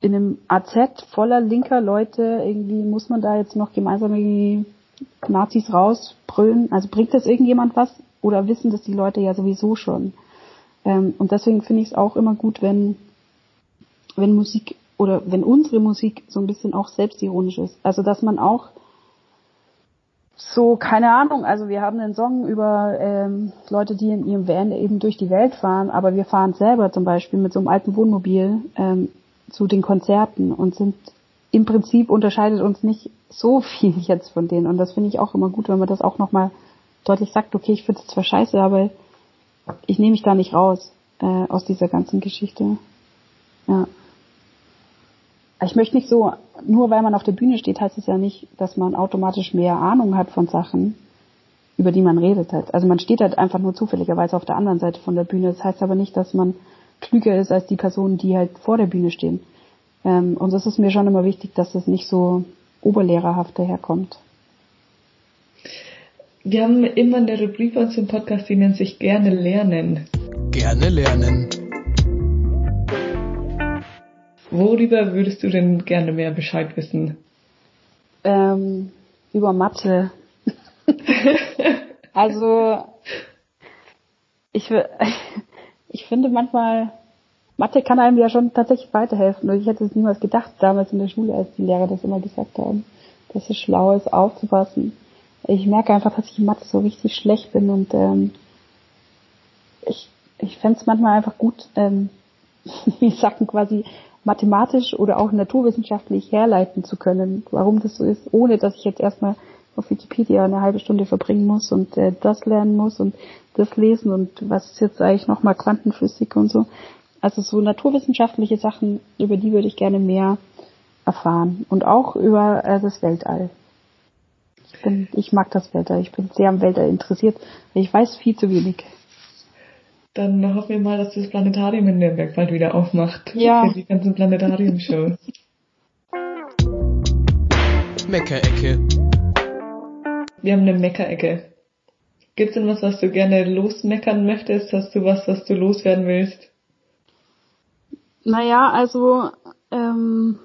in 0.00 0.14
einem 0.14 0.38
AZ 0.46 0.76
voller 1.10 1.40
linker 1.40 1.80
Leute, 1.80 2.22
irgendwie 2.44 2.84
muss 2.84 3.08
man 3.08 3.20
da 3.20 3.36
jetzt 3.36 3.56
noch 3.56 3.72
gemeinsam 3.72 4.14
irgendwie 4.14 4.64
Nazis 5.26 5.72
rausbrüllen? 5.72 6.70
Also 6.70 6.86
bringt 6.88 7.14
das 7.14 7.26
irgendjemand 7.26 7.74
was? 7.74 7.92
Oder 8.26 8.48
wissen 8.48 8.72
das 8.72 8.82
die 8.82 8.92
Leute 8.92 9.20
ja 9.20 9.34
sowieso 9.34 9.76
schon? 9.76 10.12
Ähm, 10.84 11.14
und 11.16 11.30
deswegen 11.30 11.62
finde 11.62 11.82
ich 11.82 11.90
es 11.90 11.94
auch 11.94 12.16
immer 12.16 12.34
gut, 12.34 12.60
wenn, 12.60 12.96
wenn 14.16 14.34
Musik 14.34 14.74
oder 14.98 15.22
wenn 15.26 15.44
unsere 15.44 15.78
Musik 15.78 16.24
so 16.26 16.40
ein 16.40 16.48
bisschen 16.48 16.74
auch 16.74 16.88
selbstironisch 16.88 17.58
ist. 17.58 17.78
Also 17.84 18.02
dass 18.02 18.22
man 18.22 18.40
auch 18.40 18.70
so, 20.34 20.74
keine 20.74 21.12
Ahnung, 21.12 21.44
also 21.44 21.68
wir 21.68 21.82
haben 21.82 22.00
einen 22.00 22.16
Song 22.16 22.48
über 22.48 22.96
ähm, 22.98 23.52
Leute, 23.70 23.94
die 23.94 24.10
in 24.10 24.26
ihrem 24.26 24.48
Van 24.48 24.72
eben 24.72 24.98
durch 24.98 25.16
die 25.16 25.30
Welt 25.30 25.54
fahren, 25.54 25.88
aber 25.88 26.16
wir 26.16 26.24
fahren 26.24 26.54
selber 26.54 26.90
zum 26.90 27.04
Beispiel 27.04 27.38
mit 27.38 27.52
so 27.52 27.60
einem 27.60 27.68
alten 27.68 27.94
Wohnmobil 27.94 28.58
ähm, 28.74 29.08
zu 29.50 29.68
den 29.68 29.82
Konzerten 29.82 30.50
und 30.50 30.74
sind 30.74 30.96
im 31.52 31.64
Prinzip 31.64 32.10
unterscheidet 32.10 32.60
uns 32.60 32.82
nicht 32.82 33.08
so 33.30 33.60
viel 33.78 33.94
jetzt 33.98 34.30
von 34.30 34.48
denen. 34.48 34.66
Und 34.66 34.78
das 34.78 34.94
finde 34.94 35.10
ich 35.10 35.20
auch 35.20 35.36
immer 35.36 35.48
gut, 35.48 35.68
wenn 35.68 35.78
man 35.78 35.88
das 35.88 36.00
auch 36.02 36.18
nochmal 36.18 36.50
deutlich 37.08 37.32
sagt, 37.32 37.54
okay, 37.54 37.72
ich 37.72 37.84
finde 37.84 38.00
es 38.00 38.08
zwar 38.08 38.24
scheiße, 38.24 38.60
aber 38.60 38.90
ich 39.86 39.98
nehme 39.98 40.12
mich 40.12 40.22
da 40.22 40.34
nicht 40.34 40.52
raus 40.52 40.92
äh, 41.20 41.26
aus 41.26 41.64
dieser 41.64 41.88
ganzen 41.88 42.20
Geschichte. 42.20 42.76
Ja. 43.66 43.86
Ich 45.64 45.74
möchte 45.74 45.96
nicht 45.96 46.08
so, 46.08 46.32
nur 46.66 46.90
weil 46.90 47.02
man 47.02 47.14
auf 47.14 47.22
der 47.22 47.32
Bühne 47.32 47.58
steht, 47.58 47.80
heißt 47.80 47.96
es 47.96 48.06
ja 48.06 48.18
nicht, 48.18 48.46
dass 48.58 48.76
man 48.76 48.94
automatisch 48.94 49.54
mehr 49.54 49.76
Ahnung 49.76 50.16
hat 50.16 50.30
von 50.30 50.48
Sachen, 50.48 50.96
über 51.78 51.92
die 51.92 52.02
man 52.02 52.18
redet 52.18 52.52
halt. 52.52 52.74
Also 52.74 52.86
man 52.86 52.98
steht 52.98 53.20
halt 53.20 53.38
einfach 53.38 53.58
nur 53.58 53.74
zufälligerweise 53.74 54.36
auf 54.36 54.44
der 54.44 54.56
anderen 54.56 54.78
Seite 54.78 55.00
von 55.00 55.14
der 55.14 55.24
Bühne. 55.24 55.48
Das 55.48 55.64
heißt 55.64 55.82
aber 55.82 55.94
nicht, 55.94 56.16
dass 56.16 56.34
man 56.34 56.54
klüger 57.00 57.38
ist 57.38 57.52
als 57.52 57.66
die 57.66 57.76
Personen, 57.76 58.18
die 58.18 58.36
halt 58.36 58.58
vor 58.58 58.76
der 58.76 58.86
Bühne 58.86 59.10
stehen. 59.10 59.40
Ähm, 60.04 60.36
und 60.36 60.52
das 60.52 60.66
ist 60.66 60.78
mir 60.78 60.90
schon 60.90 61.06
immer 61.06 61.24
wichtig, 61.24 61.54
dass 61.54 61.72
das 61.72 61.86
nicht 61.86 62.06
so 62.06 62.44
oberlehrerhaft 62.82 63.58
daherkommt. 63.58 64.18
Wir 66.48 66.62
haben 66.62 66.84
immer 66.84 67.16
eine 67.16 67.40
Rubrik 67.40 67.74
bei 67.74 67.80
uns 67.80 67.98
im 67.98 68.06
Podcast, 68.06 68.48
die 68.48 68.54
nennt 68.54 68.76
sich 68.76 69.00
Gerne 69.00 69.30
lernen. 69.30 70.06
Gerne 70.52 70.90
lernen. 70.90 71.50
Worüber 74.52 75.12
würdest 75.12 75.42
du 75.42 75.48
denn 75.48 75.84
gerne 75.84 76.12
mehr 76.12 76.30
Bescheid 76.30 76.76
wissen? 76.76 77.16
Ähm, 78.22 78.92
über 79.32 79.52
Mathe. 79.52 80.12
also 82.14 82.84
ich, 84.52 84.70
ich 85.88 86.06
finde 86.06 86.28
manchmal, 86.28 86.92
Mathe 87.56 87.82
kann 87.82 87.98
einem 87.98 88.18
ja 88.18 88.28
schon 88.28 88.54
tatsächlich 88.54 88.94
weiterhelfen. 88.94 89.50
Und 89.50 89.60
ich 89.60 89.66
hätte 89.66 89.82
es 89.82 89.96
niemals 89.96 90.20
gedacht, 90.20 90.52
damals 90.60 90.92
in 90.92 91.00
der 91.00 91.08
Schule, 91.08 91.34
als 91.34 91.48
die 91.56 91.62
Lehrer 91.62 91.88
das 91.88 92.04
immer 92.04 92.20
gesagt 92.20 92.56
haben, 92.56 92.84
dass 93.34 93.50
es 93.50 93.56
schlau 93.56 93.96
ist, 93.96 94.12
aufzupassen. 94.12 94.92
Ich 95.48 95.66
merke 95.66 95.94
einfach, 95.94 96.14
dass 96.14 96.26
ich 96.26 96.38
in 96.38 96.44
Mathe 96.44 96.64
so 96.64 96.80
richtig 96.80 97.14
schlecht 97.14 97.52
bin 97.52 97.70
und 97.70 97.94
ähm, 97.94 98.32
ich, 99.86 100.08
ich 100.38 100.58
fände 100.58 100.78
es 100.80 100.86
manchmal 100.86 101.16
einfach 101.16 101.38
gut, 101.38 101.68
ähm, 101.76 102.10
wie 103.00 103.10
sagen 103.10 103.46
quasi 103.46 103.84
mathematisch 104.24 104.94
oder 104.98 105.20
auch 105.20 105.30
naturwissenschaftlich 105.30 106.32
herleiten 106.32 106.82
zu 106.82 106.96
können, 106.96 107.44
warum 107.52 107.80
das 107.80 107.96
so 107.96 108.04
ist, 108.04 108.28
ohne 108.32 108.58
dass 108.58 108.74
ich 108.74 108.84
jetzt 108.84 109.00
erstmal 109.00 109.36
auf 109.76 109.88
Wikipedia 109.90 110.44
eine 110.44 110.62
halbe 110.62 110.80
Stunde 110.80 111.06
verbringen 111.06 111.46
muss 111.46 111.70
und 111.70 111.96
äh, 111.96 112.12
das 112.20 112.44
lernen 112.44 112.76
muss 112.76 112.98
und 112.98 113.14
das 113.54 113.76
lesen 113.76 114.12
und 114.12 114.30
was 114.40 114.72
ist 114.72 114.80
jetzt 114.80 115.00
eigentlich 115.00 115.28
nochmal 115.28 115.54
Quantenphysik 115.54 116.34
und 116.34 116.50
so. 116.50 116.66
Also 117.20 117.40
so 117.42 117.60
naturwissenschaftliche 117.60 118.56
Sachen, 118.56 119.00
über 119.18 119.36
die 119.36 119.52
würde 119.52 119.68
ich 119.68 119.76
gerne 119.76 119.98
mehr 119.98 120.38
erfahren 121.04 121.64
und 121.68 121.84
auch 121.84 122.16
über 122.16 122.64
äh, 122.64 122.80
das 122.80 123.02
Weltall. 123.02 123.50
Ich 124.72 124.82
bin, 124.82 125.08
ich 125.12 125.32
mag 125.32 125.50
das 125.50 125.72
Weltall. 125.74 126.00
Ich 126.00 126.12
bin 126.12 126.30
sehr 126.34 126.48
am 126.48 126.60
Weltall 126.60 126.88
interessiert. 126.88 127.36
Ich 127.74 127.92
weiß 127.92 128.16
viel 128.16 128.36
zu 128.36 128.50
wenig. 128.50 128.84
Dann 130.14 130.54
hoffen 130.54 130.70
wir 130.70 130.80
mal, 130.80 130.98
dass 130.98 131.14
das 131.14 131.28
Planetarium 131.28 131.88
in 131.88 131.98
Nürnberg 131.98 132.34
bald 132.34 132.50
wieder 132.50 132.74
aufmacht. 132.74 133.34
Ja. 133.34 133.66
Für 133.68 133.74
die 133.74 133.84
ganzen 133.84 134.14
Planetarium-Shows. 134.14 135.18
Meckerecke. 138.08 138.78
Wir 140.42 140.52
haben 140.52 140.62
eine 140.62 140.78
Meckerecke. 140.78 141.52
Gibt's 142.36 142.54
denn 142.54 142.66
was, 142.66 142.82
was 142.82 143.00
du 143.00 143.10
gerne 143.10 143.44
losmeckern 143.44 144.26
möchtest? 144.26 144.72
Hast 144.72 144.94
du 144.94 145.04
was, 145.04 145.26
was 145.26 145.44
du 145.44 145.54
loswerden 145.54 146.06
willst? 146.06 146.50
Naja, 148.24 148.70
also 148.70 149.30
ähm, 149.70 150.38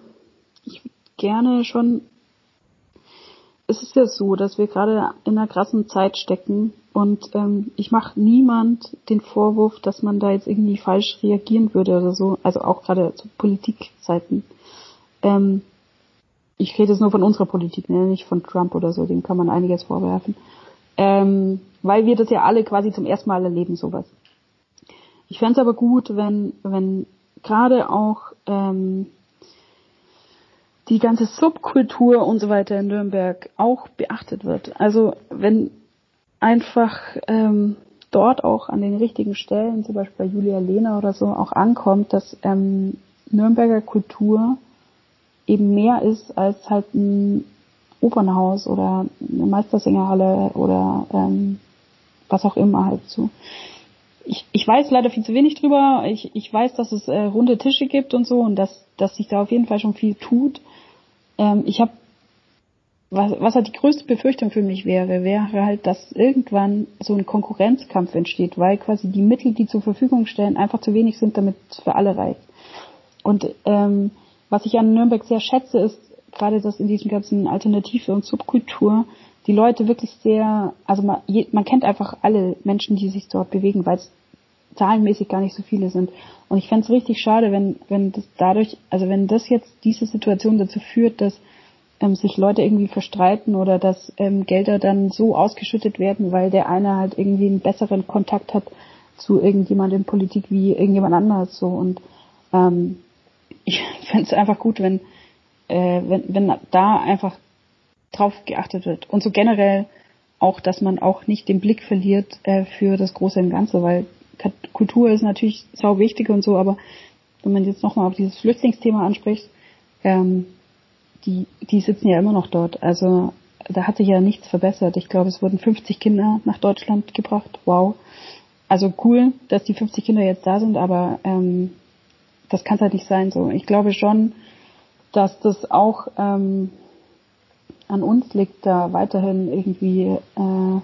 ich 0.63 0.83
würde 0.83 0.95
gerne 1.17 1.65
schon 1.65 2.01
es 3.71 3.81
ist 3.81 3.95
ja 3.95 4.05
so, 4.05 4.35
dass 4.35 4.57
wir 4.57 4.67
gerade 4.67 5.11
in 5.23 5.37
einer 5.37 5.47
krassen 5.47 5.87
Zeit 5.87 6.17
stecken 6.17 6.73
und 6.93 7.31
ähm, 7.33 7.71
ich 7.77 7.91
mache 7.91 8.19
niemand 8.19 8.97
den 9.09 9.21
Vorwurf, 9.21 9.79
dass 9.79 10.03
man 10.03 10.19
da 10.19 10.31
jetzt 10.31 10.47
irgendwie 10.47 10.77
falsch 10.77 11.17
reagieren 11.23 11.73
würde 11.73 11.97
oder 11.97 12.11
so, 12.11 12.37
also 12.43 12.61
auch 12.61 12.83
gerade 12.83 13.13
zu 13.15 13.29
Politikzeiten. 13.37 14.43
Ähm, 15.21 15.61
ich 16.57 16.77
rede 16.77 16.91
jetzt 16.91 17.01
nur 17.01 17.11
von 17.11 17.23
unserer 17.23 17.45
Politik, 17.45 17.89
ne? 17.89 18.05
nicht 18.05 18.25
von 18.25 18.43
Trump 18.43 18.75
oder 18.75 18.91
so, 18.91 19.05
dem 19.05 19.23
kann 19.23 19.37
man 19.37 19.49
einiges 19.49 19.83
vorwerfen. 19.83 20.35
Ähm, 20.97 21.61
weil 21.81 22.05
wir 22.05 22.15
das 22.15 22.29
ja 22.29 22.43
alle 22.43 22.63
quasi 22.63 22.91
zum 22.91 23.05
ersten 23.05 23.29
Mal 23.29 23.43
erleben, 23.43 23.75
sowas. 23.75 24.05
Ich 25.29 25.39
fände 25.39 25.53
es 25.53 25.59
aber 25.59 25.73
gut, 25.73 26.15
wenn, 26.15 26.53
wenn 26.61 27.05
gerade 27.41 27.89
auch 27.89 28.33
ähm, 28.45 29.07
die 30.91 30.99
ganze 30.99 31.25
Subkultur 31.25 32.27
und 32.27 32.39
so 32.39 32.49
weiter 32.49 32.77
in 32.77 32.87
Nürnberg 32.87 33.49
auch 33.55 33.87
beachtet 33.87 34.43
wird. 34.43 34.77
Also 34.77 35.15
wenn 35.29 35.71
einfach 36.41 36.99
ähm, 37.29 37.77
dort 38.11 38.43
auch 38.43 38.67
an 38.67 38.81
den 38.81 38.97
richtigen 38.97 39.33
Stellen, 39.33 39.85
zum 39.85 39.95
Beispiel 39.95 40.27
bei 40.27 40.33
Julia 40.33 40.59
Lehner 40.59 40.97
oder 40.97 41.13
so, 41.13 41.27
auch 41.27 41.53
ankommt, 41.53 42.11
dass 42.11 42.35
ähm, 42.43 42.97
Nürnberger 43.29 43.79
Kultur 43.79 44.57
eben 45.47 45.73
mehr 45.73 46.01
ist 46.01 46.37
als 46.37 46.69
halt 46.69 46.93
ein 46.93 47.45
Opernhaus 48.01 48.67
oder 48.67 49.05
eine 49.21 49.45
Meistersängerhalle 49.45 50.51
oder 50.55 51.05
ähm, 51.13 51.61
was 52.27 52.43
auch 52.43 52.57
immer 52.57 52.87
halt 52.87 53.07
so. 53.07 53.29
Ich, 54.25 54.45
ich 54.51 54.67
weiß 54.67 54.91
leider 54.91 55.09
viel 55.09 55.23
zu 55.23 55.33
wenig 55.33 55.55
drüber. 55.55 56.03
Ich, 56.05 56.35
ich 56.35 56.53
weiß, 56.53 56.75
dass 56.75 56.91
es 56.91 57.07
äh, 57.07 57.17
runde 57.17 57.57
Tische 57.57 57.87
gibt 57.87 58.13
und 58.13 58.27
so 58.27 58.41
und 58.41 58.57
dass, 58.57 58.85
dass 58.97 59.15
sich 59.15 59.29
da 59.29 59.41
auf 59.41 59.51
jeden 59.51 59.67
Fall 59.67 59.79
schon 59.79 59.93
viel 59.93 60.15
tut. 60.15 60.59
Ähm, 61.37 61.63
ich 61.65 61.79
habe, 61.81 61.91
was, 63.09 63.33
was 63.39 63.55
halt 63.55 63.67
die 63.67 63.73
größte 63.73 64.05
Befürchtung 64.05 64.51
für 64.51 64.61
mich 64.61 64.85
wäre, 64.85 65.23
wäre 65.23 65.51
halt, 65.51 65.85
dass 65.85 66.11
irgendwann 66.13 66.87
so 66.99 67.13
ein 67.15 67.25
Konkurrenzkampf 67.25 68.15
entsteht, 68.15 68.57
weil 68.57 68.77
quasi 68.77 69.09
die 69.09 69.21
Mittel, 69.21 69.53
die 69.53 69.67
zur 69.67 69.81
Verfügung 69.81 70.25
stellen, 70.25 70.57
einfach 70.57 70.79
zu 70.79 70.93
wenig 70.93 71.17
sind, 71.17 71.37
damit 71.37 71.55
es 71.69 71.81
für 71.81 71.95
alle 71.95 72.15
reicht. 72.15 72.41
Und 73.23 73.53
ähm, 73.65 74.11
was 74.49 74.65
ich 74.65 74.77
an 74.77 74.93
Nürnberg 74.93 75.23
sehr 75.23 75.39
schätze, 75.39 75.79
ist 75.79 75.99
gerade, 76.31 76.61
dass 76.61 76.79
in 76.79 76.87
diesem 76.87 77.09
ganzen 77.11 77.47
Alternative 77.47 78.13
und 78.13 78.25
Subkultur 78.25 79.05
die 79.47 79.53
Leute 79.53 79.87
wirklich 79.87 80.11
sehr, 80.23 80.73
also 80.85 81.01
man, 81.01 81.21
man 81.51 81.65
kennt 81.65 81.83
einfach 81.83 82.17
alle 82.21 82.55
Menschen, 82.63 82.95
die 82.95 83.09
sich 83.09 83.27
dort 83.27 83.49
bewegen, 83.51 83.85
weil 83.85 83.97
es 83.97 84.11
zahlenmäßig 84.75 85.27
gar 85.27 85.41
nicht 85.41 85.55
so 85.55 85.63
viele 85.63 85.89
sind. 85.89 86.11
Und 86.49 86.57
ich 86.57 86.67
fände 86.67 86.83
es 86.83 86.89
richtig 86.89 87.19
schade, 87.19 87.51
wenn, 87.51 87.77
wenn 87.87 88.11
das 88.11 88.25
dadurch, 88.37 88.77
also 88.89 89.07
wenn 89.07 89.27
das 89.27 89.49
jetzt 89.49 89.71
diese 89.83 90.05
Situation 90.05 90.57
dazu 90.57 90.79
führt, 90.79 91.21
dass 91.21 91.39
ähm, 92.01 92.15
sich 92.15 92.37
Leute 92.37 92.61
irgendwie 92.61 92.87
verstreiten 92.87 93.55
oder 93.55 93.79
dass 93.79 94.11
ähm, 94.17 94.45
Gelder 94.45 94.79
dann 94.79 95.09
so 95.09 95.35
ausgeschüttet 95.35 95.99
werden, 95.99 96.31
weil 96.31 96.49
der 96.49 96.67
eine 96.67 96.95
halt 96.97 97.17
irgendwie 97.17 97.47
einen 97.47 97.59
besseren 97.59 98.07
Kontakt 98.07 98.53
hat 98.53 98.63
zu 99.17 99.39
irgendjemand 99.39 99.93
in 99.93 100.03
Politik 100.03 100.45
wie 100.49 100.71
irgendjemand 100.71 101.13
anders 101.13 101.57
so. 101.57 101.67
Und 101.67 102.01
ähm, 102.53 102.97
ich 103.65 103.81
fände 104.09 104.25
es 104.25 104.33
einfach 104.33 104.59
gut, 104.59 104.79
wenn, 104.79 104.99
äh, 105.67 106.01
wenn, 106.05 106.23
wenn 106.27 106.53
da 106.71 106.97
einfach 106.97 107.37
drauf 108.11 108.33
geachtet 108.45 108.85
wird. 108.85 109.09
Und 109.09 109.23
so 109.23 109.31
generell 109.31 109.85
auch, 110.39 110.59
dass 110.59 110.81
man 110.81 110.99
auch 110.99 111.27
nicht 111.27 111.47
den 111.47 111.59
Blick 111.59 111.83
verliert 111.83 112.39
äh, 112.43 112.65
für 112.65 112.97
das 112.97 113.13
Große 113.13 113.39
und 113.39 113.51
Ganze, 113.51 113.81
weil 113.83 114.05
Kultur 114.73 115.09
ist 115.09 115.21
natürlich 115.21 115.65
sau 115.73 115.99
wichtig 115.99 116.29
und 116.29 116.43
so, 116.43 116.57
aber 116.57 116.77
wenn 117.43 117.53
man 117.53 117.65
jetzt 117.65 117.83
nochmal 117.83 118.07
auf 118.07 118.15
dieses 118.15 118.37
Flüchtlingsthema 118.39 119.05
anspricht, 119.05 119.49
ähm, 120.03 120.45
die, 121.25 121.45
die 121.61 121.81
sitzen 121.81 122.07
ja 122.07 122.19
immer 122.19 122.33
noch 122.33 122.47
dort. 122.47 122.81
Also 122.81 123.33
da 123.69 123.83
hat 123.87 123.97
sich 123.97 124.07
ja 124.07 124.21
nichts 124.21 124.47
verbessert. 124.47 124.97
Ich 124.97 125.09
glaube, 125.09 125.29
es 125.29 125.41
wurden 125.41 125.59
50 125.59 125.99
Kinder 125.99 126.41
nach 126.45 126.57
Deutschland 126.57 127.13
gebracht. 127.13 127.59
Wow. 127.65 127.95
Also 128.67 128.93
cool, 129.03 129.33
dass 129.49 129.63
die 129.63 129.73
50 129.73 130.05
Kinder 130.05 130.23
jetzt 130.23 130.47
da 130.47 130.59
sind, 130.59 130.77
aber 130.77 131.19
ähm, 131.23 131.71
das 132.49 132.63
kann 132.63 132.75
es 132.75 132.81
halt 132.81 132.93
nicht 132.93 133.07
sein. 133.07 133.31
So, 133.31 133.49
ich 133.49 133.65
glaube 133.65 133.93
schon, 133.93 134.33
dass 135.11 135.39
das 135.41 135.69
auch 135.69 136.07
ähm, 136.17 136.71
an 137.87 138.03
uns 138.03 138.33
liegt, 138.33 138.65
da 138.65 138.93
weiterhin 138.93 139.51
irgendwie 139.51 140.17
äh, 140.35 140.81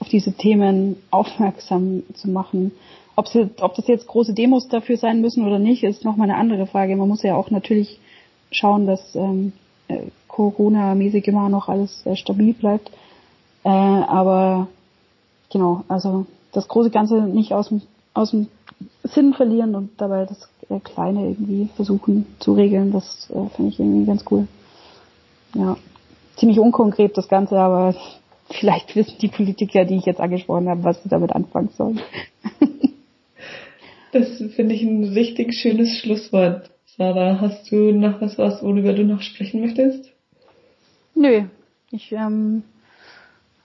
auf 0.00 0.08
diese 0.08 0.32
Themen 0.32 0.96
aufmerksam 1.10 2.02
zu 2.14 2.30
machen. 2.30 2.72
Ob, 3.16 3.28
sie, 3.28 3.50
ob 3.60 3.74
das 3.74 3.88
jetzt 3.88 4.06
große 4.06 4.32
Demos 4.32 4.68
dafür 4.68 4.96
sein 4.96 5.20
müssen 5.20 5.44
oder 5.44 5.58
nicht, 5.58 5.82
ist 5.82 6.04
nochmal 6.04 6.30
eine 6.30 6.38
andere 6.38 6.66
Frage. 6.66 6.96
Man 6.96 7.08
muss 7.08 7.22
ja 7.22 7.34
auch 7.34 7.50
natürlich 7.50 7.98
schauen, 8.50 8.86
dass 8.86 9.14
ähm, 9.16 9.52
äh, 9.88 10.02
Corona-mäßig 10.28 11.26
immer 11.26 11.48
noch 11.48 11.68
alles 11.68 12.06
äh, 12.06 12.14
stabil 12.14 12.54
bleibt. 12.54 12.90
Äh, 13.64 13.68
aber 13.68 14.68
genau, 15.50 15.82
also 15.88 16.26
das 16.52 16.68
große 16.68 16.90
Ganze 16.90 17.22
nicht 17.22 17.52
aus 17.52 17.70
dem, 17.70 17.82
aus 18.14 18.30
dem 18.30 18.46
Sinn 19.02 19.34
verlieren 19.34 19.74
und 19.74 19.90
dabei 19.98 20.24
das 20.24 20.48
äh, 20.68 20.78
Kleine 20.80 21.28
irgendwie 21.28 21.68
versuchen 21.74 22.26
zu 22.38 22.52
regeln, 22.52 22.92
das 22.92 23.28
äh, 23.30 23.48
finde 23.56 23.70
ich 23.72 23.80
irgendwie 23.80 24.06
ganz 24.06 24.24
cool. 24.30 24.46
Ja, 25.54 25.76
ziemlich 26.36 26.60
unkonkret 26.60 27.16
das 27.16 27.28
Ganze, 27.28 27.58
aber 27.58 27.94
vielleicht 28.50 28.96
wissen 28.96 29.16
die 29.20 29.28
Politiker, 29.28 29.84
die 29.84 29.96
ich 29.96 30.06
jetzt 30.06 30.20
angesprochen 30.20 30.68
habe, 30.68 30.84
was 30.84 31.02
sie 31.02 31.08
damit 31.08 31.32
anfangen 31.32 31.70
sollen. 31.76 32.00
das 34.12 34.42
finde 34.54 34.74
ich 34.74 34.82
ein 34.82 35.04
richtig 35.04 35.54
schönes 35.54 35.98
Schlusswort. 35.98 36.70
Sarah, 36.96 37.40
hast 37.40 37.70
du 37.70 37.92
noch 37.92 38.20
was, 38.20 38.38
was 38.38 38.62
worüber 38.62 38.92
du 38.92 39.04
noch 39.04 39.22
sprechen 39.22 39.60
möchtest? 39.60 40.10
Nö, 41.14 41.44
ich 41.90 42.12
ähm, 42.12 42.62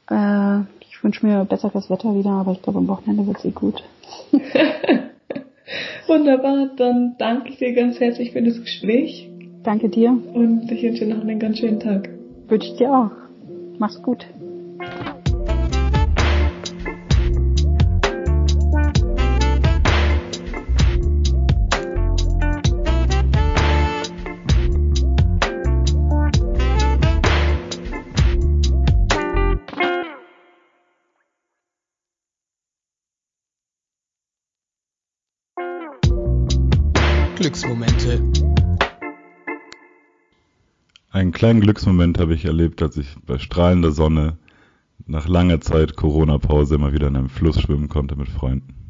äh, 0.10 0.60
ich 0.82 1.04
wünsche 1.04 1.26
mir 1.26 1.46
besseres 1.46 1.90
Wetter 1.90 2.16
wieder, 2.16 2.32
aber 2.32 2.54
ich 2.54 2.62
glaube 2.62 2.80
am 2.80 2.88
Wochenende 2.88 3.26
wird 3.28 3.38
es 3.38 3.46
eh 3.46 3.52
gut. 3.52 3.84
Wunderbar, 6.08 6.70
dann 6.78 7.16
danke 7.18 7.50
ich 7.50 7.58
dir 7.58 7.74
ganz 7.74 8.00
herzlich 8.00 8.32
für 8.32 8.42
das 8.42 8.62
Gespräch. 8.62 9.30
Danke 9.64 9.90
dir. 9.90 10.12
Und 10.12 10.72
ich 10.72 10.84
wünsche 10.84 11.06
dir 11.06 11.16
noch 11.16 11.22
einen 11.22 11.40
ganz 11.40 11.60
schönen 11.60 11.80
Tag. 11.80 12.10
Wünsche 12.48 12.68
ich 12.68 12.78
dir 12.78 12.92
auch. 12.92 13.12
Mach's 13.80 14.02
gut. 14.02 14.26
Kleinen 41.44 41.60
Glücksmoment 41.60 42.20
habe 42.20 42.36
ich 42.36 42.46
erlebt, 42.46 42.82
als 42.82 42.96
ich 42.96 43.18
bei 43.26 43.38
strahlender 43.38 43.92
Sonne 43.92 44.38
nach 45.08 45.28
langer 45.28 45.60
Zeit 45.60 45.98
Corona-Pause 45.98 46.76
immer 46.76 46.94
wieder 46.94 47.10
in 47.10 47.18
einem 47.18 47.28
Fluss 47.28 47.60
schwimmen 47.60 47.90
konnte 47.90 48.16
mit 48.16 48.30
Freunden. 48.30 48.83